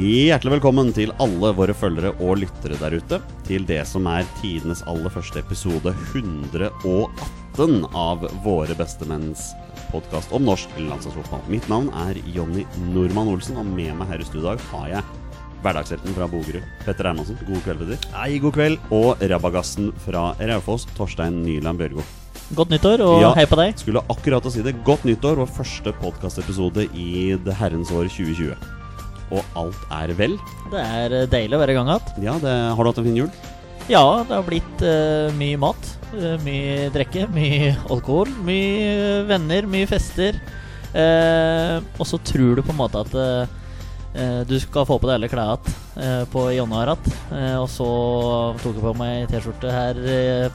Hjertelig 0.00 0.54
velkommen 0.54 0.94
til 0.96 1.10
alle 1.20 1.50
våre 1.52 1.74
følgere 1.76 2.14
og 2.24 2.38
lyttere 2.40 2.78
der 2.80 2.94
ute 2.96 3.18
til 3.44 3.66
det 3.68 3.82
som 3.88 4.06
er 4.08 4.24
tidenes 4.38 4.80
aller 4.88 5.12
første 5.12 5.42
episode 5.42 5.92
118 6.14 7.82
av 7.92 8.24
Våre 8.46 8.76
bestemenns 8.78 9.50
podkast 9.90 10.32
om 10.32 10.46
norsk 10.48 10.72
landslagsfotball. 10.78 11.42
Mitt 11.52 11.68
navn 11.68 11.90
er 12.06 12.16
Jonny 12.32 12.64
Normann 12.94 13.28
Olsen, 13.34 13.60
og 13.60 13.68
med 13.68 13.92
meg 13.98 14.08
her 14.14 14.24
i 14.24 14.30
studio 14.30 14.46
i 14.46 14.48
dag 14.54 14.64
har 14.70 14.88
jeg 14.94 15.04
hverdagshelten 15.66 16.16
fra 16.16 16.30
Bogerud, 16.32 16.64
Petter 16.86 17.10
Hermansen. 17.10 17.36
God 17.44 17.60
kveld, 17.66 17.84
Petter. 17.84 18.10
Hei, 18.16 18.40
god 18.40 18.56
kveld. 18.56 18.80
Og 18.96 19.20
rabagassen 19.34 19.92
fra 20.06 20.30
Raufoss, 20.40 20.88
Torstein 20.96 21.42
Nyland 21.44 21.82
Bjørgo. 21.82 22.06
Godt 22.56 22.72
nyttår, 22.72 23.04
og 23.04 23.20
Ja. 23.20 23.34
hei 23.36 23.44
på 23.44 23.60
deg. 23.60 23.76
Skulle 23.76 24.00
akkurat 24.08 24.48
å 24.48 24.50
si 24.50 24.62
det. 24.62 24.80
Godt 24.82 25.04
nyttår 25.04 25.36
vår 25.36 25.46
første 25.60 25.92
podkastepisode 26.00 26.88
i 26.96 27.36
det 27.36 27.54
herrens 27.60 27.92
år 27.92 28.08
2020. 28.08 28.79
Og 29.30 29.46
alt 29.58 29.86
er 29.94 30.12
vel. 30.18 30.36
Det 30.72 30.80
er 30.82 31.14
eh, 31.14 31.28
deilig 31.30 31.56
å 31.56 31.62
være 31.62 31.74
i 31.74 31.78
gang 31.78 31.90
igjen. 31.92 32.10
Ja, 32.24 32.36
det, 32.42 32.54
har 32.74 32.82
du 32.82 32.90
hatt 32.90 33.00
en 33.02 33.08
fin 33.08 33.20
jul? 33.22 33.30
Ja, 33.90 34.04
det 34.26 34.36
har 34.36 34.46
blitt 34.46 34.82
uh, 34.86 35.30
mye 35.38 35.58
mat. 35.58 35.94
eh, 36.14 36.36
mye 36.46 36.90
drikke, 36.94 37.26
mye 37.38 37.72
alkohol. 37.90 38.32
Mye 38.46 39.22
venner, 39.30 39.70
mye 39.70 39.88
fester. 39.90 40.38
Uh, 40.90 41.78
og 41.98 42.06
så 42.10 42.18
tror 42.26 42.58
du 42.58 42.64
på 42.66 42.74
en 42.74 42.82
måte 42.82 43.06
at 43.06 43.56
du 44.50 44.56
skal 44.58 44.82
få 44.82 44.96
på 44.98 45.06
deg 45.06 45.20
alle 45.20 45.28
klærne 45.30 45.70
igjen 45.94 46.24
på 46.32 46.40
Jonna 46.50 46.80
igjen. 46.82 47.04
og 47.60 47.68
så 47.70 47.86
tok 48.58 48.80
jeg 48.80 48.82
på 48.82 48.94
meg 48.98 49.28
T-skjorte 49.30 49.70
her 49.70 50.00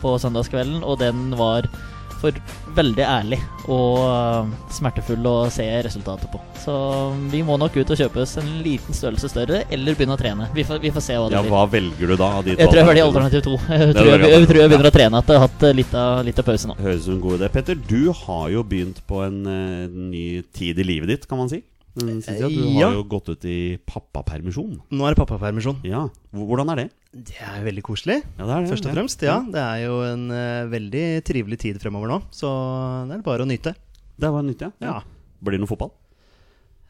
på 0.02 0.12
søndagskvelden, 0.20 0.82
og 0.84 1.00
den 1.00 1.30
var 1.40 1.70
for 2.22 2.38
veldig 2.76 3.06
ærlig 3.08 3.40
og 3.72 4.00
eh, 4.06 4.50
smertefull 4.76 5.26
å 5.30 5.36
se 5.54 5.66
resultatet 5.86 6.30
på. 6.32 6.42
Så 6.62 6.76
vi 7.32 7.42
må 7.46 7.58
nok 7.62 7.76
ut 7.78 7.94
og 7.94 8.00
kjøpe 8.00 8.22
oss 8.24 8.36
en 8.42 8.50
liten 8.66 8.96
størrelse 8.96 9.30
større, 9.32 9.64
eller 9.74 9.98
begynne 9.98 10.18
å 10.18 10.22
trene. 10.22 10.50
Vi 10.56 10.66
får, 10.68 10.82
vi 10.84 10.92
får 10.94 11.06
se 11.06 11.18
hva 11.20 11.30
det 11.30 11.38
Ja, 11.38 11.44
blir. 11.46 11.54
hva 11.54 11.64
velger 11.72 12.14
du 12.14 12.18
da? 12.20 12.30
Jeg 12.46 12.60
tror 12.62 12.82
jeg 12.82 12.90
velger 12.92 13.06
alternativ 13.08 13.46
to. 13.46 13.56
Jeg 13.76 13.92
er 13.92 14.12
jeg, 14.16 14.32
jeg, 14.32 14.48
tror 14.50 14.62
jeg 14.62 14.72
begynner 14.72 14.90
å 14.90 14.96
trene 14.96 15.20
etter 15.22 15.38
å 15.38 15.42
ha 15.42 15.48
hatt 15.48 15.64
eh, 15.68 15.76
litt 15.78 15.94
av, 15.98 16.22
litt 16.28 16.40
av 16.42 16.48
pause 16.48 16.70
nå. 16.70 16.78
Høres 16.80 17.04
ut 17.04 17.08
som 17.10 17.16
en 17.18 17.24
god 17.26 17.40
idé. 17.40 17.50
Petter, 17.56 17.80
du 17.90 18.12
har 18.26 18.46
jo 18.54 18.64
begynt 18.68 19.02
på 19.10 19.22
en 19.26 19.36
en 19.46 20.12
ny 20.12 20.42
tid 20.56 20.80
i 20.80 20.86
livet 20.88 21.12
ditt, 21.12 21.28
kan 21.30 21.40
man 21.40 21.50
si. 21.52 21.62
Den 21.96 22.20
siste. 22.22 22.50
Du 22.52 22.60
Ja. 22.76 22.90
har 22.90 22.94
jo 22.98 23.04
gått 23.08 23.30
ut 23.32 23.46
i 23.48 23.78
pappapermisjon. 23.88 24.82
Nå 24.92 25.06
er 25.08 25.14
det 25.16 25.20
pappapermisjon. 25.22 25.78
Ja, 25.88 26.02
Hvordan 26.36 26.72
er 26.74 26.76
det? 26.82 26.88
Det 27.16 27.38
er 27.40 27.64
veldig 27.64 27.84
koselig. 27.88 28.18
Ja, 28.38 28.44
det 28.46 28.52
er 28.58 28.66
det. 28.66 28.72
Først 28.74 28.86
og 28.90 28.96
fremst, 28.98 29.22
ja. 29.24 29.38
Det 29.48 29.62
er 29.64 29.86
jo 29.86 30.02
en 30.04 30.26
uh, 30.30 30.68
veldig 30.68 31.06
trivelig 31.24 31.60
tid 31.64 31.80
fremover 31.80 32.12
nå, 32.12 32.18
så 32.36 32.50
det 33.08 33.16
er 33.16 33.24
bare 33.24 33.46
å 33.46 33.48
nyte. 33.48 33.72
Det 34.20 34.28
er 34.28 34.32
bare 34.36 34.44
å 34.44 34.50
nyte, 34.50 34.72
ja. 34.84 34.90
Ja. 34.92 34.98
Blir 35.42 35.56
det 35.56 35.64
noe 35.64 35.72
fotball? 35.72 35.94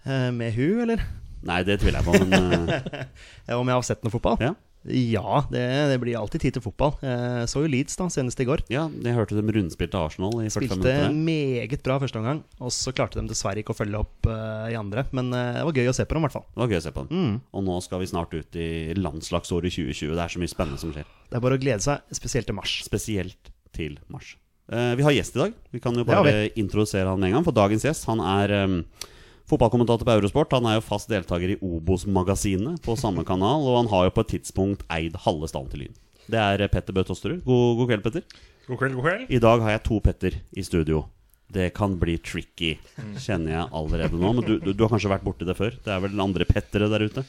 Uh, 0.08 0.32
med 0.34 0.54
hu, 0.58 0.82
eller? 0.82 1.06
Nei, 1.46 1.60
det 1.68 1.78
tviler 1.84 2.02
jeg 2.02 2.08
på, 2.10 2.26
men 2.26 2.34
uh... 2.66 3.60
Om 3.62 3.70
jeg 3.70 3.76
har 3.78 3.86
sett 3.86 4.02
noe 4.06 4.14
fotball? 4.14 4.42
ja. 4.42 4.56
Ja, 4.86 5.42
det, 5.50 5.64
det 5.90 5.98
blir 6.02 6.18
alltid 6.20 6.44
tid 6.44 6.58
til 6.58 6.64
fotball. 6.66 6.94
Jeg 7.02 7.50
så 7.50 7.64
jo 7.64 7.70
Leeds 7.72 7.98
da, 7.98 8.06
senest 8.14 8.42
i 8.42 8.46
går. 8.48 8.62
ja. 8.70 8.86
Jeg 9.06 9.18
hørte 9.18 9.38
dem 9.38 9.50
rundspilte 9.50 9.98
Arsenal 9.98 10.36
i 10.44 10.50
45 10.50 10.54
Spilte 10.56 10.78
minutter. 10.78 11.16
meget 11.26 11.84
bra 11.86 11.98
første 12.02 12.22
omgang, 12.22 12.44
og 12.60 12.74
så 12.74 12.94
klarte 12.96 13.20
de 13.20 13.30
dessverre 13.32 13.62
ikke 13.62 13.74
å 13.74 13.80
følge 13.80 14.02
opp 14.04 14.30
uh, 14.30 14.70
i 14.70 14.78
andre. 14.78 15.06
Men 15.16 15.34
uh, 15.34 15.58
det 15.58 15.66
var 15.70 15.82
gøy 15.82 15.92
å 15.92 15.98
se 15.98 16.06
på 16.06 16.18
dem, 16.18 16.26
i 16.26 16.28
hvert 16.28 16.38
fall. 16.38 16.48
Det 16.52 16.64
var 16.64 16.74
gøy 16.74 16.80
å 16.80 16.86
se 16.86 16.94
på 16.96 17.06
dem. 17.06 17.26
Mm. 17.26 17.36
Og 17.58 17.66
nå 17.66 17.80
skal 17.86 18.04
vi 18.04 18.12
snart 18.14 18.38
ut 18.38 18.60
i 18.62 18.70
landslagsåret 19.00 19.74
2020. 19.74 20.14
Det 20.14 20.26
er 20.26 20.36
så 20.36 20.44
mye 20.44 20.54
spennende 20.54 20.82
som 20.82 20.94
skjer. 20.94 21.10
Det 21.30 21.40
er 21.40 21.46
bare 21.48 21.58
å 21.58 21.62
glede 21.66 21.86
seg, 21.86 22.16
spesielt 22.22 22.50
til 22.52 22.58
mars. 22.58 22.78
Spesielt 22.86 23.52
til 23.76 23.98
mars. 24.14 24.36
Uh, 24.72 24.94
vi 24.98 25.06
har 25.06 25.14
gjest 25.14 25.36
i 25.38 25.44
dag. 25.44 25.60
Vi 25.74 25.82
kan 25.82 25.98
jo 25.98 26.06
bare 26.08 26.48
introdusere 26.58 27.10
han 27.10 27.22
med 27.22 27.32
en 27.32 27.40
gang. 27.40 27.48
For 27.48 27.58
dagens 27.58 27.86
gjest 27.86 28.08
han 28.10 28.22
er 28.22 28.56
um, 28.66 28.80
fotballkommentator 29.50 30.08
på 30.08 30.16
Eurosport. 30.18 30.56
Han 30.58 30.68
er 30.70 30.80
jo 30.80 30.86
fast 30.86 31.12
deltaker 31.12 31.54
i 31.54 31.60
Obos-magasinet 31.62 32.82
på 32.86 32.98
samme 33.00 33.26
kanal. 33.28 33.66
Og 33.66 33.80
han 33.84 33.92
har 33.94 34.08
jo 34.08 34.16
på 34.16 34.26
et 34.26 34.34
tidspunkt 34.38 34.86
eid 34.94 35.18
halve 35.26 35.50
stallen 35.52 35.72
til 35.74 35.86
Lyn. 35.86 35.98
Det 36.26 36.42
er 36.42 36.66
eh, 36.66 36.72
Petter 36.72 36.96
Bø 36.96 37.06
Tosterud. 37.06 37.44
God, 37.46 37.78
god 37.80 37.92
kveld, 37.92 38.06
Petter. 38.08 38.26
God 38.66 38.82
kveld, 38.82 38.98
god 38.98 39.08
kveld. 39.10 39.28
I 39.30 39.42
dag 39.44 39.66
har 39.66 39.76
jeg 39.76 39.86
to 39.86 40.00
Petter 40.06 40.40
i 40.58 40.66
studio. 40.66 41.06
Det 41.56 41.70
kan 41.78 41.94
bli 42.02 42.18
tricky, 42.26 42.72
kjenner 43.22 43.52
jeg 43.54 43.66
allerede 43.78 44.18
nå. 44.18 44.32
Men 44.34 44.46
du, 44.48 44.56
du, 44.58 44.72
du 44.74 44.82
har 44.82 44.90
kanskje 44.90 45.12
vært 45.12 45.26
borti 45.28 45.46
det 45.46 45.54
før? 45.58 45.76
Det 45.86 45.92
er 45.94 46.02
vel 46.02 46.24
andre 46.24 46.48
Pettere 46.50 46.90
der 46.90 47.06
ute? 47.06 47.24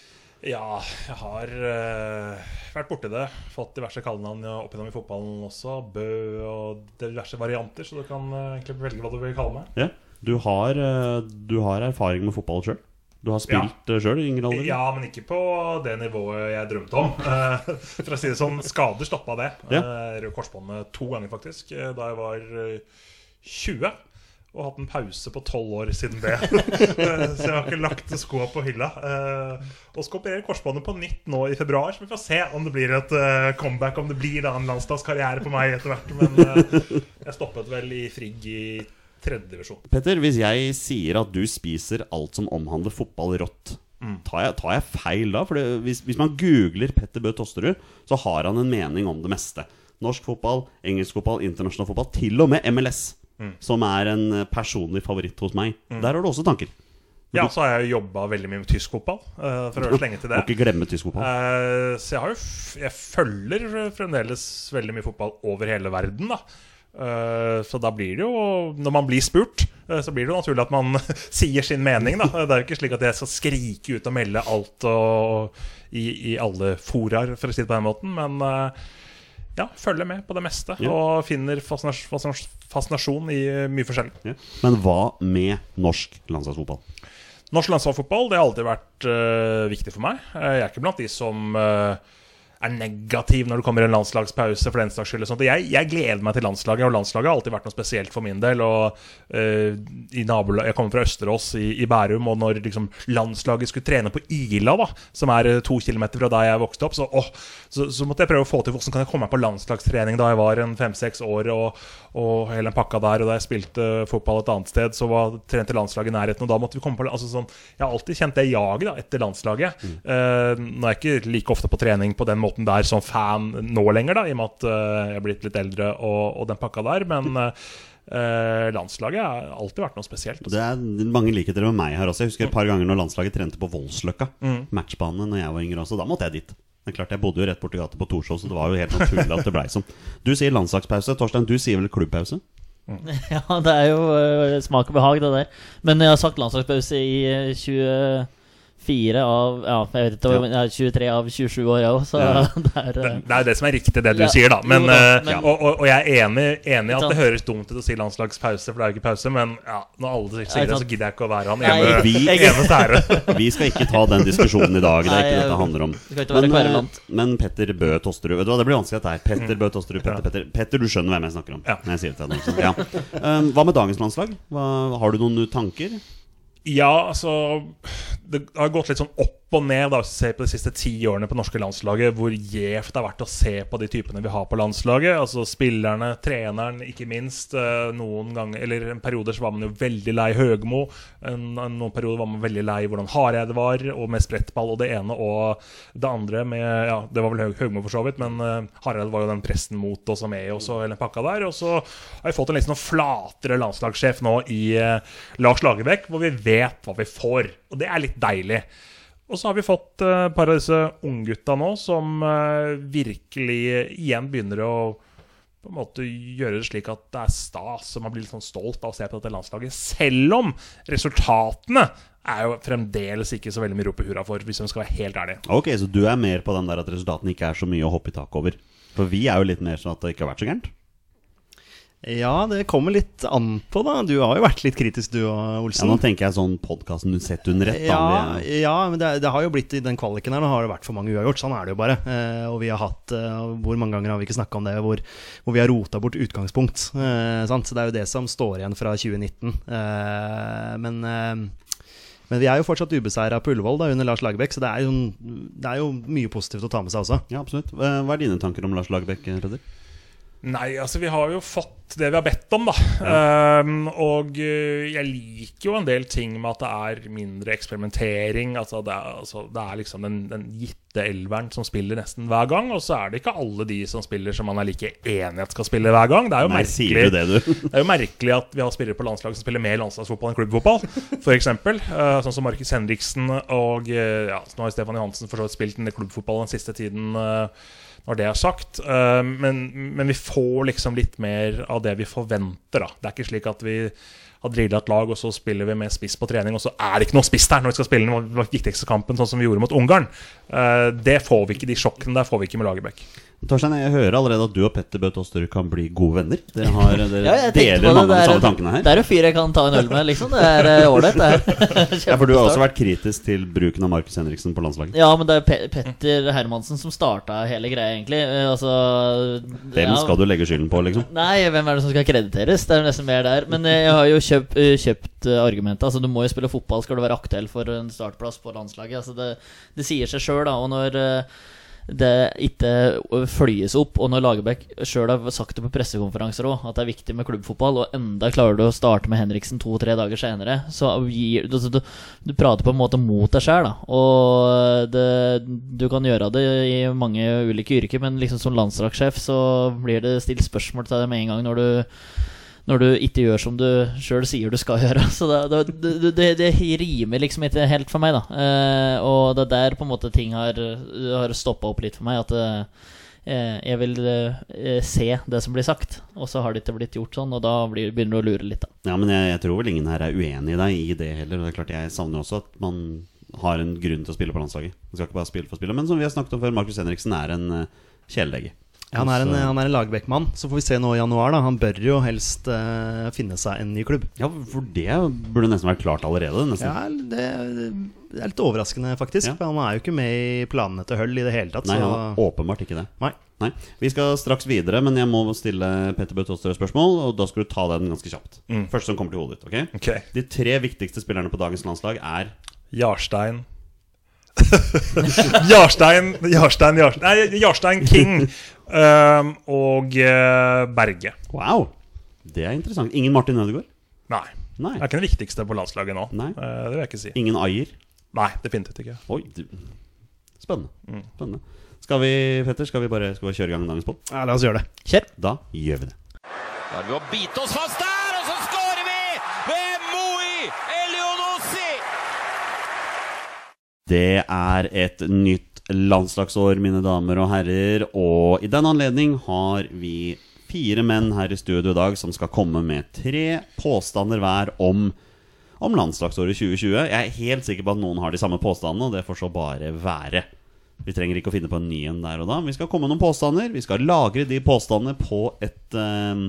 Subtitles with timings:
[0.46, 3.26] Ja, jeg har uh, vært borti det.
[3.52, 5.78] Fått diverse kallenavn opp gjennom i fotballen også.
[5.92, 6.08] Bø
[6.48, 9.70] og diverse varianter, så du kan uh, egentlig velge hva du vil kalle meg.
[9.84, 9.90] Ja.
[10.24, 12.78] Du har, eh, du har erfaring med fotball sjøl?
[13.26, 13.98] Du har spilt ja.
[13.98, 14.64] sjøl i yngre alder?
[14.68, 15.38] Ja, men ikke på
[15.82, 17.12] det nivået jeg drømte om.
[17.26, 17.70] Eh,
[18.04, 19.48] For å si det sånn, skader stoppa det.
[19.72, 19.80] Ja.
[19.82, 21.72] Eh, Rød korsbåndet to ganger, faktisk.
[21.74, 23.00] eh, Da jeg var eh,
[23.42, 23.90] 20.
[24.56, 26.36] Og hatt en pause på tolv år siden det.
[26.96, 28.88] Eh, så jeg har ikke lagt skoa på hylla.
[29.04, 29.66] Eh,
[29.96, 32.72] Og skal operere korsbåndet på nytt nå i februar, så vi får se om det
[32.72, 33.98] blir et eh, comeback.
[34.00, 36.14] Om det blir da en landslagskarriere på meg etter hvert.
[36.22, 38.62] Men eh, jeg stoppet vel i Frigg i
[39.26, 39.80] tredje divisjon.
[39.92, 44.18] Petter, hvis jeg sier at du spiser alt som omhandler fotball rått, Mm.
[44.28, 45.40] tar, jeg, tar jeg feil da?
[45.48, 49.22] For det, hvis, hvis man googler Petter Bø Tosterud, så har han en mening om
[49.24, 49.64] det meste.
[50.04, 53.54] Norsk fotball, engelsk fotball, internasjonal fotball, til og med MLS, Mm.
[53.60, 55.74] som er en eh, personlig favoritt hos meg.
[55.90, 56.68] Der har du også tanker.
[57.36, 59.18] Ja, så har jeg jobba veldig mye med tysk fotball.
[59.36, 60.38] Uh, For å høre slenge til det.
[60.38, 61.26] Og ikke glemme tysk fotball.
[61.26, 62.38] Uh, så jeg, har jo
[62.80, 66.28] jeg følger fremdeles veldig mye fotball over hele verden.
[66.32, 66.38] da
[67.66, 70.64] Så da blir det jo Når man blir spurt, eh, så blir det jo naturlig
[70.64, 70.96] at man
[71.40, 72.18] sier sin mening.
[72.22, 75.58] da Det er jo ikke slik at jeg skal skrike ut og melde alt og,
[75.92, 78.14] i, i alle foraer, for å si det på den måten.
[78.16, 78.86] Men eh,
[79.56, 80.76] ja, følger med på det meste.
[80.84, 80.92] Ja.
[80.92, 84.12] Og finner fascinas fascinas fascinasjon i eh, mye forskjellig.
[84.26, 84.36] Ja.
[84.64, 86.80] Men hva med norsk landslagsfotball?
[87.54, 90.18] Norsk landslagsfotball det har alltid vært uh, viktig for meg.
[90.34, 91.94] Eh, Jeg er ikke blant de som øh,
[92.64, 94.70] er negativ når det kommer en landslagspause.
[94.70, 95.26] for den slags skyld.
[95.44, 98.40] Jeg, jeg gleder meg til landslaget, og landslaget har alltid vært noe spesielt for min
[98.42, 98.62] del.
[98.64, 98.96] og
[99.34, 99.76] uh,
[100.16, 104.76] Jeg kommer fra Østerås i, i Bærum, og når liksom, landslaget skulle trene på Ila,
[104.80, 107.28] da, som er øh, to kilometer fra der jeg vokste opp, så, åh,
[107.68, 110.18] så, så måtte jeg prøve å få til hvordan kan jeg komme meg på landslagstrening
[110.18, 111.52] da jeg var en fem-seks år.
[111.54, 111.86] og
[112.16, 113.22] og hele den pakka der.
[113.22, 116.46] Og da jeg spilte fotball et annet sted, så var trente landslaget i nærheten.
[116.46, 119.20] Og da måtte vi komme på altså sånn, Jeg har alltid kjent det jaget etter
[119.20, 119.84] landslaget.
[119.84, 123.50] Eh, nå er jeg ikke like ofte på trening på den måten der som fan
[123.66, 126.48] nå lenger, da, i og med at eh, jeg er blitt litt eldre og, og
[126.50, 127.06] den pakka der.
[127.10, 130.44] Men eh, landslaget har alltid vært noe spesielt.
[130.44, 130.54] Også.
[130.54, 132.24] Det er mange likheter med meg her også.
[132.24, 134.30] Jeg husker et par ganger når landslaget trente på Voldsløkka.
[134.74, 136.00] Matchbane når jeg var yngre også.
[136.00, 136.56] Da måtte jeg dit.
[136.86, 138.78] Det er klart, Jeg bodde jo rett borti gata på Torshov, så det var jo
[138.78, 139.82] helt naturlig at det blei sånn.
[140.22, 141.16] Du sier landslagspause.
[141.18, 142.38] Torstein, du sier vel klubbpause?
[143.34, 145.48] Ja, det er jo uh, smak og behag, det der.
[145.82, 148.28] Men jeg har sagt landslagspause i eh,
[148.86, 150.62] Fire av ja, jeg vet ikke, Ja.
[150.70, 152.42] 23 av 27 år, jeg òg, så Ja.
[152.66, 154.48] det er Det, eh, det er jo det som er riktig, det du Ja, sier,
[154.52, 154.60] da.
[154.64, 157.42] Men, da, eh, men- og, og, og jeg er enig, enig i at det høres
[157.46, 159.30] dumt ut å si landslagspause, for det er jo ikke pause.
[159.34, 162.28] Men ja, når alle sier det, så gidder jeg ikke å være han ene, vi-
[162.30, 163.02] ene sære.
[163.42, 165.04] Vi skal ikke ta den diskusjonen i dag.
[165.04, 165.94] Det er ikke det det handler om.
[166.16, 169.20] Men, eh, men Petter Bø Tosterud Vet du hva, Det blir vanskelig dette her.
[169.26, 172.14] Petter Bø Tosterud, Petter, Petter Petter, du skjønner hvem jeg snakker om når jeg sier
[172.14, 172.38] det til deg.
[172.46, 172.62] nå.
[172.62, 172.72] Ja.
[173.38, 174.32] Um, hva med dagens landslag?
[174.52, 174.64] Hva,
[175.00, 175.90] har du noen tanker?
[176.66, 177.62] Ja, altså
[178.26, 180.72] Det har gått litt sånn opp og ned da, hvis du ser på de siste
[180.74, 184.22] ti årene på norske landslaget, hvor gjevt det har vært å se på de typene
[184.24, 185.14] vi har på landslaget.
[185.14, 187.54] Altså spillerne, treneren, ikke minst.
[187.54, 190.82] Eh, Noen ganger, eller En periode så var man jo veldig lei Høgmo.
[191.22, 194.80] En, en, noen perioder var man veldig lei hvordan Hareide var, og med sprettball og
[194.82, 195.62] det ene og
[195.94, 199.24] det andre med Ja, det var vel Høgmo for så vidt, men uh, Hareide var
[199.24, 201.46] jo den presten mot oss og med oss og hele pakka der.
[201.46, 206.10] Og så har vi fått en litt sånn flatere landslagssjef nå i eh, Lars Lagerbäck,
[206.10, 207.50] hvor vi vet hva vi får.
[207.72, 208.60] Og det er litt deilig.
[209.26, 213.60] Og så har vi fått eh, et par av disse unggutta nå som eh, virkelig
[213.98, 214.76] igjen begynner å
[215.66, 218.44] på en måte gjøre det slik at det er stas, og man blir litt sånn
[218.44, 219.74] stolt av å se på dette landslaget.
[219.74, 220.52] Selv om
[220.86, 221.88] resultatene
[222.26, 224.94] er jo fremdeles ikke så veldig mye å rope hurra for, hvis vi skal være
[225.00, 225.36] helt ærlig.
[225.50, 227.90] Ok, Så du er mer på den der at resultatene ikke er så mye å
[227.90, 228.58] hoppe i taket over?
[228.94, 230.70] For vi er jo litt mer sånn at det ikke har vært så gærent.
[232.04, 233.96] Ja, det kommer litt an på, da.
[234.06, 237.48] Du har jo vært litt kritisk, du Olsen Ja, nå tenker jeg sånn podkasten sett
[237.50, 237.86] under ett.
[237.88, 240.70] Ja, ja, men det, det har jo blitt i den kvaliken her Nå har det
[240.70, 241.40] vært for mange uavgjort.
[241.40, 241.96] Sånn er det jo bare.
[242.04, 244.76] Eh, og vi har hatt eh, Hvor mange ganger har vi ikke snakka om det?
[244.84, 245.02] Hvor,
[245.42, 246.90] hvor vi har rota bort utgangspunkt.
[246.94, 247.66] Eh, sant?
[247.66, 249.56] Så det er jo det som står igjen fra 2019.
[249.66, 251.46] Eh, men eh,
[252.26, 254.82] men vi er jo fortsatt ubeseira på Ullevål da, under Lars Lagerbäck, så det er,
[254.82, 255.12] jo,
[255.62, 257.20] det er jo mye positivt å ta med seg også.
[257.30, 257.70] Ja, absolutt.
[257.70, 259.62] Hva hva er dine tanker om Lars Lagerbäck, Rødder?
[260.46, 262.72] Nei, altså vi har jo fått det vi har bedt om, da.
[263.06, 266.70] Ehm, og eh, jeg liker jo en del ting med at det
[267.06, 268.56] er mindre eksperimentering.
[268.58, 272.50] Altså det er, altså, det er liksom den, den gitte elveren som spiller nesten hver
[272.50, 272.72] gang.
[272.74, 275.54] Og så er det ikke alle de som spiller som man er like enig at
[275.54, 276.28] skal spille hver gang.
[276.30, 277.38] Det er jo Nei, merkelig det, du?
[277.70, 280.40] Det er jo merkelig at vi har spillere på landslaget som spiller mer landslagsfotball enn
[280.42, 280.84] klubbfotball.
[281.14, 285.40] For eksempel, uh, sånn som Markus Henriksen og uh, ja, Nå har Stefan Johansen for
[285.40, 287.14] så vidt spilt en klubbfotball den siste tiden.
[287.16, 287.66] eh,
[288.06, 288.80] når det er sagt.
[288.82, 289.66] Eh, men,
[289.98, 292.84] men vi får liksom litt mer av det vi forventer.
[292.84, 292.92] Da.
[292.94, 293.76] Det er ikke slik at vi
[294.46, 296.98] har drilla et lag, og så spiller vi med spiss på trening, og så er
[296.98, 299.48] det ikke noe spiss der når vi skal spille den viktigste kampen, sånn som vi
[299.48, 300.08] gjorde mot Ungarn.
[300.50, 303.02] Eh, det får vi ikke, De sjokkene der får vi ikke med Lagerbäck.
[303.46, 306.38] Torstein, jeg hører allerede at du og Petter Bø Tosterud kan bli gode venner.
[306.54, 308.82] Dere, har, dere Ja, deler mange av de samme tankene her.
[308.86, 310.32] det er en fyr jeg kan ta en øl med, liksom.
[310.32, 311.42] Det er eh, ålreit, det her.
[312.08, 314.96] Ja, for du har også vært kritisk til bruken av Markus Henriksen på landslaget.
[314.98, 318.22] Ja, men det er Pe Petter Hermansen som starta hele greia, egentlig.
[318.24, 318.72] Eh, Altså
[319.76, 321.04] Hvem ja, skal du legge skylden på, liksom?
[321.14, 322.64] Nei, hvem er det som skal krediteres?
[322.66, 323.46] Det er nesten mer der.
[323.52, 325.86] Men eh, jeg har jo kjøpt, eh, kjøpt eh, argumentet.
[325.90, 329.02] Altså, du må jo spille fotball skal du være aktuell for en startplass på landslaget.
[329.04, 329.30] Altså, det,
[329.76, 330.56] det sier seg sjøl, da.
[330.56, 331.36] Og når eh,
[331.86, 332.70] det ikke
[333.30, 336.90] flyes opp, og når Lagerbäck sjøl har sagt det på pressekonferanser òg, at det er
[336.90, 340.96] viktig med klubbfotball, og enda klarer du å starte med Henriksen to-tre dager senere, så
[341.06, 343.70] gir du, du, du prater på en måte mot deg sjøl.
[343.86, 349.38] Og det, du kan gjøre det i mange ulike yrker, men liksom som landslagssjef så
[349.78, 351.68] blir det stilt spørsmål til deg med en gang når du
[352.66, 353.66] når du ikke gjør som du
[354.02, 355.06] sjøl sier du skal gjøre.
[355.16, 356.50] Så det, det, det, det,
[356.82, 358.24] rimer liksom ikke helt for meg, da.
[358.34, 362.08] Eh, og det er der på en måte ting har, har stoppa opp litt for
[362.08, 362.24] meg.
[362.24, 366.76] At eh, jeg vil eh, se det som blir sagt, og så har det ikke
[366.80, 368.72] blitt gjort sånn, og da blir, begynner du å lure litt, da.
[368.90, 371.38] Ja, men jeg, jeg tror vel ingen her er uenig i deg i det heller.
[371.38, 372.82] Og det er klart Jeg savner også at man
[373.42, 374.74] har en grunn til å spille på landslaget.
[374.90, 375.78] Man skal ikke bare spille for spillet.
[375.78, 377.50] Men som vi har snakket om før, Markus Henriksen er en
[378.10, 378.54] kjæledegge.
[378.92, 380.98] Ja, han er en, Så- han er en Lagerbäck-mann, så får vi se nå i
[381.00, 381.32] januar.
[381.34, 384.04] da Han bør jo helst uh, finne seg en ny klubb.
[384.16, 384.86] Ja, for det
[385.34, 386.46] burde nesten vært klart allerede.
[386.46, 386.70] Nesten.
[386.70, 387.24] Ja, det,
[388.14, 389.26] det er litt overraskende, faktisk.
[389.32, 389.34] Ja.
[389.34, 391.66] For han er jo ikke med i planene til Hull i det hele tatt.
[391.66, 392.86] Nei, så han er åpenbart ikke det.
[393.02, 393.10] Nei.
[393.42, 393.50] Nei.
[393.82, 395.66] Vi skal straks videre, men jeg må stille
[395.98, 396.94] Petter Bø Tosterud et spørsmål.
[397.08, 398.38] Og da skal du ta den ganske kjapt.
[398.48, 398.68] Mm.
[398.72, 399.50] Første som kommer til hodet ditt.
[399.50, 399.66] Okay?
[399.76, 402.30] Ok, De tre viktigste spillerne på dagens landslag er
[402.72, 403.42] Jarstein
[405.50, 411.14] Jarstein, Jarstein, Jarstein Nei, Jarstein King um, og uh, Berge.
[411.32, 411.70] Wow!
[412.22, 412.94] Det er interessant.
[412.94, 413.66] Ingen Martin Ødegaard?
[414.12, 414.26] Nei.
[414.58, 414.76] Nei.
[414.76, 416.06] Det er ikke den viktigste på landslaget nå.
[416.16, 416.30] Nei.
[416.36, 417.12] Uh, det vil jeg ikke si.
[417.20, 417.72] Ingen Ayer?
[418.16, 418.96] Nei, definitivt ikke.
[419.12, 419.44] Oi, du.
[420.40, 420.72] Spennende.
[420.88, 421.04] Mm.
[421.16, 421.40] Spennende.
[421.86, 424.00] Skal vi, Petter, skal vi bare, skal vi kjøre i gang dagens pod?
[424.10, 424.84] ja, la oss gjøre det.
[424.90, 425.04] Kjør!
[425.22, 425.96] Da gjør vi det.
[426.22, 429.02] Da er vi å bite oss fast der, og så skårer vi
[429.52, 430.48] ved Moi
[430.80, 431.68] Elionossi!
[433.86, 437.84] Det er et nytt landslagsår, mine damer og herrer.
[437.94, 440.16] Og i den anledning har vi
[440.50, 444.88] fire menn her i studio i dag som skal komme med tre påstander hver om
[445.56, 446.74] om landslagsåret 2020.
[446.90, 449.30] Jeg er helt sikker på at noen har de samme påstandene, og det får så
[449.32, 450.26] bare være.
[450.84, 452.42] Vi trenger ikke å finne på en ny en der og da.
[452.44, 453.48] Vi skal komme med noen påstander.
[453.54, 456.26] Vi skal lagre de påstandene på et eh,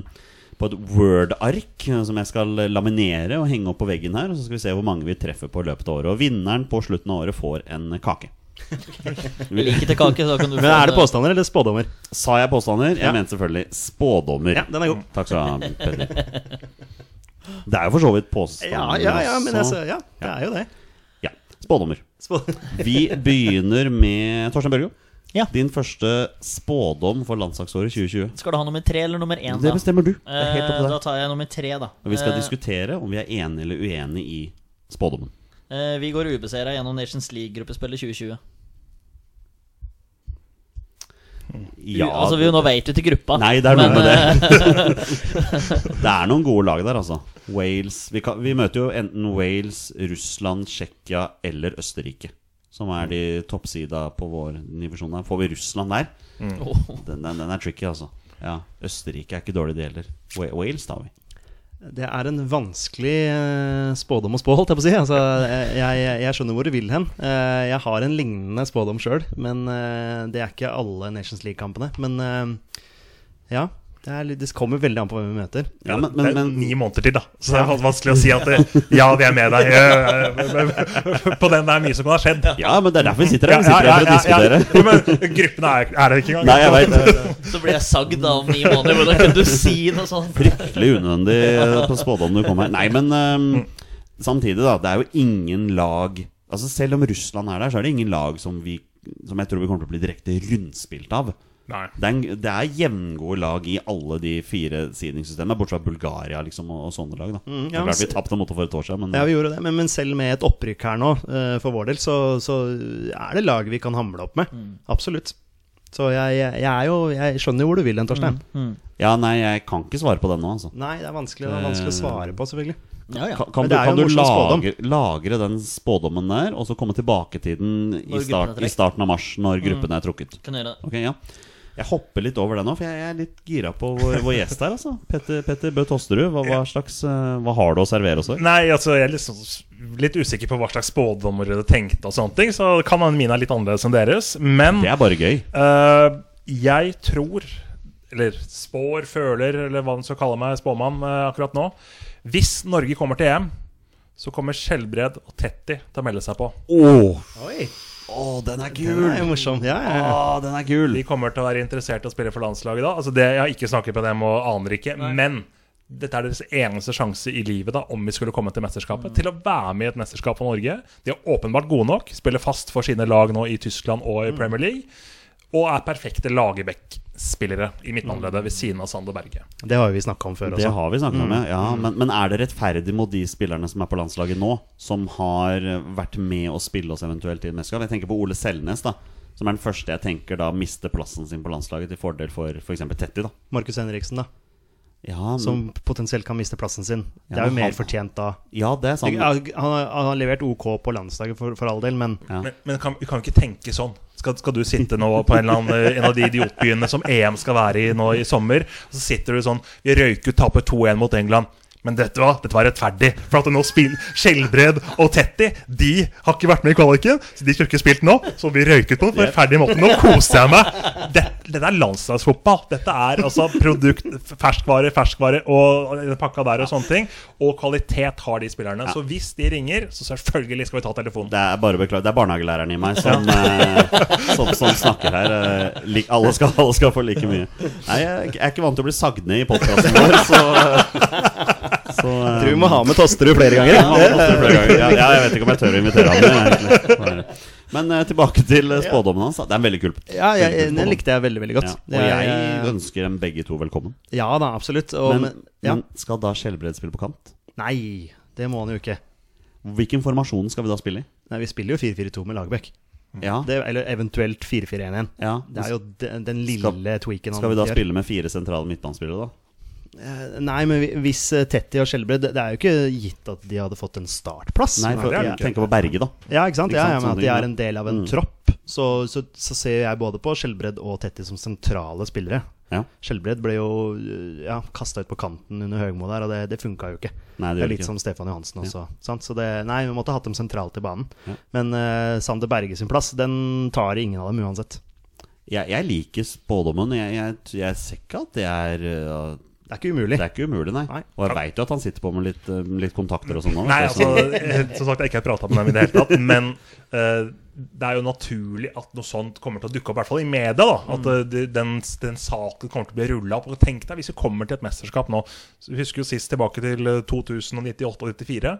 [0.58, 4.30] På et Word-ark eh, som jeg skal laminere og henge opp på veggen her.
[4.32, 6.10] Og så skal vi se hvor mange vi treffer på i løpet av året.
[6.14, 8.32] Og vinneren på slutten av året får en kake.
[9.54, 11.86] Like til kake, så kan du Men er det påstander eller spådommer?
[12.10, 12.96] Sa jeg påstander?
[12.96, 13.12] Jeg Ja.
[13.14, 14.56] mente selvfølgelig spådommer.
[14.58, 15.04] Ja, den er god.
[15.14, 16.58] Takk skal du ha, Petter.
[17.68, 19.78] Det er jo for så vidt påstander Ja, ja, ja, men jeg, også.
[19.88, 20.64] ja, det er jo det.
[21.24, 21.30] Ja,
[21.64, 22.00] spådommer.
[22.20, 22.42] Spå-
[22.88, 24.90] Vi begynner med Torstein Børgo.
[25.36, 25.44] Ja.
[25.52, 26.08] Din første
[26.40, 28.30] spådom for landslagsåret 2020.
[28.40, 29.58] Skal du ha nummer tre eller nummer én?
[29.60, 30.14] Det bestemmer du.
[30.14, 31.90] Det er helt opp Eh, da tar jeg nummer tre, da.
[32.04, 34.52] Og vi skal Eh, diskutere om vi er enige eller uenige i
[34.90, 35.28] spådommen.
[35.70, 38.38] eh, vi går ubeseira gjennom Nations League-gruppespillet 2020.
[41.78, 43.38] Ja, altså, vi, Nå vet du til gruppa.
[43.40, 45.06] Nei, det er noe men, med det.
[46.02, 47.20] Det er noen gode lag der, altså.
[47.48, 52.30] Wales vi, kan, vi møter jo enten Wales, Russland, Tsjekkia eller Østerrike.
[52.70, 55.10] Som er de toppsida på vår divisjon.
[55.10, 55.22] der.
[55.24, 56.08] Får vi Russland der,
[56.38, 56.58] Mm.
[57.06, 58.10] den, den, den er tricky, altså.
[58.40, 60.04] Ja, Østerrike er ikke dårlig, det heller.
[60.36, 61.10] Wa- Wales tar vi.
[61.80, 64.94] Det er en vanskelig eh, spådom å spå, holdt jeg på å si.
[64.98, 67.06] Altså, jeg, jeg, jeg skjønner hvor du vil hen.
[67.18, 71.90] Eh, Jeg har en lignende spådom sjøl, men eh, det er ikke alle Nations League-kampene.
[71.98, 72.80] Men eh,
[73.54, 73.68] ja,
[74.04, 75.66] det, er, litt- det kommer veldig an på hvem vi møter.
[75.84, 77.22] Ja, men, men, er men ni måneder til, da.
[77.42, 78.58] Så det er vanskelig å si at det,
[78.94, 79.72] ja, vi er med deg.
[79.74, 82.46] Eh, På den der er mye som kan ha skjedd.
[82.62, 83.64] Ja, men det er derfor vi sitter her.
[83.64, 84.60] Vi sitter her for å diskutere.
[84.78, 86.48] Ja, men gruppene er, er det ikke engang.
[86.48, 87.44] Nei, jeg vet.
[87.52, 88.98] så blir jeg sagd da om ni måneder.
[89.02, 90.32] Hvordan kunne du si noe sånt?
[90.38, 91.38] Fryktelig unødvendig
[91.90, 92.72] på spådommen du kom her.
[92.74, 93.48] Nei, men um,
[94.22, 94.76] samtidig, da.
[94.82, 98.08] Det er jo ingen lag Altså Selv om Russland er der, så er det ingen
[98.08, 98.78] lag som, vi,
[99.28, 101.34] som jeg tror vi kommer til å bli direkte rundspilt av.
[101.68, 101.82] Nei.
[102.00, 106.38] Det er, en, det er jevngode lag i alle de fire seedingssystemene, bortsett fra Bulgaria
[106.46, 107.34] liksom, og, og sånne lag.
[107.36, 109.18] da Mm, Det ja, er klart Vi tapte mot det for et år siden, men
[109.18, 111.90] Ja, vi gjorde det, men, men selv med et opprykk her nå, eh, for vår
[111.92, 112.56] del, så, så
[113.12, 114.48] er det lag vi kan hamle opp med.
[114.88, 115.34] Absolutt.
[115.92, 118.34] Så jeg, jeg, jeg er jo Jeg skjønner jo hvor du vil hen, Torstein.
[119.00, 120.68] ja, nei, jeg kan ikke svare på den nå, altså.
[120.76, 122.76] Nei, det er vanskelig, det er vanskelig å svare på, selvfølgelig.
[123.16, 123.36] Ja, ja.
[123.40, 127.40] Kan, kan du, det kan du lagre, lagre den spådommen der, og så komme tilbake
[127.40, 130.36] til den i, start, i starten av mars, når gruppen er trukket?
[130.44, 130.88] Kan gjøre det.
[130.88, 131.14] Ok, ja
[131.78, 134.62] Jeg hopper litt over det nå, for jeg er litt gira på vår, vår gjest
[134.64, 134.74] her.
[134.74, 138.32] altså Petter, Petter Bø Tosterud, hva, hva, slags, eh, hva har du å servere oss?
[138.42, 139.38] Nei, altså jeg er liksom
[140.02, 143.36] litt usikker på hva slags spådommer du tenkte, og sånne ting Så kan hende mine
[143.36, 144.32] er litt annerledes enn deres.
[144.42, 145.38] Men Det er bare gøy.
[145.54, 146.18] Uh,
[146.48, 147.46] jeg tror,
[148.10, 151.68] eller spår, føler, eller hva man skal kalle meg, spåmann uh, akkurat nå
[152.26, 153.50] Hvis Norge kommer til EM,
[154.18, 156.50] så kommer Skjelbred og Tetti til å melde seg på.
[156.74, 157.22] Oh.
[157.46, 157.68] Oi,
[158.08, 158.96] Åh, den er kul!
[159.02, 159.60] Den er morsom.
[159.66, 160.08] Ja, ja, ja.
[160.14, 160.96] Åh, den er kul!
[160.96, 162.94] De kommer til å være interessert i å spille for landslaget da.
[162.96, 164.96] Altså det, jeg har ikke snakket med dem og aner ikke.
[164.98, 165.42] Men
[165.88, 169.14] dette er deres eneste sjanse i livet da om vi skulle komme til mesterskapet.
[169.16, 170.78] Til å være med i et mesterskap for Norge.
[171.04, 172.12] De er åpenbart gode nok.
[172.16, 175.04] Spiller fast for sine lag nå i Tyskland og i Premier League.
[175.56, 176.32] Og er perfekte
[177.18, 179.44] Lagerbäck-spillere i midtbaneleddet ved siden av Sander Berge.
[179.62, 181.48] Det har vi snakka om før Det har vi snakket om, ja.
[181.48, 185.08] ja men, men er det rettferdig mot de spillerne som er på landslaget nå, som
[185.18, 185.60] har
[185.96, 187.82] vært med å spille oss eventuelt i et mesterskap?
[187.82, 188.94] Jeg tenker på Ole Selnes, da.
[189.34, 192.54] Som er den første jeg tenker da mister plassen sin på landslaget til fordel for
[192.58, 192.82] f.eks.
[192.98, 193.22] Tetti.
[193.22, 194.26] da Markus Henriksen, da.
[195.06, 197.04] Ja, men, Som potensielt kan miste plassen sin.
[197.30, 198.32] Det er jo mer han- fortjent da.
[198.52, 199.14] ja det er sant.
[199.14, 202.42] Han har, han har levert OK på landslaget for, for all del, men Ja.
[202.42, 203.94] Men, men kan, vi kan ikke tenke sånn.
[204.18, 207.36] Skal, skal du sitte nå på en, eller annen, en av de idiotbyene som EM
[207.38, 210.60] skal være i nå i sommer, og så sitter du sånn Vi røyker ut, taper
[210.66, 211.46] 2-1 mot England.
[211.88, 213.14] Men dette var, dette var rettferdig.
[213.30, 215.48] For at nå spiller Skjelbred og Tetti
[215.80, 215.92] De
[216.26, 218.18] har ikke vært med i kvaliken, så de skulle ikke spilt nå.
[218.38, 219.78] Så vi røyket på en rettferdig måte.
[219.80, 220.72] Nå koser jeg meg.
[221.14, 222.60] Dette, dette er landslagsfotball.
[222.74, 224.04] Dette er altså produkt,
[224.38, 227.08] ferskvare, ferskvare og pakka der og sånne ting.
[227.40, 228.88] Og kvalitet har de spillerne.
[228.92, 231.30] Så hvis de ringer, så selvfølgelig skal vi ta telefonen.
[231.32, 232.04] Det er bare å beklage.
[232.04, 233.96] Det er barnehagelæreren i meg som, eh,
[234.34, 235.36] som, som snakker her.
[235.38, 237.46] eh, alle, skal, alle skal få like mye.
[237.88, 240.42] Nei, jeg er ikke vant til å bli sagd ned i podkasten vår, så,
[241.98, 243.74] så jeg tror vi må ha med Tosterud flere ganger.
[243.74, 244.72] Ja, flere ganger.
[244.82, 247.22] ja, ja, jeg vet ikke om jeg tør å invitere ham.
[247.76, 249.40] Men eh, tilbake til eh, spådommen hans.
[249.42, 249.94] Det er en veldig kul.
[250.14, 251.72] Ja, jeg, veldig kul den likte jeg veldig, veldig godt.
[251.92, 253.94] Ja, og jeg ønsker dem begge to velkommen.
[254.14, 254.94] Ja da, absolutt.
[254.96, 256.00] Og, Men, men, ja.
[256.00, 257.34] skal da Skjelbred spille på kant?
[257.60, 257.76] Nei,
[258.38, 258.96] det må han jo ikke.
[259.78, 261.08] Hvilken formasjon skal vi da spille i?
[261.32, 262.70] Nei, Vi spiller jo 4-4-2 med Lagerbäck.
[263.24, 265.08] Ja, Det, eller eventuelt 4-4-1-1.
[265.24, 265.34] ja.
[265.48, 267.76] Det er jo den, den lille Skal- tweaken han Skal vi da gjør.
[267.78, 269.47] spille med fire sentrale midtbanespillere, da?
[269.96, 273.78] Eh, Nei, men hvis Tetty og Skjelbred Det er jo ikke gitt at de hadde
[273.78, 274.76] fått en startplass.
[274.84, 276.08] Nei, for, jeg er- tenker på Berge, da.
[276.28, 276.72] Ja, ikke sant?
[276.74, 278.06] Ikke Ja, sant, ja, men At de er en del av en Mm.
[278.10, 278.34] tropp.
[278.68, 282.42] Så, så, så ser jeg både på Skjelbred og Tetty som sentrale spillere.
[282.70, 282.82] Ja.
[283.00, 286.60] Skjelbred ble jo øh, ja, kasta ut på kanten under Høgmo der, og det, det
[286.60, 287.10] funka jo ikke.
[287.40, 287.86] Nei, det Det er litt ikke.
[287.88, 288.82] som Stefan Johansen også.
[289.00, 289.22] Sant?
[289.24, 291.06] Så det, nei, vi måtte hatt dem sentralt i banen.
[291.26, 291.34] Ja.
[291.56, 294.80] Men uh, Sander Berge sin plass, den tar ingen av dem uansett.
[295.48, 296.92] Jeg, jeg liker spådommen.
[296.92, 299.36] Jeg, jeg, jeg ser ikke at det er uh,
[299.68, 300.16] Det er ikke umulig.
[300.16, 300.84] Det er ikke umulig, nei.
[300.88, 301.02] Nei.
[301.18, 303.58] Og jeg veit jo at han sitter på med litt, uh, litt kontakter og sånn.
[303.58, 305.92] nå, Nei, altså, eh, som sagt, jeg har ikke prata med dem i det hele
[305.98, 306.14] tatt.
[306.30, 306.48] Men
[306.94, 310.12] uh, det er jo naturlig at noe sånt kommer til å dukke opp, i hvert
[310.12, 310.54] fall i media.
[310.56, 313.50] da At uh, den, den saken kommer til å bli rulla opp.
[313.52, 316.30] Og tenk deg hvis vi kommer til et mesterskap nå så Vi husker jo sist
[316.32, 318.54] tilbake til eh, 2098 og 94.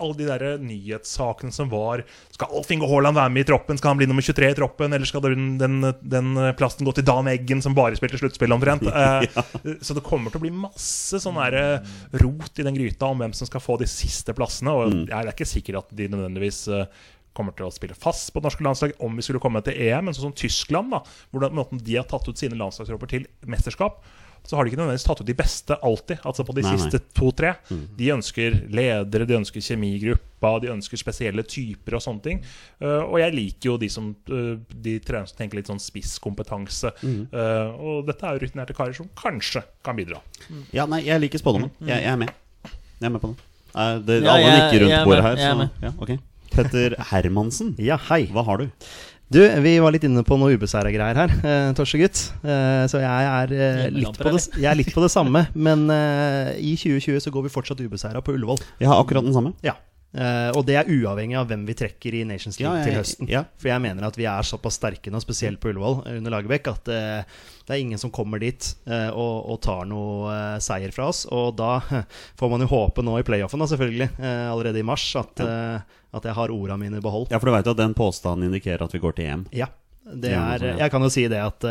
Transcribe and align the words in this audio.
Alle 0.00 0.16
de 0.18 0.26
der 0.28 0.44
nyhetssakene 0.64 1.52
som 1.54 1.68
var 1.70 2.02
Skal 2.34 2.54
Alf 2.56 2.70
Inge 2.74 2.88
Haaland 2.88 3.18
være 3.18 3.32
med 3.34 3.44
i 3.44 3.48
troppen? 3.50 3.78
Skal 3.80 3.92
han 3.92 4.00
bli 4.00 4.08
nummer 4.10 4.24
23 4.24 4.50
i 4.50 4.56
troppen? 4.58 4.96
Eller 4.96 5.08
skal 5.08 5.24
den, 5.26 5.52
den, 5.60 5.76
den 6.00 6.32
plassen 6.58 6.88
gå 6.88 6.94
til 6.96 7.06
Dan 7.06 7.28
Eggen, 7.30 7.60
som 7.64 7.76
bare 7.76 7.98
spilte 8.00 8.20
sluttspill 8.20 8.56
omtrent? 8.56 8.88
Eh, 9.00 9.76
Så 9.84 9.94
det 9.96 10.02
kommer 10.06 10.32
til 10.32 10.40
å 10.40 10.44
bli 10.44 10.50
masse 10.54 11.20
sånn 11.22 11.38
der, 11.40 11.56
eh, 11.60 11.94
rot 12.22 12.58
i 12.60 12.66
den 12.66 12.76
gryta 12.76 13.08
om 13.12 13.20
hvem 13.22 13.32
som 13.36 13.48
skal 13.48 13.62
få 13.62 13.76
de 13.80 13.88
siste 13.90 14.34
plassene. 14.36 14.72
Og 14.74 14.94
jeg 15.08 15.16
er 15.16 15.30
ikke 15.32 15.48
sikker 15.48 15.78
at 15.80 15.90
de 15.96 16.08
nødvendigvis 16.12 16.60
eh, 16.72 16.86
kommer 17.36 17.54
til 17.56 17.68
å 17.68 17.72
spille 17.74 17.94
fast 17.96 18.32
på 18.32 18.40
det 18.40 18.48
norske 18.48 18.64
landslag 18.66 18.94
om 19.06 19.14
vi 19.16 19.24
skulle 19.24 19.42
komme 19.42 19.62
til 19.64 19.76
EM. 19.78 20.08
Men 20.08 20.16
sånn 20.16 20.30
som 20.30 20.36
Tyskland, 20.36 20.90
da 20.94 21.02
hvordan 21.30 21.54
måten 21.56 21.82
de 21.86 21.98
har 22.00 22.08
tatt 22.10 22.26
ut 22.28 22.40
sine 22.40 22.58
landslagstropper 22.58 23.12
til 23.12 23.28
mesterskap, 23.50 24.00
så 24.46 24.56
har 24.56 24.64
de 24.64 24.72
ikke 24.72 24.80
nødvendigvis 24.80 25.06
tatt 25.06 25.20
ut 25.22 25.28
de 25.28 25.36
beste 25.38 25.76
alltid. 25.86 26.22
Altså 26.26 26.44
på 26.46 26.54
de 26.56 26.64
Nei, 26.66 26.72
siste 26.74 27.00
to-tre. 27.16 27.52
De 27.98 28.08
ønsker 28.14 28.56
ledere, 28.72 29.26
de 29.28 29.36
ønsker 29.38 29.62
kjemigruppa, 29.64 30.54
de 30.64 30.72
ønsker 30.72 31.00
spesielle 31.00 31.44
typer 31.46 31.98
og 31.98 32.04
sånne 32.04 32.24
ting. 32.24 32.40
Uh, 32.82 33.04
og 33.04 33.20
jeg 33.22 33.36
liker 33.36 33.70
jo 33.72 33.76
de 33.80 33.90
som 33.92 34.10
uh, 34.32 34.56
De 34.72 34.96
tenker 35.04 35.60
litt 35.60 35.70
sånn 35.70 35.82
spisskompetanse. 35.82 36.92
Eh, 37.00 37.68
og 37.80 38.08
dette 38.08 38.26
er 38.26 38.36
jo 38.36 38.42
rutinerte 38.44 38.74
karer 38.76 38.96
som 38.96 39.08
kanskje 39.18 39.62
kan 39.86 39.98
bidra. 39.98 40.20
Ja, 40.74 40.86
nei, 40.90 41.02
jeg 41.06 41.22
liker 41.22 41.42
spådommen. 41.42 41.70
Jeg, 41.82 42.02
jeg 42.02 42.10
er 42.10 42.18
med. 42.20 42.32
Jeg 42.64 43.06
er 43.08 43.14
med 43.14 43.22
på 43.22 43.32
den. 43.32 43.38
Det 44.06 44.18
Ja, 44.24 44.34
alle 44.34 44.50
nikker 44.56 44.84
rundt 44.84 45.06
bordet 45.06 45.24
her, 45.28 45.38
er 45.38 45.60
så 45.60 45.68
ja, 45.84 45.92
ok. 46.02 46.16
Petter 46.50 46.96
Hermansen, 47.12 47.74
Ja, 47.78 47.98
hei. 48.10 48.24
hva 48.34 48.42
har 48.48 48.64
du? 48.64 48.70
Du, 49.30 49.38
vi 49.62 49.76
var 49.78 49.92
litt 49.94 50.02
inne 50.08 50.24
på 50.26 50.34
noe 50.40 50.56
ubeseira 50.58 50.90
greier 50.90 51.14
her, 51.20 51.34
eh, 51.46 51.68
Torsegutt. 51.78 52.22
Eh, 52.42 52.86
så 52.90 52.98
jeg 52.98 53.28
er, 53.30 53.52
eh, 53.54 53.84
litt 53.94 54.16
på 54.18 54.26
det, 54.34 54.40
jeg 54.58 54.66
er 54.72 54.78
litt 54.80 54.90
på 54.94 55.04
det 55.04 55.10
samme. 55.14 55.44
Men 55.68 55.86
eh, 55.94 56.56
i 56.58 56.72
2020 56.74 57.22
så 57.28 57.30
går 57.34 57.46
vi 57.46 57.52
fortsatt 57.54 57.82
ubeseira 57.84 58.22
på 58.26 58.34
Ullevål. 58.34 58.58
Jeg 58.82 58.90
har 58.90 58.98
akkurat 59.04 59.22
den 59.28 59.36
samme. 59.36 59.54
Ja. 59.62 59.76
Eh, 60.10 60.48
og 60.58 60.64
det 60.66 60.74
er 60.80 60.88
uavhengig 60.90 61.36
av 61.38 61.46
hvem 61.46 61.62
vi 61.68 61.76
trekker 61.78 62.16
i 62.18 62.24
Nations 62.26 62.58
League 62.58 62.72
Ja, 62.74 62.80
jeg- 62.82 62.88
til 62.90 62.98
høsten. 62.98 63.28
ja. 63.30 63.44
For 63.62 63.70
jeg 63.70 63.84
mener 63.86 64.08
at 64.08 64.16
vi 64.18 64.26
er 64.26 64.42
såpass 64.42 64.80
sterke 64.80 65.12
nå, 65.14 65.20
spesielt 65.22 65.60
på 65.62 65.70
Ullevål 65.70 66.00
eh, 66.10 66.16
under 66.18 66.34
Lagerbäck, 66.34 66.66
at 66.72 66.90
eh, 66.90 67.22
det 67.70 67.76
er 67.76 67.84
ingen 67.84 68.00
som 68.02 68.10
kommer 68.10 68.40
dit 68.42 68.66
eh, 68.90 69.12
og, 69.14 69.44
og 69.52 69.60
tar 69.62 69.84
noe 69.86 70.30
eh, 70.34 70.56
seier 70.58 70.90
fra 70.90 71.06
oss. 71.12 71.22
Og 71.30 71.52
da 71.54 71.76
får 72.40 72.50
man 72.50 72.64
jo 72.64 72.66
håpe 72.72 73.04
nå 73.06 73.14
i 73.20 73.26
playoffen, 73.26 73.62
da, 73.62 73.68
selvfølgelig, 73.70 74.08
eh, 74.18 74.46
allerede 74.50 74.82
i 74.82 74.86
mars, 74.86 75.04
at, 75.20 75.38
at 75.38 76.26
jeg 76.26 76.34
har 76.34 76.50
orda 76.50 76.74
mine 76.80 76.98
i 76.98 77.04
behold. 77.04 77.28
Ja, 77.30 77.38
for 77.38 77.46
du 77.46 77.54
veit 77.54 77.70
at 77.70 77.78
den 77.78 77.94
påstanden 77.94 78.48
indikerer 78.48 78.82
at 78.88 78.96
vi 78.96 79.02
går 79.04 79.14
til 79.14 79.30
EM. 79.30 79.46
Ja. 79.54 79.70
Det 80.10 80.32
er, 80.34 80.64
jeg 80.80 80.90
kan 80.90 81.04
jo 81.04 81.12
si 81.12 81.28
det 81.30 81.38
at 81.38 81.62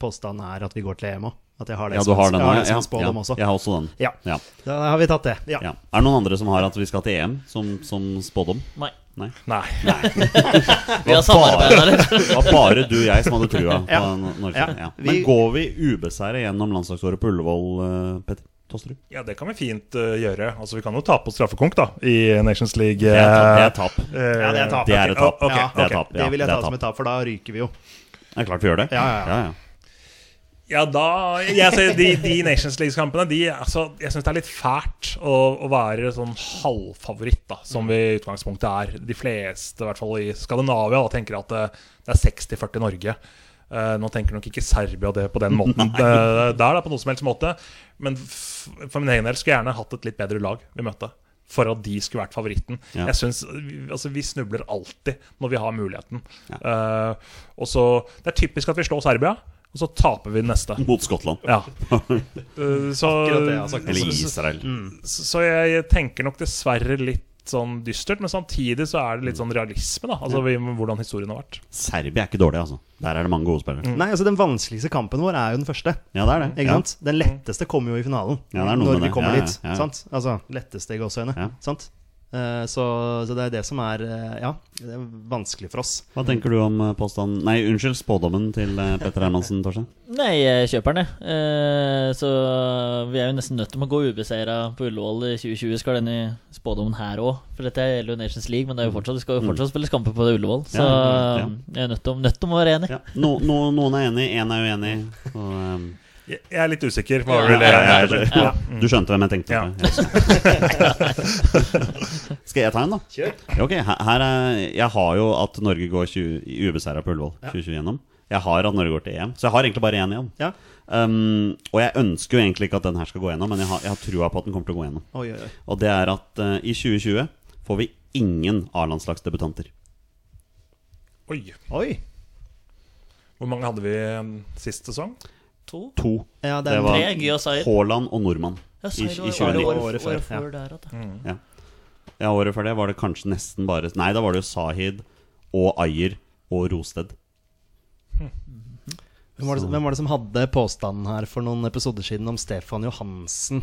påstanden 0.00 0.40
er 0.46 0.64
at 0.64 0.72
vi 0.72 0.86
går 0.86 0.96
til 0.96 1.10
EM 1.10 1.28
òg. 1.28 1.36
At 1.60 1.68
jeg 1.68 1.76
har 1.76 1.90
det 1.92 1.96
Ja, 1.98 2.02
du 2.06 2.14
har 2.16 2.30
den 2.32 2.40
jeg 2.40 2.46
har 2.46 2.54
Ja, 2.56 2.64
ja, 2.64 3.10
også. 3.12 3.36
jeg 3.36 3.46
har 3.46 3.52
også 3.58 3.74
den. 3.76 3.88
Ja. 4.00 4.10
Ja. 4.24 4.38
Da 4.64 4.78
har 4.90 4.98
vi 4.98 5.06
tatt 5.10 5.22
det. 5.28 5.36
Ja. 5.52 5.58
Ja. 5.62 5.72
Er 5.92 6.00
det 6.00 6.04
noen 6.06 6.16
andre 6.22 6.38
som 6.40 6.48
har 6.48 6.64
at 6.64 6.76
vi 6.80 6.86
skal 6.88 7.02
til 7.04 7.18
EM 7.20 7.34
som, 7.46 7.78
som 7.84 8.06
spådom? 8.24 8.62
Nei. 8.80 8.88
Nei. 9.20 9.28
Nei. 9.50 9.66
Vi 11.04 11.12
har 11.12 11.20
samarbeida 11.26 11.82
litt. 11.90 12.04
Det 12.14 12.36
var 12.36 12.46
bare 12.54 12.84
du 12.88 12.94
og 13.00 13.06
jeg 13.08 13.24
som 13.26 13.34
hadde 13.36 13.48
trua 13.52 13.80
på 13.88 13.90
Ja. 13.92 14.00
Norge. 14.16 14.54
Ja. 14.56 14.68
Ja. 14.86 14.88
Men 14.96 15.18
går 15.26 15.50
vi 15.56 15.64
ubeseira 15.90 16.40
gjennom 16.40 16.72
landslagsåret 16.72 17.20
på 17.20 17.28
Ullevål, 17.28 17.66
eh, 17.84 18.20
Petter 18.28 18.46
Tosterud? 18.70 18.96
Ja, 19.12 19.24
det 19.26 19.34
kan 19.36 19.50
vi 19.50 19.56
fint 19.58 19.98
uh, 19.98 20.14
gjøre. 20.22 20.52
Altså, 20.62 20.78
Vi 20.78 20.82
kan 20.86 20.94
jo 20.96 21.02
tape 21.04 21.26
på 21.26 21.34
straffekonk 21.34 21.74
da 21.76 21.88
i 22.06 22.14
Nations 22.46 22.76
League. 22.80 23.02
Det 23.02 23.12
er 23.18 23.26
tap. 23.34 23.50
Det 23.58 23.64
er 23.66 23.74
tap. 23.80 23.98
eh, 24.14 24.44
Ja, 24.46 24.52
det 24.54 24.60
er 24.62 24.70
tap. 24.70 24.86
Det 24.86 24.96
er 25.02 25.10
et 25.16 25.18
tap. 25.18 25.40
Det 25.42 25.50
ok. 25.50 25.58
tap. 25.76 26.14
Ja, 26.14 26.22
Det 26.22 26.30
vil 26.36 26.44
jeg 26.46 26.48
ta 26.54 26.60
som 26.62 26.78
et 26.78 26.84
tap, 26.86 26.96
for 26.96 27.10
da 27.10 27.18
ryker 27.26 27.52
vi 27.58 27.64
jo. 27.66 27.68
Det 28.30 28.44
er 28.44 28.46
klart 28.46 28.62
vi 28.62 28.70
gjør 28.70 28.80
det. 28.84 28.88
Ja, 28.94 29.04
ja, 29.10 29.40
ja. 29.50 29.52
Ja. 30.70 30.84
Da 30.88 31.06
jeg 31.44 31.74
ser 31.74 31.92
de, 31.98 32.08
de 32.22 32.38
Nations 32.46 32.78
League-kampene 32.80 33.26
de, 33.30 33.40
altså, 33.52 33.88
Jeg 34.00 34.14
syns 34.14 34.26
det 34.26 34.32
er 34.32 34.38
litt 34.38 34.50
fælt 34.50 35.12
å, 35.18 35.34
å 35.66 35.70
være 35.72 36.12
sånn 36.14 36.32
halvfavoritt, 36.36 37.42
da 37.50 37.60
som 37.66 37.90
vi 37.90 37.98
i 37.98 38.16
utgangspunktet 38.20 38.68
er. 38.70 38.96
De 39.10 39.16
fleste, 39.16 39.82
i 39.82 39.88
hvert 39.88 40.00
fall 40.00 40.16
i 40.22 40.32
Skandinavia, 40.36 41.00
da, 41.00 41.12
tenker 41.12 41.38
at 41.40 41.52
det, 41.52 41.64
det 42.06 42.14
er 42.14 42.22
60-40 42.24 42.84
Norge. 42.86 43.16
Uh, 43.70 43.94
nå 44.02 44.08
tenker 44.10 44.34
nok 44.34 44.48
ikke 44.50 44.64
Serbia 44.66 45.12
det 45.14 45.28
på 45.30 45.38
den 45.42 45.54
måten 45.54 45.92
uh, 45.94 46.50
der, 46.50 46.54
da, 46.58 46.80
på 46.82 46.90
noen 46.90 47.02
som 47.02 47.12
helst 47.12 47.26
måte. 47.26 47.54
Men 48.02 48.18
for 48.18 48.98
min 48.98 49.12
egen 49.14 49.28
del 49.28 49.38
skulle 49.38 49.54
jeg 49.54 49.60
gjerne 49.60 49.76
hatt 49.78 49.98
et 49.98 50.08
litt 50.08 50.18
bedre 50.18 50.42
lag 50.42 50.64
vi 50.74 50.86
møtte. 50.86 51.10
For 51.50 51.66
at 51.66 51.80
de 51.82 51.96
skulle 52.02 52.22
vært 52.22 52.34
favoritten. 52.34 52.78
Ja. 52.94 53.08
Jeg 53.10 53.18
synes, 53.18 53.40
altså, 53.90 54.10
Vi 54.14 54.22
snubler 54.22 54.62
alltid 54.70 55.22
når 55.42 55.50
vi 55.50 55.62
har 55.62 55.74
muligheten. 55.74 56.22
Ja. 56.50 56.60
Uh, 56.62 57.40
og 57.58 57.70
så, 57.70 57.86
Det 58.20 58.32
er 58.32 58.38
typisk 58.42 58.70
at 58.70 58.78
vi 58.78 58.86
slår 58.86 59.02
Serbia, 59.06 59.34
og 59.70 59.78
så 59.82 59.86
taper 59.94 60.30
vi 60.34 60.40
den 60.42 60.50
neste. 60.50 60.74
Mot 60.86 61.02
Skottland. 61.06 61.38
Ja. 61.46 61.62
Eh, 62.60 62.90
så, 62.92 63.08
Akkurat 63.08 63.46
det 63.46 63.52
jeg 63.54 63.60
har 63.62 63.68
sagt. 63.72 63.88
Eller 63.88 64.08
Israel. 64.12 64.58
så, 65.06 65.24
så 65.24 65.42
jeg, 65.46 65.84
tenker 65.90 66.26
nok 66.26 66.36
dessverre 66.40 66.96
litt 67.00 67.26
sånn 67.50 67.78
dystert, 67.82 68.20
men 68.22 68.28
samtidig 68.30 68.84
så 68.86 69.00
er 69.00 69.18
det 69.18 69.30
litt 69.30 69.38
sånn 69.40 69.50
realisme, 69.54 70.10
da. 70.12 70.18
Altså 70.22 70.42
vi, 70.44 70.52
hvordan 70.60 71.00
historien 71.00 71.32
har 71.32 71.40
vært. 71.40 71.60
Serbia 71.72 72.22
er 72.26 72.28
ikke 72.28 72.38
dårlig, 72.42 72.60
altså. 72.66 72.76
Der 73.00 73.16
er 73.16 73.24
det 73.26 73.32
mange 73.32 73.48
gode 73.48 73.62
spillere. 73.64 73.94
Nei, 73.96 74.10
altså 74.12 74.26
Den 74.28 74.36
vanskeligste 74.38 74.90
kampen 74.92 75.22
vår 75.24 75.38
er 75.40 75.54
jo 75.54 75.62
den 75.62 75.66
første. 75.70 75.94
Ja, 76.14 76.26
det 76.28 76.34
er 76.36 76.44
det. 76.44 76.50
Ikke 76.60 76.66
Ja. 76.68 76.76
sant? 76.82 76.92
Den 77.08 77.18
letteste 77.22 77.66
kommer 77.70 77.94
jo 77.96 78.02
i 78.02 78.04
finalen. 78.06 78.38
Ja, 78.52 78.66
det 78.68 78.74
er 78.74 78.76
noe 78.82 78.90
når 78.90 78.92
med 78.92 79.00
vi 79.00 79.08
det. 79.08 79.14
kommer 79.16 79.32
Ja, 79.34 79.40
ja, 79.40 79.46
dit. 79.48 79.58
ja. 79.64 79.74
Sant? 79.80 80.02
Altså 80.12 80.36
letteste 80.52 80.94
i 80.94 81.00
gåseøyne. 81.00 81.34
Ja. 81.40 81.48
Sant? 81.64 81.88
Eh, 82.30 82.64
så, 82.70 82.82
så 83.26 83.34
det 83.34 83.48
er 83.48 83.52
det 83.56 83.60
som 83.66 83.80
er 83.82 84.04
eh, 84.06 84.34
Ja, 84.38 84.52
det 84.78 84.92
er 84.94 85.00
vanskelig 85.32 85.66
for 85.72 85.82
oss. 85.82 85.96
Hva 86.14 86.22
tenker 86.28 86.52
du 86.52 86.60
om 86.62 86.76
eh, 86.84 86.92
påstanden 86.94 87.40
Nei, 87.42 87.56
unnskyld, 87.66 87.96
spådommen 87.98 88.52
til 88.54 88.76
Petter 89.02 89.22
Hermansen, 89.26 89.64
Torstein? 89.66 89.88
Nei, 90.14 90.36
jeg 90.38 90.68
kjøper 90.76 90.94
den, 90.94 91.08
jeg. 91.08 91.32
Eh, 91.34 92.10
så 92.18 92.30
vi 93.10 93.18
er 93.22 93.32
jo 93.32 93.36
nesten 93.38 93.58
nødt 93.58 93.70
til 93.74 93.82
å 93.82 93.88
gå 93.90 94.00
ubeseira 94.12 94.56
på 94.78 94.86
Ullevål 94.88 95.26
i 95.28 95.34
2020. 95.42 95.80
Skal 95.82 95.98
denne 96.00 96.16
spådommen 96.54 96.94
her 96.98 97.18
òg. 97.22 97.40
For 97.58 97.66
dette 97.66 97.84
gjelder 97.96 98.14
jo 98.14 98.18
Nations 98.22 98.48
League, 98.50 98.66
men 98.70 98.78
det 98.78 98.84
er 98.86 98.90
jo 98.92 98.94
fortsatt, 98.98 99.18
vi 99.18 99.24
skal 99.26 99.40
jo 99.40 99.46
fortsatt 99.50 99.72
spille 99.72 99.90
kamper 99.90 100.14
på 100.14 100.28
Ullevål. 100.36 100.64
Så 100.70 100.82
Ja, 100.82 100.86
ja, 100.86 101.34
ja. 101.42 101.48
jeg 101.78 101.82
er 101.88 101.90
nødt 101.94 102.04
til, 102.06 102.22
nødt 102.26 102.38
til 102.42 102.50
å 102.54 102.60
være 102.60 102.76
enig. 102.78 102.92
Ja. 102.94 103.00
No, 103.18 103.32
no, 103.42 103.58
noen 103.74 103.98
er 103.98 104.06
enig, 104.12 104.28
én 104.38 104.54
er 104.54 104.68
uenig. 104.70 104.94
Og, 105.34 105.50
eh, 105.58 105.90
Jeg, 106.30 106.40
er 106.62 106.68
litt 106.70 106.84
usikker. 106.86 107.24
Hva 107.26 107.40
Ja, 107.50 107.56
det 107.58 108.20
ja, 108.30 108.42
ja. 108.44 108.50
Du 108.80 108.86
skjønte 108.90 109.14
hvem 109.14 109.24
jeg 109.26 109.32
tenkte 109.32 109.50
på? 109.50 109.56
Ja. 109.56 109.64
Skal 112.46 112.62
jeg 112.62 112.74
ta 112.74 112.84
en, 112.84 112.94
da? 112.94 113.00
Kjør. 113.10 113.32
Ok, 113.64 113.74
her, 113.88 114.24
er, 114.26 114.60
Jeg 114.68 114.88
har 114.94 115.12
jo 115.18 115.26
at 115.40 115.58
Norge 115.64 115.88
går 115.90 116.06
20 116.12 116.42
i 116.46 116.68
ubeseira 116.70 117.02
på 117.02 117.14
Ullevål 117.14 117.34
2020 117.48 117.78
gjennom. 117.80 117.98
Jeg 118.30 118.44
har 118.44 118.68
at 118.68 118.76
Norge 118.76 118.94
går 118.94 119.02
til 119.08 119.16
EM, 119.18 119.32
så 119.34 119.48
jeg 119.48 119.54
har 119.56 119.66
egentlig 119.66 119.82
bare 119.82 120.02
én 120.04 120.12
igjen. 120.14 120.28
Ja. 120.38 120.52
Um, 120.90 121.56
og 121.72 121.80
jeg 121.82 121.92
ønsker 121.98 122.38
jo 122.38 122.42
egentlig 122.44 122.68
ikke 122.68 122.78
at 122.78 122.86
den 122.86 122.98
her 122.98 123.08
skal 123.10 123.22
gå 123.22 123.32
gjennom, 123.32 123.50
men 123.50 123.62
jeg 123.62 123.70
har, 123.70 123.82
jeg 123.82 123.90
har 123.90 124.00
trua 124.04 124.28
på 124.30 124.38
at 124.38 124.46
den 124.46 124.54
kommer 124.54 124.68
til 124.68 124.76
å 124.76 124.78
gå 124.78 124.86
gjennom. 124.86 125.04
Oi, 125.18 125.26
oi, 125.34 125.40
oi. 125.46 125.50
Og 125.66 125.80
det 125.82 125.90
er 125.90 126.12
at 126.14 126.42
uh, 126.42 126.56
i 126.62 126.74
2020 126.74 127.26
får 127.66 127.80
vi 127.82 127.90
ingen 128.18 128.64
A-landslagsdebutanter. 128.74 129.70
Oi. 131.30 131.42
Oi. 131.74 131.88
Hvor 133.38 133.50
mange 133.50 133.66
hadde 133.66 133.82
vi 133.82 133.94
um, 134.20 134.32
sist 134.58 134.86
sesong? 134.86 135.14
To? 135.70 135.80
To. 136.00 136.12
Ja, 136.42 136.60
det 136.66 136.72
Det 136.74 136.82
var. 136.82 136.98
Haaland 137.66 138.08
og 138.10 138.22
nordmann 138.24 138.56
Ja, 138.82 138.88
i, 138.88 139.04
i 139.04 139.14
2019. 139.14 139.64
året, 139.64 139.82
Året 139.84 140.02
før, 140.02 140.10
året 140.16 140.22
før 140.26 140.46
ja. 140.46 140.50
der, 140.50 141.22
Ja. 141.30 141.34
ja, 142.20 142.30
året 142.32 142.54
før 142.56 142.64
det 142.66 142.76
var 142.76 142.86
det 142.90 142.96
kanskje 142.98 143.30
nesten 143.30 143.66
bare 143.68 143.90
Nei, 143.94 144.12
da 144.16 144.20
var 144.24 144.32
det 144.34 144.40
jo 144.42 144.48
Sahid 144.48 145.02
og 145.54 145.74
Ayer 145.78 146.16
og 146.50 146.70
Rosted. 146.72 147.12
hvem, 148.18 149.46
var 149.48 149.56
det, 149.56 149.68
hvem 149.70 149.84
var 149.84 149.90
det 149.94 150.00
som 150.00 150.10
hadde 150.10 150.46
påstanden 150.52 151.06
her 151.08 151.26
for 151.30 151.44
noen 151.46 151.64
episoder 151.68 152.02
siden 152.04 152.28
om 152.28 152.36
Stefan 152.40 152.84
Johansen? 152.84 153.62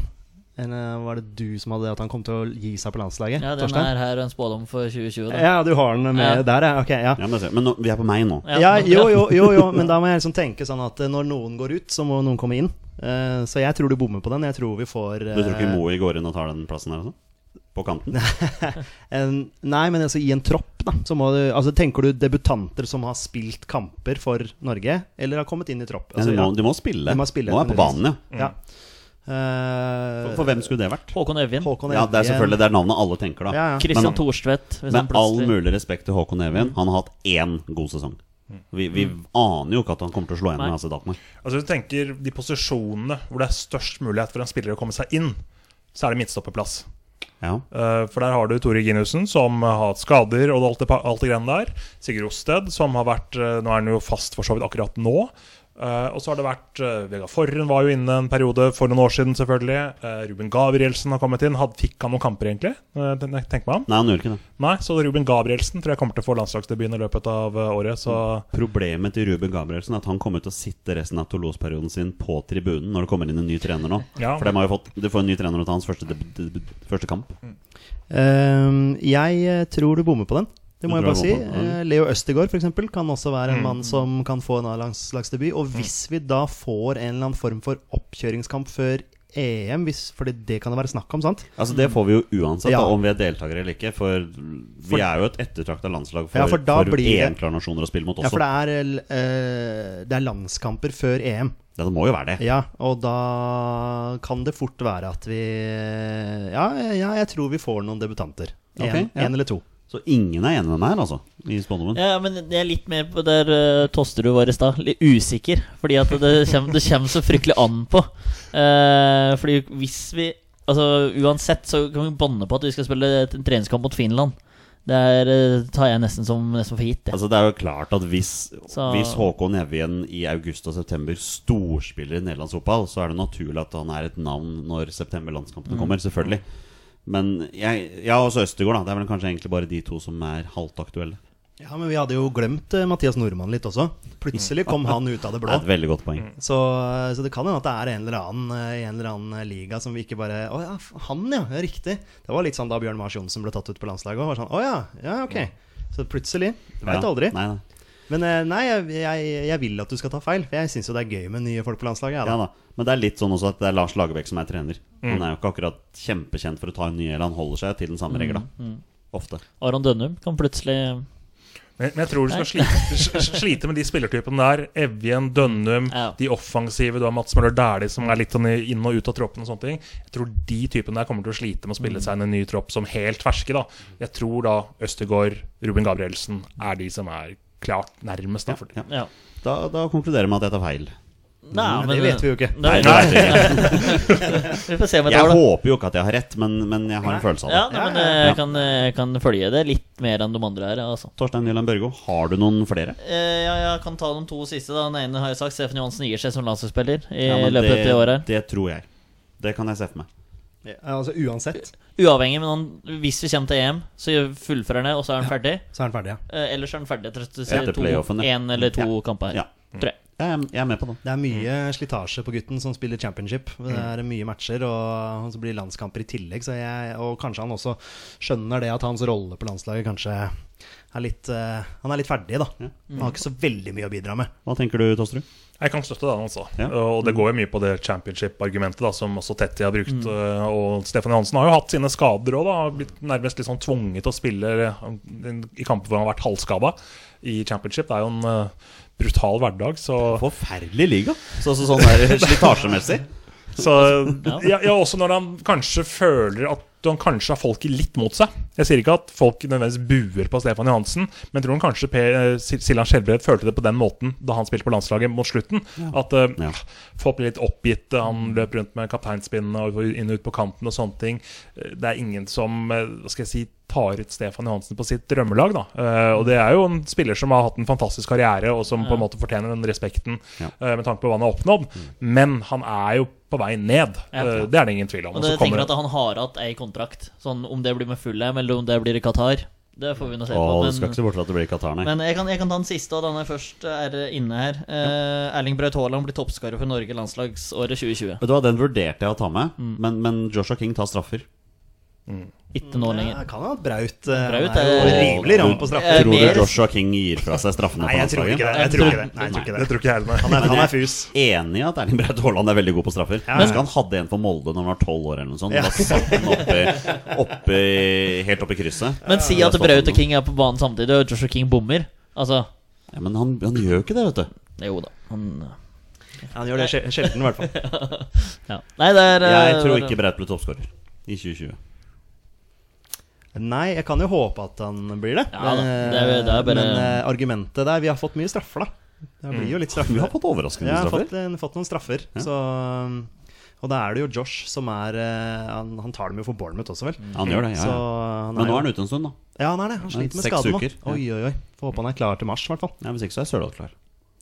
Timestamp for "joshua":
300.31-300.55, 306.39-306.67, 321.11-321.27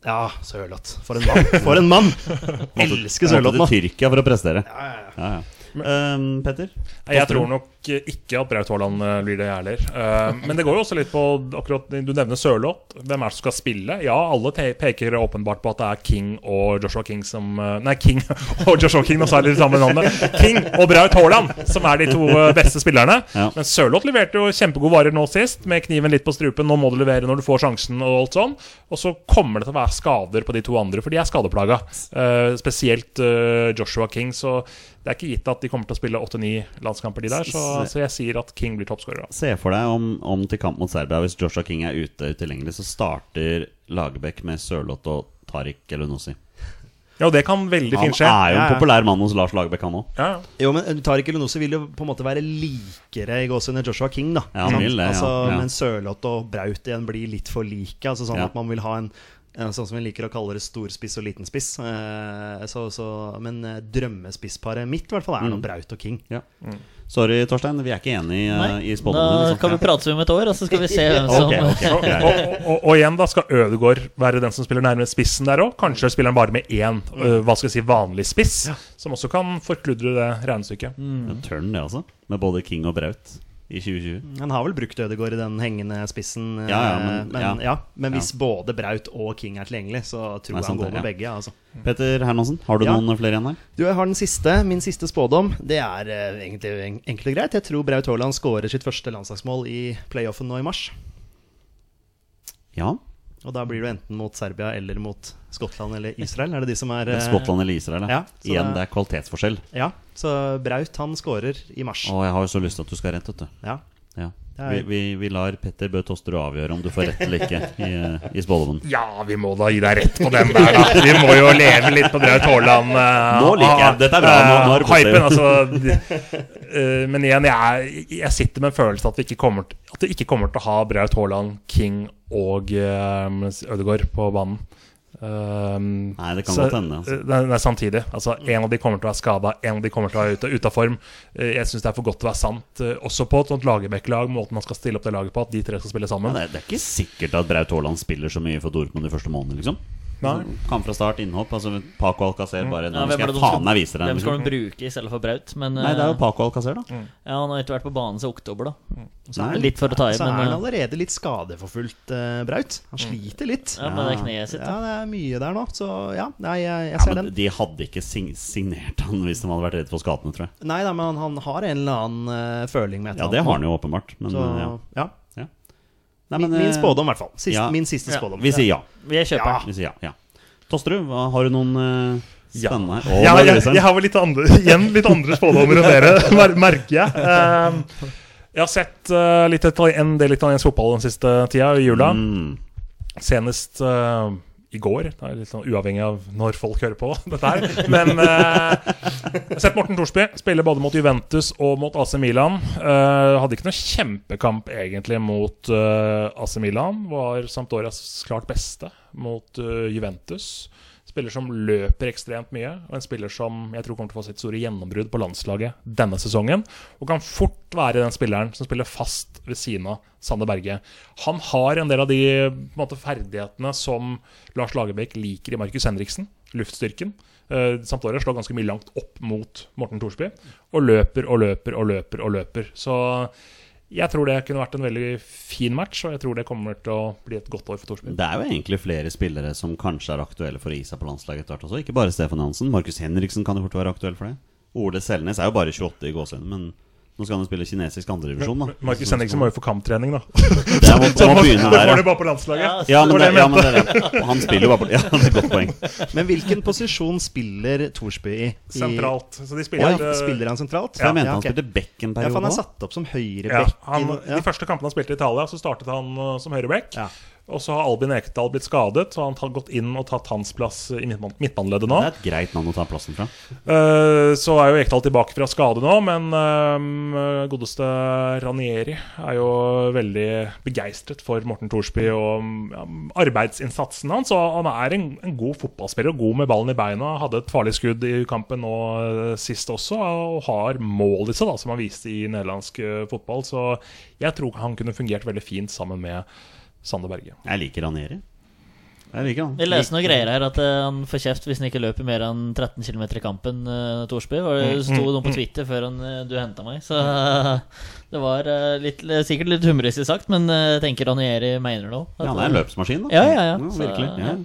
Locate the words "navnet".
19.81-20.09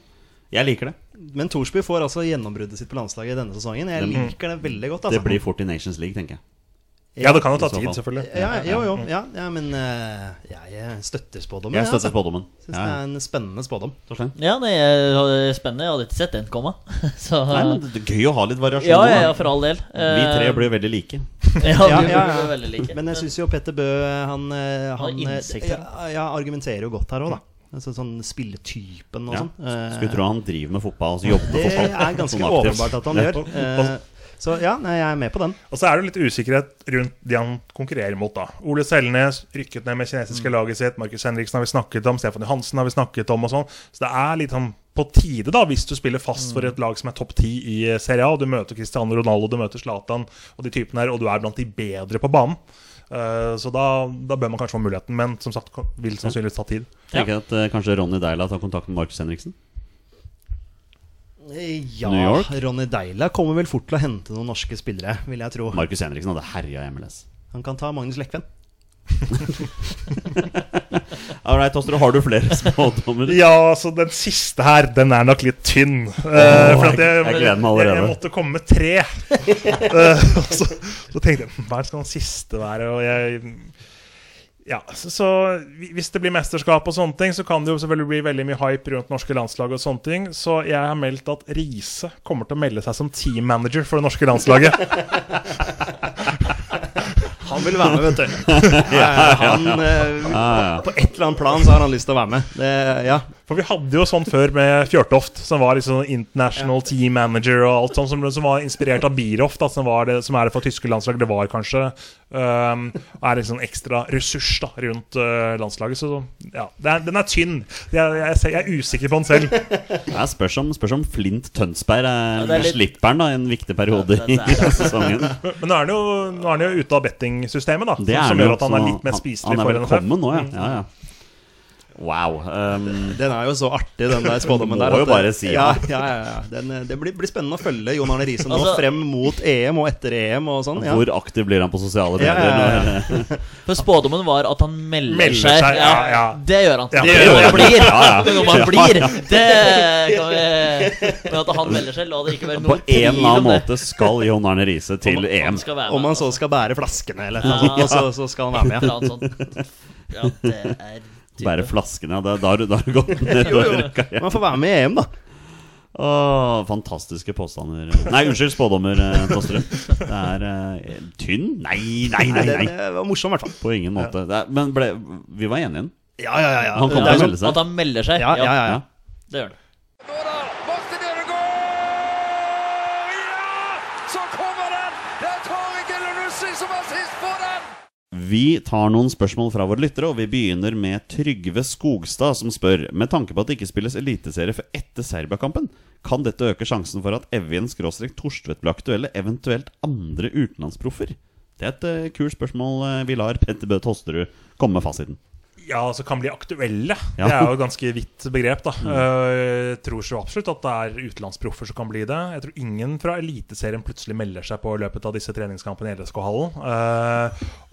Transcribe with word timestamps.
Jeg 0.60 0.66
liker 0.66 0.90
det. 0.92 0.94
Men 1.36 1.50
Thorsby 1.52 1.82
får 1.84 2.06
altså 2.06 2.22
gjennombruddet 2.26 2.78
sitt 2.80 2.88
på 2.90 2.96
landslaget 2.98 3.36
denne 3.38 3.54
sesongen. 3.54 3.90
Jeg 3.92 4.06
liker 4.08 4.54
det 4.54 4.62
veldig 4.64 4.88
godt. 4.94 5.02
Det 5.04 5.10
Altså. 5.12 5.26
blir 5.26 5.42
fort 5.44 5.60
i 5.62 5.66
Nations 5.68 5.98
League, 6.02 6.14
tenker 6.16 6.38
jeg. 6.38 6.42
Ja, 7.20 7.32
det 7.36 7.42
kan 7.44 7.54
jo 7.54 7.58
ta 7.60 7.68
tid, 7.72 7.88
selvfølgelig. 7.96 8.24
ja, 8.40 8.50
jo, 8.66 8.78
jo, 8.86 8.94
ja, 9.10 9.20
ja 9.36 9.48
men 9.52 9.68
eh, 9.76 10.28
jeg 10.72 10.96
støtter 11.06 11.42
spådommen. 11.44 11.76
Jeg 11.76 11.84
jeg, 11.84 11.90
støtter 11.90 12.08
altså. 12.08 12.12
spådommen. 12.14 12.46
Syns 12.64 12.76
Ja, 12.76 12.84
det 12.86 12.94
er 12.94 13.04
en 13.08 13.24
spennende 13.24 13.64
spådom. 13.66 13.92
Ja, 14.40 14.54
det 14.62 14.72
er 14.76 15.52
spennende. 15.58 15.84
Jeg 15.84 15.94
hadde 15.94 16.06
ikke 16.08 16.18
sett 16.20 16.36
den 16.38 16.48
komme. 16.52 16.74
Så 17.26 17.42
Nei, 17.50 17.62
men 17.68 17.84
det 17.84 18.02
er 18.02 18.14
gøy 18.14 18.30
å 18.30 18.34
ha 18.38 18.46
litt 18.50 18.62
variasjon. 18.62 18.90
ja, 18.90 19.02
ja, 19.10 19.20
ja, 19.28 19.34
for 19.36 19.50
all 19.52 19.60
del. 19.68 19.82
Vi 19.92 20.24
tre 20.32 20.48
blir 20.56 20.72
veldig 20.78 20.90
like. 20.92 21.20
ja, 21.64 21.76
Ja, 21.76 22.00
vi 22.00 22.14
ja, 22.14 22.24
blir 22.30 22.50
veldig 22.54 22.72
like. 22.76 22.96
Men 22.98 23.12
jeg 23.12 23.22
syns 23.24 23.38
jo 23.40 23.48
Petter 23.50 23.76
Bø 23.76 23.86
han, 24.30 24.50
han, 24.50 24.98
han 25.04 25.22
eh, 25.26 25.70
ja, 25.70 25.80
ja, 26.14 26.26
argumenterer 26.34 26.86
jo 26.88 26.92
godt 26.94 27.16
her 27.16 27.26
òg, 27.26 27.36
da. 27.36 27.40
Altså, 27.70 27.92
sånn 27.94 28.16
spilletypen 28.26 29.28
og 29.30 29.34
Ja. 29.36 29.42
sånn. 29.44 29.50
Eh, 29.62 29.92
Skulle 29.94 30.10
tro 30.10 30.24
han 30.26 30.40
driver 30.42 30.72
med 30.74 30.82
fotball, 30.82 31.18
altså 31.18 31.28
jobber 31.30 31.52
med 31.54 31.68
Det 31.70 31.84
er 31.86 32.16
ganske 32.18 32.40
Sånn 32.40 32.56
åpenbart 32.58 32.96
at 32.98 33.04
han 33.10 33.20
gjør. 33.22 34.00
Så 34.40 34.56
ja, 34.62 34.74
jeg 34.80 35.04
er 35.04 35.18
med 35.20 35.32
på 35.34 35.42
den. 35.42 35.54
Og 35.68 35.78
så 35.78 35.90
er 35.90 36.00
det 36.00 36.08
litt 36.08 36.20
usikkerhet 36.30 36.86
rundt 36.94 37.16
de 37.20 37.36
han 37.36 37.58
konkurrerer 37.76 38.16
mot. 38.18 38.32
da 38.34 38.48
Ole 38.64 38.84
Selnes 38.88 39.42
rykket 39.52 39.84
ned 39.84 40.00
med 40.00 40.08
kinesiske 40.08 40.52
laget 40.52 40.80
sitt. 40.80 41.00
Markus 41.00 41.26
Henriksen 41.28 41.58
har 41.58 41.66
vi 41.66 41.72
snakket 41.74 42.08
om. 42.08 42.20
Stefan 42.20 42.46
Johansen 42.46 42.80
har 42.80 42.88
vi 42.88 42.94
snakket 42.96 43.34
om. 43.34 43.44
og 43.44 43.52
sånn 43.52 43.66
Så 43.92 44.06
det 44.06 44.12
er 44.22 44.40
litt 44.40 44.56
sånn 44.56 44.72
på 44.96 45.04
tide, 45.14 45.52
da 45.54 45.62
hvis 45.70 45.84
du 45.86 45.94
spiller 45.94 46.18
fast 46.18 46.50
for 46.52 46.66
et 46.66 46.80
lag 46.82 46.96
som 46.98 47.08
er 47.08 47.14
topp 47.16 47.30
ti 47.38 47.50
i 47.62 47.76
eh, 47.92 48.00
Serie 48.02 48.26
A. 48.26 48.32
og 48.34 48.40
Du 48.42 48.48
møter 48.50 48.74
Cristiano 48.74 49.14
Ronaldo, 49.14 49.46
du 49.46 49.60
møter 49.60 49.78
Zlatan 49.78 50.26
og 50.26 50.66
de 50.66 50.72
typene 50.74 51.04
her, 51.04 51.12
og 51.12 51.20
du 51.22 51.28
er 51.30 51.42
blant 51.42 51.56
de 51.56 51.64
bedre 51.64 52.18
på 52.18 52.32
banen. 52.32 52.58
Eh, 53.10 53.54
så 53.58 53.72
da, 53.74 53.84
da 54.06 54.36
bør 54.38 54.52
man 54.52 54.60
kanskje 54.60 54.76
få 54.76 54.82
muligheten, 54.82 55.16
men 55.18 55.36
som 55.42 55.54
sagt 55.54 55.78
vil 55.98 56.18
sannsynligvis 56.18 56.58
ta 56.58 56.66
tid. 56.66 56.86
Tenker 57.10 57.36
jeg 57.36 57.42
at 57.44 57.54
uh, 57.54 57.66
kanskje 57.72 57.96
Ronny 57.98 58.20
Deila 58.22 58.46
tar 58.50 58.62
kontakt 58.62 58.90
med 58.90 58.98
Markus 58.98 59.18
Henriksen. 59.22 59.54
Ja, 61.50 62.10
New 62.10 62.22
York? 62.22 62.50
Ronny 62.62 62.86
Deila 62.86 63.28
kommer 63.34 63.56
vel 63.58 63.66
fort 63.70 63.88
til 63.90 63.98
å 63.98 64.02
hente 64.02 64.34
noen 64.36 64.46
norske 64.52 64.76
spillere, 64.78 65.18
vil 65.26 65.42
jeg 65.42 65.56
tro. 65.56 65.70
Markus 65.74 66.02
Henriksen 66.04 66.30
hadde 66.34 66.46
herja 66.52 66.86
MLS. 66.94 67.24
Han 67.54 67.64
kan 67.66 67.78
ta 67.80 67.90
Magnus 67.94 68.18
Lekven. 68.20 68.44
Ålreit, 71.50 71.76
Astrid. 71.76 71.98
har 71.98 72.12
du 72.14 72.20
flere 72.22 72.56
spådommer? 72.60 73.32
Ja, 73.34 73.74
så 73.78 73.90
den 73.94 74.10
siste 74.14 74.62
her, 74.62 74.86
den 74.94 75.12
er 75.16 75.24
nok 75.26 75.42
litt 75.46 75.58
tynn. 75.66 76.04
Uh, 76.06 76.22
for 76.78 76.86
at 76.92 77.00
jeg, 77.02 77.24
jeg 77.24 77.34
gleder 77.40 77.62
meg 77.64 77.80
jeg, 77.80 77.88
jeg 77.96 78.10
måtte 78.12 78.30
komme 78.34 78.50
med 78.58 78.64
tre. 78.70 78.94
uh, 79.00 80.26
og 80.38 80.52
så, 80.54 80.68
så 81.10 81.18
tenkte 81.18 81.48
jeg 81.48 81.50
hva 81.66 81.82
skal 81.82 81.98
den 82.04 82.10
siste 82.12 82.60
være? 82.62 82.84
Og 82.94 83.00
jeg 83.02 83.42
ja, 84.70 84.78
så, 84.94 85.10
så 85.10 85.26
Hvis 85.90 86.12
det 86.14 86.20
blir 86.22 86.32
mesterskap, 86.34 86.86
og 86.86 86.94
sånne 86.94 87.16
ting 87.18 87.34
Så 87.34 87.42
kan 87.46 87.64
det 87.66 87.72
jo 87.72 87.80
selvfølgelig 87.82 88.10
bli 88.12 88.20
veldig 88.28 88.46
mye 88.50 88.58
hype 88.60 88.94
rundt 88.94 89.10
norske 89.10 89.34
landslag. 89.34 89.74
og 89.74 89.82
sånne 89.82 90.04
ting 90.06 90.28
Så 90.36 90.60
jeg 90.68 90.78
har 90.78 90.98
meldt 90.98 91.26
at 91.32 91.42
Riise 91.58 92.12
kommer 92.26 92.46
til 92.46 92.58
å 92.58 92.62
melde 92.62 92.84
seg 92.86 92.94
som 93.00 93.10
teammanager 93.10 93.82
for 93.88 93.98
det 93.98 94.06
norske 94.06 94.30
landslaget. 94.30 94.72
Han 97.50 97.64
vil 97.66 97.76
være 97.80 97.96
med, 97.96 98.04
vet 98.06 98.20
du. 98.20 98.26
Ja, 99.00 99.08
han, 99.40 99.66
eh, 99.66 100.76
på 100.86 100.92
et 100.94 101.16
eller 101.16 101.26
annet 101.26 101.40
plan 101.40 101.64
så 101.64 101.74
har 101.74 101.82
han 101.82 101.90
lyst 101.90 102.06
til 102.06 102.14
å 102.14 102.20
være 102.20 102.30
med. 102.36 102.52
Det, 102.56 102.70
ja. 103.08 103.18
For 103.50 103.58
vi 103.58 103.64
hadde 103.66 103.96
jo 103.98 104.04
sånn 104.06 104.22
før 104.30 104.52
med 104.54 104.86
Fjørtoft, 104.92 105.40
som 105.42 105.58
var 105.58 105.74
liksom 105.74 106.04
international 106.06 106.84
team 106.86 107.16
manager 107.18 107.64
og 107.66 107.72
alt 107.80 107.96
sånt, 107.98 108.12
som, 108.12 108.22
som 108.30 108.44
var 108.46 108.62
inspirert 108.62 109.02
av 109.02 109.16
Bierhoff, 109.16 109.56
da, 109.58 109.66
som, 109.66 109.88
var 109.88 110.06
det, 110.06 110.20
som 110.22 110.36
er 110.38 110.46
det 110.46 110.54
for 110.54 110.62
tyske 110.62 110.86
landslag. 110.86 111.18
Det 111.18 111.26
var 111.26 111.50
kanskje 111.50 111.88
um, 112.30 112.84
Er 112.94 113.40
liksom 113.40 113.58
ekstra 113.66 114.04
ressurs 114.14 114.52
da, 114.62 114.70
rundt 114.84 115.18
uh, 115.18 115.56
landslaget. 115.58 115.98
Så 115.98 116.20
ja, 116.54 116.68
er, 116.78 117.02
den 117.08 117.18
er 117.18 117.26
tynn. 117.26 117.56
Jeg, 117.90 118.20
jeg, 118.20 118.38
jeg 118.54 118.60
er 118.60 118.70
usikker 118.70 119.10
på 119.10 119.18
den 119.18 119.26
selv. 119.32 119.58
Det 120.10 120.28
spørs, 120.30 120.60
om, 120.62 120.70
spørs 120.76 120.94
om 121.00 121.02
Flint 121.10 121.50
Tønsberg 121.56 122.06
er, 122.06 122.46
Ja, 122.46 122.46
er 122.54 122.62
litt- 122.62 122.76
slipperen 122.76 123.18
da, 123.18 123.32
i 123.34 123.38
en 123.40 123.50
viktig 123.50 123.74
periode 123.74 124.20
Ja, 124.30 124.46
i 124.46 124.58
sesongen. 124.78 125.26
Men 125.42 125.66
nå 125.66 125.74
er 125.74 125.82
han 125.82 125.90
jo, 125.96 126.00
han 126.46 126.66
ute 126.70 127.00
av 127.02 127.02
bettingsystemet, 127.08 127.90
da. 127.90 127.98
Er 128.14 128.30
som 128.30 128.46
gjør 128.46 128.54
at 128.54 128.66
han 128.68 128.78
er 128.78 128.88
litt 128.92 129.02
mer 129.02 129.16
han- 129.16 129.22
spiselig 129.24 129.58
Han 129.58 129.66
for 129.66 129.74
er 129.74 129.82
velkommen 129.88 130.22
nå, 130.22 130.34
ja. 130.38 130.46
ja, 130.54 130.72
ja. 130.78 130.99
Wow. 132.00 132.38
Um, 132.48 132.84
Den 133.18 133.28
er 133.28 133.44
jo 133.44 133.52
så 133.58 133.68
artig, 133.76 134.06
den 134.08 134.24
der 134.24 134.38
spådommen 134.40 134.78
der. 134.80 134.88
må 134.94 135.02
jo 135.02 135.06
bare 135.08 135.34
si 135.36 135.50
ja. 135.52 135.74
ja. 135.84 135.98
Ja, 136.00 136.14
ja. 136.24 136.36
Den, 136.48 136.70
eh, 136.72 136.84
det 136.88 136.96
blir, 136.96 137.12
blir 137.12 137.28
spennende 137.28 137.58
å 137.58 137.60
følge 137.60 137.92
Jon 137.98 138.08
Arne 138.14 138.24
Riise 138.24 138.48
nå 138.48 138.56
Altså- 138.56 138.72
frem 138.78 138.96
mot 139.04 139.36
EM 139.44 139.76
og 139.82 139.88
etter 139.90 140.16
EM 140.16 140.48
og 140.48 140.62
sånn. 140.64 140.80
Ja. 140.86 140.94
Hvor 140.96 141.12
aktiv 141.18 141.44
blir 141.44 141.60
han 141.60 141.68
på 141.68 141.76
sosiale 141.82 142.16
Ja, 142.24 142.32
medier? 142.38 142.56
ja, 142.56 143.18
ja. 143.20 143.36
For 143.68 143.76
spådommen 143.76 144.24
var 144.24 144.48
at 144.48 144.64
han 144.64 144.72
melder, 144.88 145.18
Melder 145.20 145.42
seg. 145.42 145.60
seg, 145.60 145.76
ja, 145.82 145.92
ja. 146.14 146.22
Det 146.48 146.62
gjør 146.64 146.84
han. 146.86 146.88
Ja, 146.96 147.04
det 147.04 147.18
det 147.18 147.28
gjør 147.28 147.44
han 147.44 147.54
blir. 147.58 147.76
Ja, 147.76 148.00
ja. 148.00 148.34
man 148.40 148.50
han 148.54 148.66
blir, 148.72 149.02
det 149.28 149.44
kan 150.16 150.32
vi 150.32 151.12
Men 151.28 151.38
at 151.44 151.54
han 151.60 151.72
melder 151.76 151.92
seg, 152.00 152.08
la 152.08 152.22
det 152.24 152.36
ikke 152.38 152.48
være 152.54 152.64
På 152.64 152.78
en 152.80 153.06
eller 153.12 153.30
annen 153.34 153.48
måte 153.50 153.76
skal 153.80 154.24
Jon 154.24 154.48
Arne 154.48 154.64
Riise 154.72 154.96
til 155.04 155.20
Om 155.20 155.28
EM. 155.28 155.46
Han 155.52 155.60
skal 155.60 155.84
Om 156.00 156.08
han 156.10 156.16
så 156.24 156.32
skal 156.32 156.48
bære 156.56 156.80
flaskene 156.80 157.28
eller 157.28 157.44
noe 157.44 157.74
Ja. 157.76 157.86
sånt, 157.86 157.92
så, 157.92 158.24
så 158.24 158.32
skal 158.32 158.48
han 158.48 158.56
være 158.56 158.80
med. 158.80 159.66
Ja, 160.10 160.26
det 160.42 160.56
er. 160.64 161.00
Bære 161.46 161.64
flaskene, 161.68 162.18
ja. 162.18 162.22
Da 162.24 162.36
da 162.40 162.52
har 162.52 162.60
du 162.62 162.66
da 162.70 162.78
har 162.80 162.86
du 162.86 162.94
gått 162.96 163.10
Jo, 163.16 163.26
nedover 163.26 163.74
jo. 163.84 163.90
karrieren. 163.96 164.24
Man 164.26 164.34
får 164.34 164.42
være 164.46 164.60
med 164.66 164.72
i 164.76 164.80
EM, 164.86 164.96
da. 165.00 165.06
Åh, 166.00 166.60
fantastiske 166.68 167.32
påstander. 167.36 167.90
Nei, 168.14 168.20
unnskyld, 168.30 168.52
spådommer, 168.54 169.00
eh, 169.02 169.24
Tosterud. 169.32 169.66
Det 169.98 170.06
er 170.16 170.44
eh, 170.46 171.00
tynn? 171.20 171.48
Nei, 171.64 171.80
nei, 172.12 172.26
nei. 172.30 172.44
Nei. 172.46 172.66
Det 172.70 172.90
var 172.94 173.08
morsom, 173.08 173.32
i 173.32 173.36
hvert 173.36 173.44
fall. 173.48 173.56
På 173.60 173.72
ingen 173.74 173.92
måte. 173.96 174.22
Det 174.30 174.36
er, 174.44 174.52
men 174.54 174.70
ble, 174.76 174.92
vi 175.40 175.50
var 175.50 175.58
enige 175.64 175.82
igjen. 175.82 175.90
Ja, 176.22 176.36
ja, 176.40 176.50
ja. 176.54 176.62
ja. 176.68 176.76
Han 176.78 176.92
kommer 176.92 177.10
er 177.10 177.18
til 177.18 177.24
å 177.24 177.26
melde 177.26 177.40
seg. 177.42 177.48
At 177.50 177.60
han 177.64 177.74
melder 177.80 178.06
seg. 178.06 178.22
Ja, 178.22 178.36
ja, 178.38 178.44
ja, 178.54 178.64
ja. 178.76 178.80
Det 179.34 179.42
gjør 179.42 179.50
han. 179.50 179.58
Nå 180.10 180.16
da, 180.24 180.36
Montenegro 180.68 181.24
går! 181.28 183.10
Ja! 183.18 183.42
Så 184.14 184.22
kommer 184.36 184.74
den! 184.76 184.92
Det 185.20 185.30
er 185.34 185.40
Tariq 185.50 185.92
Elunussi 185.98 186.50
som 186.62 186.74
er 186.78 186.84
sist 186.94 187.14
på 187.24 187.32
den! 187.42 187.60
Vi 188.10 188.58
tar 188.66 188.88
noen 188.90 189.06
spørsmål 189.06 189.52
fra 189.54 189.62
våre 189.70 189.84
lyttere, 189.84 190.08
og 190.10 190.16
vi 190.18 190.24
begynner 190.26 190.74
med 190.74 191.04
Trygve 191.12 191.62
Skogstad, 191.62 192.34
som 192.40 192.50
spør 192.50 192.88
Med 192.90 193.06
tanke 193.12 193.30
på 193.30 193.44
at 193.44 193.46
det 193.46 193.54
ikke 193.54 193.68
spilles 193.70 193.94
eliteserie 193.94 194.56
før 194.56 194.66
etter 194.74 195.06
Serbia-kampen, 195.06 195.68
kan 196.02 196.26
dette 196.26 196.48
øke 196.50 196.66
sjansen 196.66 197.04
for 197.04 197.14
at 197.14 197.28
Evjen 197.30 197.70
skråstrek 197.70 198.16
Torstvedt 198.18 198.64
blir 198.64 198.74
aktuelle, 198.74 199.12
eventuelt 199.14 199.70
andre 199.86 200.32
utenlandsproffer? 200.34 201.14
Det 201.60 201.68
er 201.68 201.76
et 201.76 201.86
uh, 201.86 202.10
kult 202.16 202.34
spørsmål. 202.34 202.82
eh, 202.88 203.06
Vi 203.06 203.14
lar 203.20 203.38
Petter 203.38 203.70
Bø 203.70 203.78
Tosterud 203.78 204.26
komme 204.58 204.80
med 204.80 204.88
fasiten. 204.88 205.20
Ja, 205.68 205.82
altså 205.90 206.02
kan 206.06 206.18
bli 206.22 206.30
aktuelle. 206.32 206.96
Ja. 207.18 207.26
Det 207.28 207.34
er 207.36 207.44
jo 207.46 207.56
et 207.56 207.60
ganske 207.62 207.92
vidt 207.94 208.26
begrep. 208.34 208.62
da 208.66 208.72
Mm. 208.80 208.90
Jeg 208.90 209.82
tror 209.86 210.02
så 210.02 210.18
absolutt 210.22 210.48
at 210.48 210.62
det 210.64 210.72
er 210.72 211.08
utenlandsproffer 211.10 211.66
som 211.68 211.76
kan 211.76 211.88
bli 211.90 212.04
det. 212.08 212.18
Jeg 212.34 212.42
tror 212.46 212.52
ingen 212.56 212.98
fra 213.02 213.18
Eliteserien 213.20 213.82
plutselig 213.86 214.16
melder 214.16 214.42
seg 214.46 214.60
på 214.62 214.74
i 214.74 214.80
løpet 214.82 215.06
av 215.06 215.14
disse 215.14 215.32
treningskampene 215.36 215.92
i 215.92 215.98
LSK-hallen. 216.00 216.54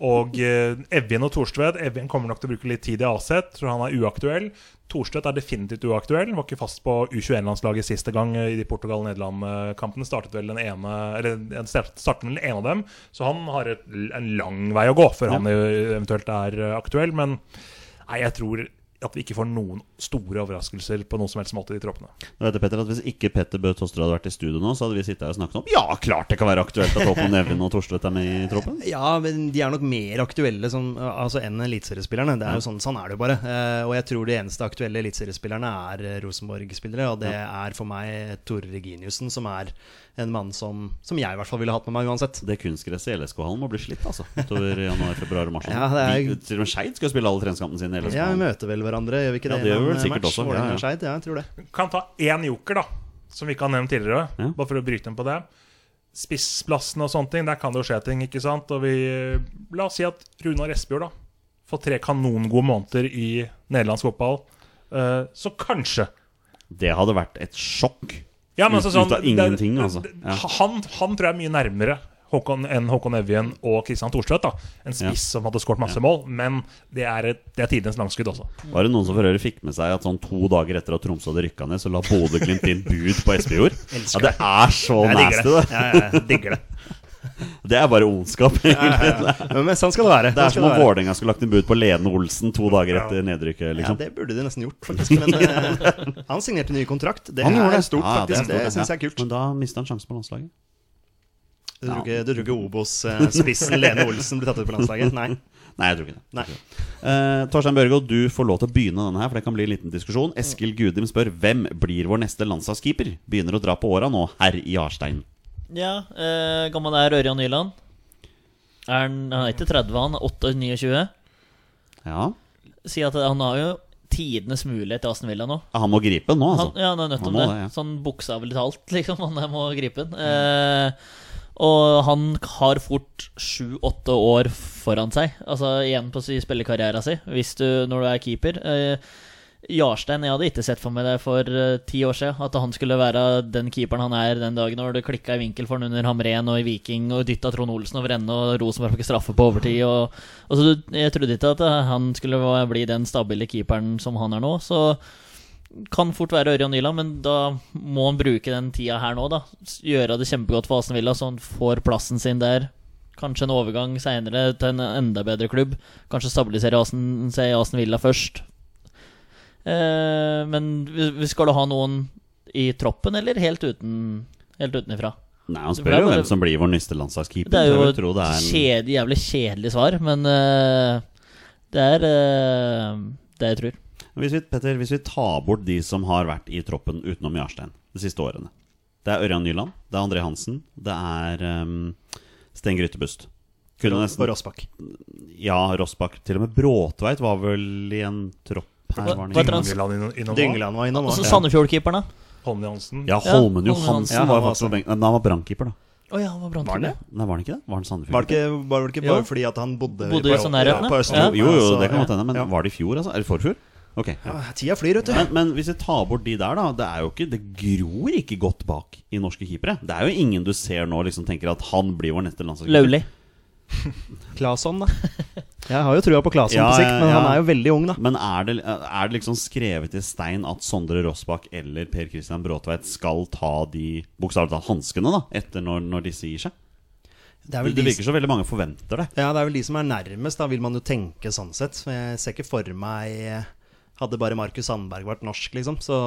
og 0.04 0.38
uh, 0.38 0.82
Evjen 0.94 1.26
og 1.26 1.32
Thorstvedt 1.34 1.80
Evjen 1.82 2.10
kommer 2.12 2.30
nok 2.32 2.42
til 2.42 2.50
å 2.52 2.54
bruke 2.56 2.70
litt 2.70 2.84
tid 2.86 3.02
i 3.02 3.08
Aset. 3.10 3.54
Tror 3.58 3.72
han 3.74 3.86
er 3.88 3.96
uaktuell. 4.02 4.50
Thorstvedt 4.92 5.26
er 5.28 5.36
definitivt 5.36 5.84
uaktuell. 5.90 6.30
Var 6.36 6.46
ikke 6.48 6.60
fast 6.62 6.80
på 6.86 7.00
U21-landslaget 7.12 7.88
siste 7.90 8.14
gang 8.16 8.36
i 8.40 8.56
de 8.60 8.64
Portugal-Nederland-kampene. 8.70 10.08
Startet 10.08 10.36
vel 10.38 10.48
den 10.54 10.62
ene 10.64 10.94
Eller 11.20 11.66
startet 11.68 12.24
den 12.30 12.38
ene 12.40 12.60
av 12.62 12.64
dem. 12.70 12.86
Så 13.12 13.28
han 13.28 13.44
har 13.52 13.74
et, 13.74 13.84
en 14.16 14.30
lang 14.40 14.62
vei 14.78 14.88
å 14.92 14.96
gå 14.98 15.10
før 15.18 15.34
Ja. 15.34 15.40
han 15.40 15.48
eventuelt 15.52 16.30
er 16.32 16.60
eh, 16.70 16.78
aktuell. 16.78 17.12
Men 17.16 17.40
nei, 18.08 18.24
jeg 18.24 18.36
tror 18.40 18.68
at 19.06 19.14
vi 19.14 19.22
ikke 19.22 19.36
får 19.38 19.46
noen 19.46 19.82
store 20.02 20.42
overraskelser 20.42 21.04
på 21.10 21.20
noen 21.22 21.30
som 21.30 21.38
helst 21.42 21.54
måte 21.54 21.76
i 21.78 21.82
troppene. 21.82 22.10
Nå 22.40 22.48
vet 22.48 22.56
jeg, 22.58 22.62
Petter, 22.64 22.82
at 22.82 22.90
Hvis 22.90 23.02
ikke 23.12 23.30
Petter 23.36 23.62
Bø 23.62 23.74
Toster 23.78 24.02
hadde 24.02 24.16
vært 24.16 24.30
i 24.30 24.34
studio 24.34 24.62
nå, 24.62 24.72
så 24.74 24.88
hadde 24.88 24.98
vi 24.98 25.04
sittet 25.06 25.28
her 25.28 25.36
og 25.36 25.38
snakket 25.38 25.60
om 25.60 25.70
Ja, 25.70 25.84
klart 26.02 26.32
det 26.32 26.40
kan 26.42 26.50
være 26.50 26.64
aktuelt 26.66 26.98
at 26.98 27.06
Håkon 27.06 27.30
Nevin 27.34 27.62
og 27.62 27.70
Torstvedt 27.76 28.08
er 28.10 28.16
med 28.16 28.26
i 28.26 28.48
troppen. 28.50 28.80
Ja, 28.90 29.12
men 29.22 29.52
de 29.54 29.62
er 29.62 29.74
nok 29.74 29.86
mer 29.86 30.24
aktuelle 30.26 30.72
som, 30.74 30.96
altså, 30.98 31.44
enn 31.46 31.62
eliteseriespillerne. 31.68 32.40
Det 32.42 32.50
er 32.50 32.58
jo 32.58 32.66
sånn, 32.66 32.82
sånn 32.82 32.98
er 32.98 33.12
det 33.12 33.20
jo 33.20 33.22
bare. 33.22 33.38
Eh, 33.38 33.84
og 33.86 33.94
jeg 34.00 34.08
tror 34.14 34.32
de 34.32 34.38
eneste 34.40 34.66
aktuelle 34.66 35.04
eliteseriespillerne 35.04 35.74
er 35.94 36.06
eh, 36.08 36.20
Rosenborg-spillere. 36.26 37.12
Og 37.14 37.22
det 37.22 37.36
er 37.38 37.78
for 37.78 37.90
meg 37.90 38.42
Tore 38.50 38.72
Reginiussen, 38.74 39.30
som 39.34 39.46
er 39.54 39.76
en 40.18 40.32
mann 40.34 40.50
som, 40.56 40.88
som 41.06 41.20
jeg 41.22 41.30
i 41.30 41.38
hvert 41.38 41.46
fall 41.50 41.60
ville 41.62 41.74
hatt 41.76 41.86
med 41.86 41.94
meg 42.00 42.08
uansett. 42.10 42.40
Det 42.48 42.56
kunstgresset 42.62 43.14
i 43.14 43.18
LSK-hallen 43.22 43.60
må 43.62 43.68
bli 43.70 43.78
slitt 43.84 44.02
altså 44.10 44.26
utover 44.34 44.80
januar, 44.82 45.14
februar 45.20 45.52
og 45.52 45.54
mars. 45.60 45.68
Ja, 45.70 45.86
er- 45.94 46.32
Til 46.42 46.58
og 46.58 46.64
med 46.66 46.72
Skeid 46.72 46.98
skal 46.98 47.12
spille 47.14 47.30
alle 47.30 47.44
treningskampene 47.44 47.80
sine 47.84 48.00
i 48.00 48.02
LSK. 48.02 48.18
Ja, 48.18 48.26
vi 48.34 48.40
møter 48.42 48.72
vel 48.72 48.82
hverandre, 48.82 49.20
gjør 49.28 49.36
vi 49.36 49.42
ikke 49.44 49.52
det? 49.54 49.60
Ja, 49.60 49.64
det? 49.64 49.72
gjør 49.76 49.84
vi 49.86 49.92
vel 49.92 50.02
sikkert 50.02 50.26
match? 50.26 50.40
også, 50.42 50.48
ja, 50.58 50.64
ja. 50.72 50.80
Scheid, 50.82 51.06
Ja, 51.06 51.14
jeg 51.20 51.26
tror 51.28 51.36
det. 51.42 51.70
Kan 51.78 51.90
ta 51.94 52.02
én 52.18 52.48
joker, 52.50 52.82
da, 52.82 52.86
som 53.30 53.48
vi 53.48 53.54
ikke 53.54 53.68
har 53.70 53.74
nevnt 53.78 53.94
tidligere. 53.94 54.26
Ja. 54.42 54.50
Bare 54.58 54.68
for 54.74 54.82
å 54.82 54.86
bryte 54.90 55.12
inn 55.14 55.16
på 55.20 55.26
det. 55.30 55.38
Spissplassen 56.18 57.04
og 57.06 57.12
sånne 57.14 57.30
ting, 57.30 57.46
der 57.46 57.60
kan 57.62 57.74
det 57.76 57.84
jo 57.84 57.88
skje 57.92 58.02
ting. 58.08 58.22
ikke 58.26 58.42
sant? 58.42 58.72
Og 58.74 58.82
vi, 58.82 58.94
La 59.78 59.86
oss 59.86 60.00
si 60.00 60.06
at 60.08 60.24
Runar 60.44 60.72
Espejord 60.74 61.06
da 61.06 61.10
får 61.68 61.82
tre 61.84 62.00
kanongode 62.02 62.64
måneder 62.66 63.06
i 63.12 63.28
nederlandsk 63.70 64.08
fotball. 64.08 64.40
Eh, 64.90 65.26
så 65.36 65.52
kanskje 65.60 66.08
Det 66.72 66.90
hadde 66.96 67.14
vært 67.16 67.38
et 67.44 67.54
sjokk. 67.56 68.24
Ja, 68.58 68.68
men 68.68 68.80
altså, 68.80 68.92
sånn, 68.94 69.10
ut 69.12 69.18
av 69.20 69.26
ingenting, 69.26 69.80
altså. 69.82 70.04
Ja. 70.24 70.38
han, 70.58 70.80
han 71.00 71.18
tror 71.18 71.30
jeg 71.30 71.36
er 71.36 71.42
mye 71.46 71.56
nærmere 71.60 72.00
Håkon, 72.28 72.66
enn 72.68 72.90
Håkon 72.92 73.16
Evjen 73.16 73.54
og 73.64 73.86
Kristian 73.88 74.12
Thorstvedt. 74.12 74.50
En 74.84 74.96
spiss 74.96 75.24
som 75.32 75.46
hadde 75.48 75.62
skåret 75.64 75.80
masse 75.80 76.02
mål, 76.04 76.26
men 76.28 76.60
det 76.92 77.06
er, 77.08 77.30
et, 77.32 77.40
det 77.56 77.64
er 77.64 77.72
tidenes 77.72 78.00
langskudd 78.00 78.34
også. 78.34 78.48
Var 78.74 78.84
det 78.84 78.92
noen 78.92 79.08
som 79.08 79.16
for 79.16 79.30
øvrig 79.30 79.40
fikk 79.46 79.62
med 79.64 79.78
seg 79.78 79.96
at 79.96 80.04
sånn 80.04 80.20
to 80.20 80.50
dager 80.52 80.82
etter 80.82 80.98
at 80.98 81.06
Tromsø 81.06 81.32
hadde 81.32 81.46
rykka 81.48 81.70
ned, 81.72 81.80
så 81.80 81.92
la 81.94 82.04
Bodø-Glimt 82.04 82.68
inn 82.68 82.84
bud 82.84 83.24
på 83.24 83.38
Espejord? 83.38 83.78
Ja, 84.18 84.20
det 84.24 84.34
er 84.36 84.74
så 84.76 84.98
nasty, 85.08 85.54
det. 85.54 85.64
ja, 85.72 85.84
jeg 86.12 86.26
digger 86.28 86.58
det. 86.58 86.64
Det 87.68 87.78
er 87.78 87.88
bare 87.92 88.08
ondskap. 88.08 88.56
egentlig. 88.64 89.34
ja. 89.50 89.64
men 89.66 89.80
sånn 89.80 89.94
skal 89.94 90.08
det 90.08 90.14
være. 90.14 90.32
Det 90.36 90.44
er 90.44 90.54
Sånn 90.54 90.64
som 90.64 90.70
om. 90.70 90.78
Vålerenga 90.82 91.16
skulle 91.18 91.34
lagt 91.34 91.44
inn 91.46 91.52
bud 91.52 91.68
på 91.68 91.78
Lene 91.78 92.14
Olsen 92.20 92.54
to 92.56 92.70
dager 92.74 93.02
etter 93.02 93.26
nedrykket. 93.28 93.68
Ja, 93.72 93.76
liksom 93.82 94.00
det 94.00 94.12
burde 94.16 94.38
de 94.38 94.46
nesten 94.48 94.68
gjort, 94.68 94.80
faktisk. 94.88 95.18
Men 95.20 95.36
eh, 95.42 96.24
han 96.30 96.46
signerte 96.46 96.76
ny 96.76 96.86
kontrakt. 96.90 97.34
Det 97.34 97.46
Han 97.48 97.60
er 97.60 97.84
stort, 97.86 98.06
Ja, 98.06 98.24
er 98.24 98.24
faktisk. 98.24 98.48
Det, 98.48 98.62
stort, 98.62 98.78
syns 98.78 98.94
jeg 98.94 99.00
er 99.00 99.04
kult. 99.04 99.20
Men 99.26 99.34
da 99.36 99.44
mista 99.58 99.84
han 99.84 99.90
sjansen 99.90 100.10
på 100.10 100.18
landslaget. 100.18 100.50
Du 101.78 101.86
tror 101.86 102.02
ikke, 102.02 102.24
du 102.26 102.32
tror 102.32 102.42
ikke 102.42 102.58
Obos-spissen 102.58 103.78
Lene 103.78 104.08
Olsen 104.10 104.40
blir 104.42 104.50
tatt 104.50 104.64
ut 104.64 104.66
på 104.66 104.74
landslaget? 104.74 105.14
Nei. 105.14 105.30
Nei, 105.78 105.92
jeg 105.92 106.00
tror 106.00 106.08
ikke 106.08 106.16
det. 106.16 106.24
Nei. 106.34 106.46
Uh, 107.04 107.44
Torstein 107.54 107.78
Børgo, 107.78 108.00
du 108.02 108.32
får 108.34 108.48
lov 108.50 108.64
til 108.64 108.70
å 108.70 108.74
begynne 108.74 109.04
denne 109.12 109.22
her, 109.22 109.30
for 109.30 109.38
det 109.38 109.46
kan 109.46 109.54
bli 109.54 109.68
en 109.68 109.74
liten 109.76 109.94
diskusjon. 109.94 110.34
Eskil 110.42 110.74
Gudim 110.78 111.06
spør 111.06 111.30
hvem 111.30 111.68
blir 111.78 112.10
vår 112.10 112.24
neste 112.24 112.48
landslagskeeper? 112.50 113.14
Begynner 113.30 113.60
å 113.60 113.62
dra 113.62 113.78
på 113.78 113.92
åra 113.94 114.10
nå, 114.10 114.26
herr 114.42 114.58
Jarstein. 114.66 115.22
Ja, 115.76 115.94
eh, 116.16 116.68
gammel 116.72 116.96
er 116.96 117.16
Ørjan 117.18 117.40
Nyland. 117.40 117.74
Er 118.88 119.04
han, 119.08 119.18
han 119.34 119.44
er 119.44 119.52
ikke 119.52 119.68
30, 119.68 119.92
han 120.00 120.16
er 120.16 120.24
28-29. 120.24 121.02
Ja, 122.08 122.30
Si 122.88 123.02
at 123.04 123.18
han 123.20 123.42
har 123.44 123.58
jo 123.60 123.72
tidenes 124.14 124.64
mulighet 124.64 125.04
til 125.04 125.12
Aston 125.12 125.28
Villa 125.28 125.44
nå. 125.50 125.58
han 125.76 125.92
må 125.92 126.00
gripe 126.00 126.32
den 126.32 126.40
nå, 126.40 126.54
Han, 126.56 126.70
altså. 126.70 126.80
ja, 126.80 126.92
han 126.94 127.02
er 127.04 127.10
nødt 127.12 127.26
til 127.26 127.36
det. 127.36 127.48
det, 127.52 127.58
ja. 127.60 127.70
Sånn 127.76 127.90
bokstavelig 128.06 128.56
talt, 128.56 128.84
liksom. 128.96 129.20
Han 129.28 129.52
må 129.52 129.66
gripe 129.76 130.06
den. 130.08 130.16
Eh, 130.16 131.10
og 131.68 132.04
han 132.06 132.26
har 132.60 132.80
fort 132.80 133.28
sju-åtte 133.42 134.14
år 134.14 134.48
foran 134.54 135.12
seg, 135.12 135.34
altså 135.50 135.80
igjen 135.88 136.12
på 136.14 136.22
spillekarrieren 136.22 137.02
sin, 137.04 137.20
hvis 137.34 137.56
du, 137.58 137.66
når 137.90 138.04
du 138.06 138.10
er 138.14 138.22
keeper. 138.24 138.60
Eh, 138.62 139.10
Jarstein, 139.68 140.24
jeg 140.24 140.32
hadde 140.32 140.48
ikke 140.48 140.64
sett 140.64 140.80
for 140.80 140.96
meg 140.96 141.04
det 141.04 141.18
for 141.20 141.44
uh, 141.52 141.76
ti 141.90 142.00
år 142.08 142.16
siden. 142.16 142.40
At 142.44 142.56
han 142.56 142.74
skulle 142.76 142.98
være 143.00 143.24
den 143.52 143.68
keeperen 143.74 144.06
han 144.06 144.16
er 144.16 144.40
den 144.40 144.56
dagen 144.56 144.80
når 144.80 144.96
det 144.96 145.04
klikka 145.08 145.36
i 145.36 145.42
vinkel 145.42 145.68
for 145.68 145.76
han 145.76 145.90
under 145.90 146.08
Hamren 146.08 146.52
og 146.52 146.62
i 146.62 146.66
Viking 146.68 147.12
og 147.12 147.26
dytta 147.28 147.52
Trond 147.52 147.74
Olsen 147.74 148.00
over 148.00 148.16
ende 148.16 148.32
og 148.32 148.56
Rosenborg 148.64 148.96
fikk 148.96 149.10
straffe 149.10 149.36
på 149.36 149.50
overtid. 149.52 149.82
Og, 149.84 150.16
og 150.48 150.60
så 150.60 150.78
Jeg 150.96 151.14
trodde 151.16 151.36
ikke 151.36 151.54
at 151.58 151.64
eh, 151.68 151.78
han 151.92 152.14
skulle 152.16 152.40
bli 152.72 152.88
den 152.88 153.08
stabile 153.10 153.48
keeperen 153.50 153.98
som 154.00 154.20
han 154.22 154.38
er 154.38 154.44
nå. 154.44 154.56
Så 154.64 154.82
kan 155.92 156.16
fort 156.16 156.32
være 156.32 156.56
Ørjan 156.56 156.72
Nyland, 156.72 156.96
men 156.96 157.14
da 157.26 157.38
må 157.76 158.08
han 158.08 158.20
bruke 158.20 158.54
den 158.54 158.72
tida 158.72 159.02
her 159.04 159.18
nå, 159.20 159.28
da. 159.32 159.44
Gjøre 159.84 160.16
det 160.18 160.30
kjempegodt 160.30 160.70
for 160.70 160.80
Asen 160.80 160.96
Villa, 160.96 161.12
så 161.12 161.28
han 161.28 161.44
får 161.44 161.84
plassen 161.86 162.24
sin 162.24 162.40
der. 162.40 162.70
Kanskje 163.20 163.48
en 163.48 163.56
overgang 163.58 163.98
seinere 164.00 164.54
til 164.56 164.78
en 164.78 164.86
enda 164.86 165.26
bedre 165.28 165.50
klubb. 165.52 165.76
Kanskje 166.14 166.32
stabilisere 166.32 166.80
Asen, 166.80 167.28
i 167.36 167.82
Villa 167.82 168.00
først. 168.00 168.46
Eh, 169.68 170.42
men 170.48 170.72
skal 171.28 171.50
du 171.50 171.56
ha 171.58 171.66
noen 171.68 172.06
i 172.56 172.70
troppen, 172.80 173.18
eller 173.20 173.40
helt 173.42 173.64
uten 173.64 174.26
Helt 174.58 174.74
utenifra? 174.74 175.12
Nei, 175.48 175.62
Han 175.64 175.76
spør 175.78 176.02
jo 176.02 176.08
hvem 176.10 176.24
som 176.28 176.42
blir 176.42 176.58
vår 176.60 176.72
neste 176.72 176.96
landslagskeeper. 176.98 177.52
Det 177.54 177.60
er 177.62 177.70
jo 177.70 177.84
et 177.86 177.96
tro 178.00 178.10
det 178.18 178.24
er 178.26 178.40
en... 178.40 178.48
kjed, 178.48 178.90
jævlig 178.90 179.18
kjedelig 179.22 179.72
svar, 179.76 179.98
men 180.04 180.26
uh, 180.26 180.98
det 181.76 181.84
er 181.94 182.06
uh, 182.08 183.04
det 183.38 183.52
jeg 183.52 183.60
tror. 183.62 183.78
Hvis 184.18 184.34
vi, 184.34 184.42
Petter, 184.50 184.80
hvis 184.82 184.96
vi 184.96 185.00
tar 185.06 185.44
bort 185.46 185.64
de 185.68 185.78
som 185.86 186.08
har 186.10 186.26
vært 186.28 186.50
i 186.50 186.64
troppen 186.66 187.04
utenom 187.06 187.38
Jarstein 187.38 187.70
de 187.94 188.02
siste 188.02 188.24
årene 188.24 188.50
Det 189.06 189.14
er 189.14 189.28
Ørjan 189.28 189.46
Nyland, 189.46 189.76
det 189.88 190.00
er 190.00 190.08
André 190.10 190.24
Hansen, 190.26 190.64
det 190.74 190.96
er 190.98 191.46
um, 191.62 191.94
Sten 192.58 192.80
Grytebust. 192.80 193.28
Kunne 193.78 194.02
Og 194.02 194.26
Rossbakk. 194.32 194.66
Ja, 195.38 195.60
Rossbakk. 195.78 196.18
Til 196.26 196.40
og 196.40 196.48
med 196.48 196.56
Bråtveit 196.58 197.22
var 197.22 197.38
vel 197.44 197.94
i 197.94 198.02
en 198.02 198.24
tropp 198.48 198.74
Dyngeland 198.98 200.76
var 200.78 200.86
innom 200.90 201.06
Og 201.06 201.14
så 201.18 201.24
Sandefjord-keeperen, 201.28 202.02
da. 202.02 202.04
Holmen 202.48 202.64
Johansen. 202.70 203.04
Ja, 203.10 203.20
Holmen 203.20 203.66
Johansen. 203.68 204.28
Var 204.28 204.42
faktisk 204.42 204.66
på 204.68 204.72
benken. 204.78 204.90
Men 204.94 205.04
han 205.04 205.14
var 205.18 205.24
brannkeeper, 205.26 205.66
da. 205.72 205.74
Oh, 206.10 206.22
ja, 206.22 206.30
han 206.32 206.40
var 206.40 206.50
Var 206.64 206.72
han 206.78 206.82
det? 206.86 206.94
Nei, 207.12 207.26
var 207.28 207.34
han 207.36 207.42
ikke 207.44 207.56
det? 207.58 207.62
Var 207.68 207.76
han 207.76 207.84
Sandefjord? 207.84 208.14
Var 208.16 208.22
det 208.24 208.32
ikke, 208.38 208.68
var 208.70 208.80
det 208.86 208.94
ikke 208.96 209.06
Jo. 209.06 209.14
bare 209.14 209.26
fordi 209.28 209.44
at 209.50 209.58
han 209.58 209.74
bodde, 209.78 210.08
Bodde 210.10 210.30
i 210.30 210.32
på- 210.38 210.44
sånn 210.46 210.54
ja, 210.56 210.64
ja. 210.64 210.78
på 210.88 211.00
Østfold? 211.02 211.20
Ja. 211.20 211.32
Jo, 211.36 211.52
jo, 211.52 211.66
Så- 211.68 211.80
det 211.82 211.90
kan 211.92 212.00
godt 212.00 212.14
hende, 212.16 212.26
men 212.30 212.36
ja. 212.40 212.46
var 212.46 212.64
det 212.64 212.72
i 212.72 212.76
fjor, 212.78 212.96
altså? 212.96 213.12
Eller 213.14 213.26
forfjor? 213.28 213.56
Ok. 213.98 214.08
Ja. 214.24 214.42
Tida 214.56 214.76
flyr, 214.78 214.94
vet 215.02 215.06
du. 215.06 215.12
Men, 215.18 215.28
men 215.34 215.52
hvis 215.58 215.68
vi 215.68 215.74
tar 215.74 216.06
bort 216.06 216.24
de 216.24 216.38
der, 216.38 216.56
da 216.56 216.72
Det 216.72 216.86
er 216.86 217.00
jo 217.02 217.10
ikke 217.10 217.30
Det 217.32 217.42
gror 217.58 218.14
ikke 218.14 218.38
godt 218.40 218.64
bak 218.66 218.96
i 219.12 219.18
norske 219.18 219.44
keepere. 219.44 219.80
Det 219.84 219.90
er 219.92 220.08
jo 220.08 220.14
ingen 220.22 220.44
du 220.46 220.54
ser 220.54 220.86
nå 220.86 221.04
liksom 221.04 221.26
tenker 221.26 221.50
at 221.52 221.62
han 221.74 221.98
blir 221.98 222.14
vår 222.14 222.24
neste 222.30 222.46
landslagskeeper. 222.46 222.72
Lauli. 222.72 223.04
Claesson, 224.38 224.80
da. 224.80 224.88
Jeg 225.68 225.84
har 225.84 225.98
jo 225.98 226.04
trua 226.06 226.20
på 226.24 226.32
Claesson 226.32 226.60
Ja, 226.62 226.68
på 226.70 226.78
sikt, 226.78 226.92
men 227.02 227.10
ja. 227.10 227.16
han 227.18 227.26
er 227.32 227.40
jo 227.42 227.46
veldig 227.50 227.72
ung, 227.74 227.88
da. 227.90 227.96
Men 228.00 228.16
er 228.16 228.46
det, 228.48 228.56
er 228.64 229.10
det 229.10 229.18
liksom 229.18 229.36
skrevet 229.36 229.98
i 229.98 230.04
stein 230.06 230.46
at 230.48 230.62
Sondre 230.64 231.02
Rossbakk 231.04 231.50
eller 231.52 231.90
Per 231.92 232.08
Christian 232.12 232.46
Bråtveit 232.46 232.86
skal 232.88 233.26
ta 233.34 233.66
de 233.74 234.04
bokstavelig 234.22 234.54
talt 234.54 234.70
hanskene 234.70 235.12
da 235.18 235.24
etter 235.42 235.66
når, 235.66 235.82
når 235.90 236.06
disse 236.08 236.30
gir 236.30 236.46
seg? 236.46 236.56
Det 237.48 237.58
er 237.58 237.68
Det, 237.72 237.84
virker 237.88 238.04
så 238.04 238.14
veldig 238.16 238.30
mange 238.30 238.46
forventer 238.48 239.02
det. 239.02 239.08
ja, 239.18 239.32
det 239.34 239.40
er 239.42 239.46
vel 239.50 239.56
de 239.56 239.64
som 239.64 239.78
er 239.80 239.86
nærmest, 239.88 240.40
da 240.40 240.48
vil 240.52 240.64
man 240.64 240.76
jo 240.76 240.82
tenke 240.84 241.32
sånn 241.32 241.54
sett. 241.56 241.80
Jeg 241.88 242.20
ser 242.20 242.36
ikke 242.36 242.48
for 242.48 242.74
meg 242.76 243.48
Hadde 243.98 244.20
bare 244.22 244.38
Markus 244.38 244.68
Sandberg 244.70 245.08
vært 245.08 245.26
norsk, 245.26 245.56
liksom. 245.58 245.80
Så, 245.82 245.98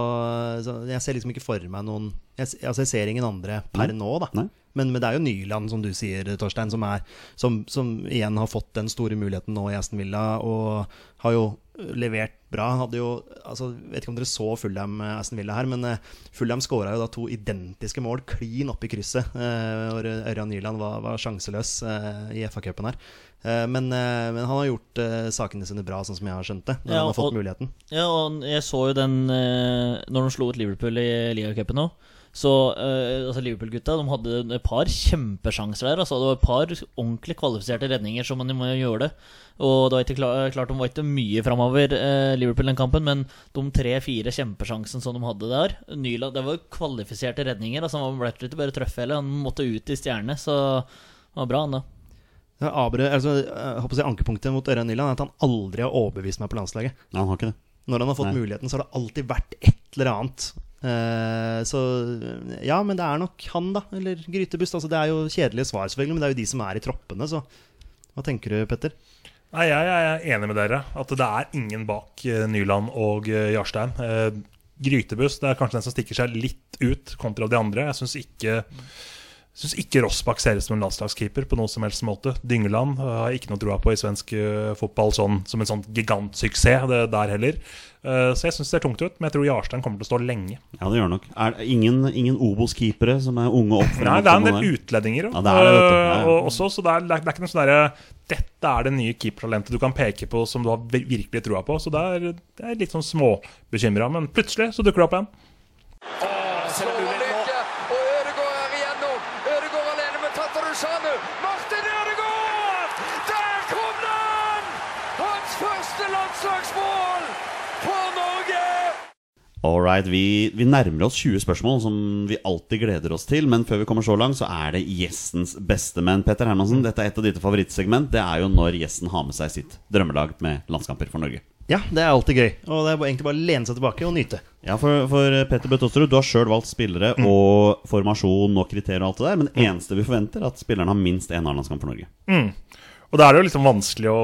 så 0.67 0.77
jeg 0.87 1.03
ser 1.03 1.17
liksom 1.17 1.33
ikke 1.35 1.43
for 1.43 1.65
meg 1.73 1.87
noen 1.89 2.13
Jeg, 2.39 2.55
altså 2.63 2.85
jeg 2.85 2.91
ser 2.93 3.11
ingen 3.11 3.27
andre 3.27 3.61
per 3.75 3.95
nå, 3.97 4.11
da. 4.23 4.31
Nei. 4.39 4.47
Men, 4.79 4.93
men 4.95 5.03
det 5.03 5.09
er 5.09 5.17
jo 5.17 5.25
Nyland, 5.25 5.73
som 5.73 5.83
du 5.83 5.91
sier, 5.97 6.29
Torstein, 6.39 6.71
som, 6.71 6.85
er, 6.87 7.03
som, 7.41 7.61
som 7.71 7.91
igjen 8.07 8.39
har 8.39 8.51
fått 8.51 8.71
den 8.79 8.91
store 8.93 9.19
muligheten 9.19 9.57
nå 9.57 9.67
i 9.73 9.75
Aston 9.79 9.99
Villa, 9.99 10.39
og 10.39 10.87
har 11.25 11.35
jo 11.35 11.43
levert 11.97 12.35
bra. 12.51 12.67
Hadde 12.83 12.99
jo, 12.99 13.09
altså, 13.47 13.71
vet 13.93 14.03
ikke 14.03 14.13
om 14.13 14.19
dere 14.19 14.29
så 14.29 14.47
Fulham 14.59 15.01
eh, 15.01 15.17
Aston 15.21 15.39
Villa 15.41 15.55
her, 15.57 15.69
men 15.71 15.85
eh, 15.87 15.99
Fulham 16.37 16.61
skåra 16.65 16.93
jo 16.97 17.03
da 17.05 17.09
to 17.15 17.27
identiske 17.31 18.03
mål 18.05 18.23
klin 18.29 18.71
opp 18.73 18.85
i 18.85 18.91
krysset. 18.93 19.27
eh, 19.35 19.89
hvor 19.95 20.09
Ørjan 20.11 20.51
Nyland 20.53 20.79
var, 20.83 21.01
var 21.05 21.19
sjanseløs 21.23 21.73
i 22.35 22.45
FA-cupen 22.51 22.91
her. 22.91 22.99
Men, 23.73 23.87
men 23.89 24.37
han 24.45 24.51
har 24.53 24.67
gjort 24.69 24.99
sakene 25.33 25.65
sine 25.65 25.81
bra, 25.87 26.03
sånn 26.05 26.19
som 26.19 26.27
jeg 26.29 26.37
har 26.37 26.45
skjønt 26.45 26.67
det. 26.69 26.75
Når 26.85 26.93
Ja, 26.93 26.99
han 27.01 27.07
har 27.09 27.17
fått 27.17 27.31
og- 27.31 27.39
muligheten. 27.39 27.71
Ja, 27.89 28.05
og 28.05 28.43
jeg 28.45 28.61
så 28.67 28.83
jo 28.91 28.97
den 28.99 29.15
Når 29.31 30.27
de 30.27 30.31
slo 30.35 30.51
ut 30.53 30.59
Liverpool 30.61 31.01
i 31.01 31.07
ligacupen 31.39 31.79
nå. 31.81 31.87
Så 32.31 32.51
eh, 32.79 33.27
altså 33.27 33.43
Liverpool-gutta 33.43 33.97
de 33.99 34.07
hadde 34.07 34.35
et 34.55 34.63
par 34.63 34.87
kjempesjanser 34.87 35.89
der. 35.89 36.03
Altså, 36.03 36.19
det 36.21 36.29
var 36.29 36.37
et 36.37 36.45
par 36.45 36.75
ordentlig 37.01 37.35
kvalifiserte 37.41 37.89
redninger 37.91 38.27
som 38.27 38.39
man 38.39 38.55
må 38.55 38.69
gjøre 38.79 39.09
det. 39.09 39.11
Og 39.61 39.91
det 39.91 39.97
var 39.97 40.05
ikke 40.07 40.19
klart, 40.21 40.55
klart 40.55 40.71
de 40.71 40.77
var 40.79 40.93
ikke 40.93 41.05
mye 41.05 41.43
framover, 41.45 41.97
eh, 41.97 42.35
Liverpool, 42.39 42.71
den 42.71 42.79
kampen, 42.79 43.07
men 43.07 43.25
de 43.57 43.65
tre-fire 43.75 44.33
kjempesjansene 44.35 45.03
som 45.03 45.19
de 45.19 45.25
hadde 45.27 45.51
der 45.51 45.75
Nyland, 45.99 46.39
Det 46.39 46.47
var 46.47 46.63
kvalifiserte 46.71 47.49
redninger. 47.51 47.83
Altså, 47.83 47.99
han 47.99 48.21
ble 48.21 48.31
ikke 48.31 48.63
bare 48.63 48.77
truffet 48.79 49.05
heller. 49.05 49.25
Han 49.25 49.43
måtte 49.49 49.67
ut 49.67 49.91
i 49.91 49.99
stjerne, 49.99 50.39
så 50.39 50.55
det 50.87 51.43
var 51.43 51.51
bra, 51.51 51.65
han 51.67 51.81
da. 51.81 51.83
Abre, 52.71 53.09
altså, 53.09 53.39
jeg 53.41 53.83
håper 53.83 53.97
å 53.97 53.99
si 53.99 54.05
Ankepunktet 54.05 54.53
mot 54.53 54.67
Ørjan 54.69 54.87
Nyland 54.87 55.09
er 55.09 55.17
at 55.17 55.23
han 55.25 55.37
aldri 55.47 55.83
har 55.83 55.95
overbevist 55.97 56.43
meg 56.43 56.51
på 56.53 56.59
landslaget. 56.61 57.07
Nei, 57.11 57.23
han 57.23 57.31
har 57.31 57.39
ikke 57.41 57.51
det. 57.51 57.59
Når 57.91 58.03
han 58.05 58.11
har 58.13 58.19
fått 58.19 58.29
Nei. 58.29 58.41
muligheten, 58.43 58.69
så 58.69 58.77
har 58.77 58.85
det 58.85 59.01
alltid 59.01 59.31
vært 59.31 59.55
et 59.59 59.97
eller 59.97 60.11
annet. 60.13 60.51
Eh, 60.81 61.61
så 61.69 61.81
ja, 62.65 62.79
men 62.87 62.97
det 62.97 63.05
er 63.05 63.21
nok 63.21 63.45
han, 63.53 63.73
da. 63.77 63.85
Eller 63.97 64.21
Grytebust. 64.25 64.77
Altså, 64.79 64.91
det 64.91 65.01
er 65.01 65.13
jo 65.13 65.27
kjedelige 65.29 65.69
svar, 65.71 65.91
selvfølgelig, 65.93 66.17
men 66.17 66.23
det 66.23 66.29
er 66.31 66.35
jo 66.35 66.41
de 66.41 66.49
som 66.53 66.65
er 66.65 66.81
i 66.81 66.85
troppene, 66.85 67.29
så 67.31 67.43
hva 68.17 68.25
tenker 68.27 68.55
du, 68.55 68.63
Petter? 68.71 68.97
Nei, 69.51 69.67
jeg 69.67 69.93
er 69.93 70.27
enig 70.35 70.51
med 70.51 70.59
dere. 70.59 70.83
At 70.99 71.13
det 71.15 71.27
er 71.27 71.55
ingen 71.59 71.87
bak 71.89 72.25
eh, 72.27 72.49
Nyland 72.51 72.93
og 72.97 73.31
eh, 73.31 73.53
Jarstein. 73.57 73.95
Grytebuss 74.81 75.41
det 75.43 75.51
er 75.51 75.57
kanskje 75.61 75.77
den 75.77 75.85
som 75.85 75.93
stikker 75.93 76.17
seg 76.17 76.37
litt 76.37 76.79
ut 76.81 77.17
kontra 77.21 77.49
de 77.51 77.59
andre. 77.59 77.91
Jeg 77.91 78.01
syns 78.01 78.21
ikke 78.23 78.61
Syns 79.61 79.75
ikke 79.83 80.01
Rossbakk 80.05 80.39
ser 80.41 80.57
ut 80.57 80.63
som 80.63 80.77
en 80.77 80.85
landslagskeeper 80.85 81.45
på 81.51 81.57
noen 81.59 81.69
som 81.69 81.83
helst 81.83 82.05
måte. 82.07 82.33
Dyngeland 82.47 83.01
har 83.03 83.33
jeg 83.33 83.41
ikke 83.41 83.51
noe 83.51 83.61
troa 83.61 83.81
på 83.83 83.91
i 83.93 83.99
svensk 83.99 84.31
fotball 84.79 85.11
sånn, 85.13 85.41
som 85.51 85.61
en 85.61 85.69
sånn 85.69 85.83
gigantsuksess 85.91 86.87
det 86.89 87.01
der 87.13 87.33
heller. 87.35 87.59
Eh, 88.01 88.31
så 88.33 88.47
jeg 88.47 88.55
syns 88.57 88.65
det 88.65 88.73
ser 88.73 88.83
tungt 88.85 89.03
ut, 89.05 89.17
men 89.21 89.27
jeg 89.29 89.35
tror 89.35 89.45
Jarstein 89.45 89.83
kommer 89.85 90.01
til 90.01 90.07
å 90.07 90.11
stå 90.15 90.19
lenge. 90.25 90.57
Ja, 90.79 90.89
det 90.89 90.97
gjør 91.01 91.11
nok. 91.13 91.27
Er 91.37 91.57
det 91.59 91.67
ingen, 91.69 91.99
ingen 92.17 92.39
Obos-keepere 92.41 93.19
som 93.21 93.37
er 93.43 93.53
unge 93.53 93.83
opp 93.83 93.99
Nei, 94.01 94.21
det 94.25 94.33
er 94.33 94.41
en 94.41 94.47
del 94.49 94.71
utlendinger 94.71 95.29
Ja, 95.29 95.43
det 95.45 95.53
er 95.53 95.69
det, 95.69 95.75
vet 95.77 95.85
du. 95.85 95.99
Ja, 96.01 96.15
og 96.33 96.49
også, 96.49 96.71
så 96.73 96.85
det 96.87 96.95
er, 96.95 97.05
det 97.11 97.19
er 97.19 97.35
ikke 97.35 97.45
noe 97.45 97.53
sånn 97.53 97.63
derre 97.65 97.81
Dette 98.33 98.73
er 98.73 98.89
det 98.89 98.95
nye 98.97 99.17
keepertalentet 99.21 99.75
du 99.77 99.79
kan 99.83 99.93
peke 99.97 100.29
på 100.33 100.47
som 100.49 100.65
du 100.65 100.71
har 100.73 100.81
virkelig 100.89 101.45
troa 101.45 101.61
på. 101.67 101.77
Så 101.83 101.93
det 101.93 102.01
er, 102.15 102.27
det 102.57 102.67
er 102.73 102.81
litt 102.81 102.95
sånn 102.95 103.05
småbekymra, 103.05 104.09
men 104.17 104.31
plutselig 104.33 104.71
så 104.79 104.87
dukker 104.87 105.03
det 105.05 105.09
opp 105.11 105.19
en. 105.21 105.29
Slår 106.71 107.01
Lykke, 107.21 107.59
og 107.91 107.99
Ødegaard 107.99 108.57
er 108.63 108.77
igjennom. 108.79 109.19
Ødegaard 109.51 109.91
alene 109.97 110.23
med 110.25 110.33
Tatarusanu. 110.39 111.13
Martin 111.45 111.91
Ødegaard! 111.99 112.95
Der 113.33 113.61
kom 113.75 113.97
den! 114.07 114.71
Hans 115.19 115.59
første 115.65 116.09
landslagsmål 116.15 117.27
for 117.83 118.15
Norge! 118.21 118.65
All 119.63 119.83
right, 119.85 120.07
vi, 120.07 120.51
vi 120.57 120.65
nærmer 120.65 121.05
oss 121.05 121.19
20 121.21 121.43
spørsmål, 121.45 121.81
som 121.85 121.97
vi 122.31 122.39
alltid 122.49 122.81
gleder 122.81 123.13
oss 123.13 123.27
til. 123.29 123.45
Men 123.51 123.67
før 123.69 123.83
vi 123.83 123.89
kommer 123.91 124.05
så 124.07 124.17
langt, 124.17 124.39
så 124.39 124.49
er 124.49 124.73
det 124.79 124.87
gjestens 124.89 125.53
beste 125.61 126.01
menn. 126.01 126.25
Petter 126.25 126.49
Hermansen, 126.49 126.81
dette 126.85 127.05
er 127.05 127.11
et 127.11 127.21
av 127.21 127.27
ditt 127.27 127.41
favorittsegment. 127.43 128.09
Det 128.15 128.23
er 128.23 128.41
jo 128.41 128.49
når 128.49 128.79
gjesten 128.81 129.13
har 129.13 129.27
med 129.29 129.37
seg 129.37 129.53
sitt 129.53 129.77
drømmelag 129.93 130.33
med 130.41 130.73
landskamper 130.73 131.13
for 131.13 131.21
Norge. 131.21 131.43
Ja, 131.71 131.83
det 131.93 132.01
er 132.03 132.09
alltid 132.09 132.41
gøy. 132.41 132.49
Og 132.73 132.87
det 132.87 132.95
er 132.95 133.05
egentlig 133.11 133.27
bare 133.29 133.37
å 133.37 133.49
lene 133.53 133.69
seg 133.69 133.77
tilbake 133.77 134.09
og 134.09 134.17
nyte. 134.17 134.41
Ja, 134.65 134.79
for, 134.81 135.05
for 135.13 135.37
Petter 135.53 135.71
Bøttosterud, 135.71 136.09
du 136.11 136.17
har 136.17 136.27
sjøl 136.27 136.49
valgt 136.51 136.73
spillere 136.73 137.13
og 137.21 137.85
formasjon 137.91 138.57
og 138.59 138.73
kriterier 138.73 139.05
og 139.05 139.13
alt 139.13 139.21
det 139.21 139.29
der. 139.29 139.41
Men 139.43 139.51
det 139.53 139.69
eneste 139.69 139.99
vi 139.99 140.09
forventer, 140.09 140.41
er 140.41 140.55
at 140.55 140.65
spilleren 140.65 140.89
har 140.91 140.99
minst 140.99 141.37
én 141.37 141.45
A-landskamp 141.45 141.85
for 141.85 141.93
Norge. 141.93 142.09
Og 143.13 143.21
da 143.21 143.29
er 143.29 143.37
det 143.37 143.43
jo 143.43 143.51
liksom 143.51 143.69
vanskelig 143.69 144.09
å 144.09 144.21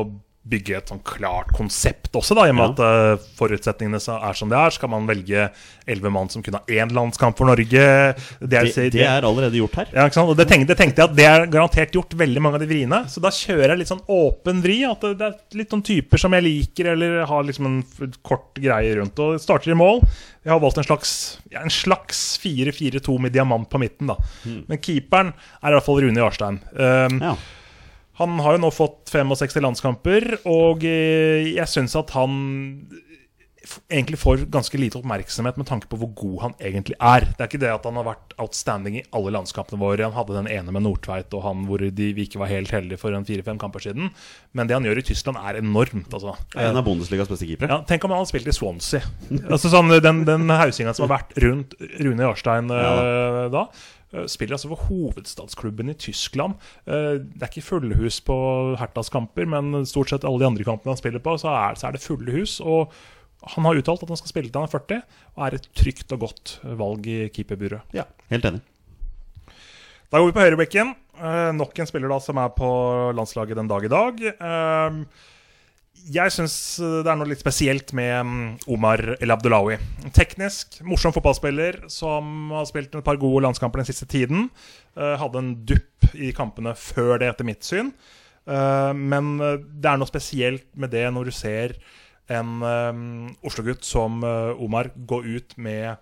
bygge 0.47 0.76
et 0.78 0.90
sånn 0.92 1.01
klart 1.03 1.49
konsept 1.57 2.14
også, 2.14 2.36
da, 2.38 2.44
i 2.47 2.53
og 2.53 2.57
med 2.59 2.64
Ja. 2.64 2.70
at 2.70 3.18
uh, 3.18 3.24
forutsetningene 3.38 3.99
er 3.99 4.36
som 4.38 4.51
det 4.53 4.59
er. 4.59 4.70
Skal 4.76 4.90
man 4.92 5.09
velge 5.09 5.49
elleve 5.86 6.12
mann 6.14 6.28
som 6.30 6.42
kun 6.47 6.55
har 6.55 6.70
én 6.70 6.92
landskamp 6.94 7.36
for 7.38 7.51
Norge? 7.51 7.66
Det 7.66 8.59
er, 8.61 8.70
Det, 8.70 8.92
det 8.94 9.03
er 9.07 9.26
allerede 9.26 9.59
gjort 9.59 9.74
her. 9.80 9.90
Ja, 9.92 10.07
det 10.07 10.47
tenkte, 10.49 10.68
det 10.70 10.78
tenkte 10.78 11.03
jeg 11.03 11.11
at 11.11 11.16
det 11.18 11.26
er 11.26 11.47
garantert 11.51 11.92
gjort 11.99 12.14
veldig 12.14 12.42
mange 12.44 12.61
av 12.61 12.62
de 12.62 12.70
vriene. 12.70 13.03
Så 13.11 13.22
da 13.24 13.32
kjører 13.34 13.74
jeg 13.74 13.82
litt 13.82 13.90
sånn 13.90 14.05
åpen 14.07 14.62
vri. 14.62 14.78
At 14.86 15.03
det, 15.03 15.32
er 15.32 15.59
litt 15.59 15.74
sånn 15.74 15.82
typer 15.86 16.22
som 16.22 16.32
jeg 16.38 16.47
liker, 16.47 16.92
eller 16.94 17.26
har 17.26 17.42
liksom 17.51 17.66
en 17.72 18.14
kort 18.22 18.55
greie 18.62 18.94
rundt. 19.01 19.18
Og 19.18 19.40
starter 19.42 19.74
i 19.74 19.78
mål. 19.78 20.03
Jeg 20.47 20.55
har 20.55 20.62
valgt 20.62 20.78
en 20.78 20.86
slags 20.86 21.12
ja, 21.51 21.59
en 21.66 21.74
slags 21.74 22.38
4-4-2 22.42 23.18
med 23.18 23.34
diamant 23.34 23.66
på 23.70 23.82
midten, 23.82 24.07
da. 24.14 24.16
Men 24.47 24.78
keeperen 24.78 25.34
er 25.59 25.72
i 25.72 25.78
hvert 25.80 25.86
fall 25.90 26.03
Rune 26.07 26.22
Jarstein. 26.22 26.62
Um, 26.78 27.18
Ja. 27.26 27.34
Han 28.17 28.39
har 28.41 28.57
jo 28.57 28.62
nå 28.64 28.71
fått 28.73 29.12
65 29.12 29.61
landskamper, 29.64 30.29
og 30.49 30.87
eh, 30.89 31.53
jeg 31.57 31.69
syns 31.69 31.97
at 31.99 32.14
han 32.17 32.39
egentlig 33.91 34.19
får 34.19 34.45
ganske 34.53 34.79
lite 34.79 34.99
oppmerksomhet 35.01 35.57
med 35.59 35.67
tanke 35.69 35.89
på 35.91 35.99
hvor 36.01 36.11
god 36.19 36.37
han 36.43 36.55
egentlig 36.62 36.97
er. 37.03 37.27
Det 37.33 37.43
er 37.43 37.51
ikke 37.51 37.62
det 37.62 37.73
at 37.73 37.87
han 37.89 37.99
har 37.99 38.07
vært 38.07 38.35
outstanding 38.43 38.99
i 39.01 39.05
alle 39.17 39.33
landskampene 39.35 39.81
våre. 39.81 40.07
Han 40.07 40.17
hadde 40.17 40.37
den 40.37 40.51
ene 40.53 40.75
med 40.75 40.87
Nordtveit 40.87 41.35
og 41.37 41.45
han 41.47 41.64
hvor 41.69 41.83
de, 41.83 42.11
vi 42.17 42.27
ikke 42.27 42.41
var 42.43 42.53
helt 42.53 42.73
heldige 42.75 43.01
for 43.03 43.17
en 43.17 43.27
fire-fem 43.27 43.59
kamper 43.62 43.83
siden. 43.89 44.12
Men 44.57 44.71
det 44.71 44.77
han 44.79 44.87
gjør 44.87 45.03
i 45.03 45.07
Tyskland, 45.11 45.41
er 45.41 45.61
enormt, 45.61 46.12
altså. 46.12 46.37
En 46.55 46.79
av 46.79 46.87
Bundesligas 46.87 47.31
beste 47.31 47.49
keepere. 47.49 47.73
Ja, 47.73 47.83
tenk 47.89 48.07
om 48.07 48.14
han 48.14 48.23
hadde 48.23 48.33
spilt 48.33 48.51
i 48.51 48.57
Swansea. 48.57 49.03
altså 49.51 49.73
sånn, 49.73 49.93
Den, 50.05 50.25
den 50.29 50.49
haussinga 50.53 50.95
som 50.97 51.09
har 51.09 51.19
vært 51.19 51.37
rundt 51.43 51.77
Rune 51.99 52.27
Jarstein 52.27 52.71
eh, 52.73 53.43
da. 53.53 53.67
Eh, 54.17 54.27
Spiller 54.33 54.57
altså 54.57 54.71
for 54.73 54.87
hovedstadsklubben 54.89 55.93
i 55.93 55.99
Tyskland. 56.01 56.57
Eh, 56.87 57.19
Det 57.21 57.43
er 57.45 57.51
ikke 57.53 57.67
fulle 57.69 57.99
hus 58.01 58.21
på 58.25 58.37
Hertas 58.81 59.12
kamper, 59.12 59.47
men 59.47 59.85
stort 59.87 60.11
sett 60.11 60.25
alle 60.25 60.41
de 60.43 60.49
andre 60.49 60.64
kampene 60.67 60.95
han 60.95 61.01
spiller 61.01 61.23
på, 61.23 61.37
så 61.41 61.53
er, 61.53 61.77
så 61.79 61.89
er 61.91 61.97
det 61.99 62.03
fulle 62.05 62.33
hus. 62.41 62.59
Og 62.64 62.91
han 63.57 63.67
har 63.69 63.79
uttalt 63.79 64.03
at 64.03 64.09
han 64.11 64.19
skal 64.19 64.33
spille 64.33 64.51
til 64.51 64.59
han 64.62 64.67
er 64.67 64.73
40, 64.79 65.03
og 65.37 65.47
er 65.47 65.59
et 65.61 65.69
trygt 65.77 66.12
og 66.17 66.25
godt 66.25 66.57
valg 66.81 67.07
i 67.12 67.19
keeperburet. 67.37 67.85
Ja, 67.95 68.09
helt 68.33 68.49
enig. 68.49 68.62
Da 70.11 70.19
går 70.23 70.29
vi 70.31 70.37
på 70.37 70.43
høyrebekken. 70.45 70.93
Eh, 71.19 71.53
nok 71.57 71.79
en 71.83 71.89
spiller 71.89 72.11
da 72.12 72.19
som 72.23 72.39
er 72.39 72.53
på 72.55 72.69
landslaget 73.17 73.59
den 73.59 73.69
dag 73.71 73.85
i 73.85 73.91
dag. 73.93 74.21
Eh, 74.33 75.01
jeg 76.07 76.32
syns 76.34 76.57
det 76.78 77.11
er 77.11 77.18
noe 77.18 77.28
litt 77.30 77.42
spesielt 77.42 77.90
med 77.96 78.14
mm, 78.26 78.50
Omar 78.72 79.02
El 79.16 79.34
Abdullawi. 79.34 79.78
Teknisk, 80.14 80.78
morsom 80.86 81.14
fotballspiller 81.14 81.82
som 81.92 82.52
har 82.54 82.68
spilt 82.68 82.94
et 82.94 83.07
par 83.07 83.18
gode 83.20 83.42
landskamper 83.46 83.82
den 83.82 83.88
siste 83.88 84.07
tiden. 84.11 84.46
Eh, 84.94 85.16
hadde 85.18 85.42
en 85.42 85.52
dupp 85.66 86.11
i 86.14 86.30
kampene 86.36 86.76
før 86.78 87.18
det, 87.22 87.32
etter 87.32 87.48
mitt 87.48 87.66
syn. 87.66 87.90
Eh, 88.46 88.92
men 88.94 89.34
eh, 89.42 89.59
det 89.59 89.90
er 89.90 89.98
noe 90.00 90.11
spesielt 90.11 90.68
med 90.78 90.94
det 90.94 91.07
når 91.11 91.30
du 91.30 91.34
ser 91.34 91.76
en 92.32 92.62
eh, 92.66 93.02
Oslo-gutt 93.46 93.86
som 93.86 94.22
eh, 94.26 94.62
Omar 94.62 94.92
gå 94.94 95.22
ut 95.26 95.57
med 95.59 95.96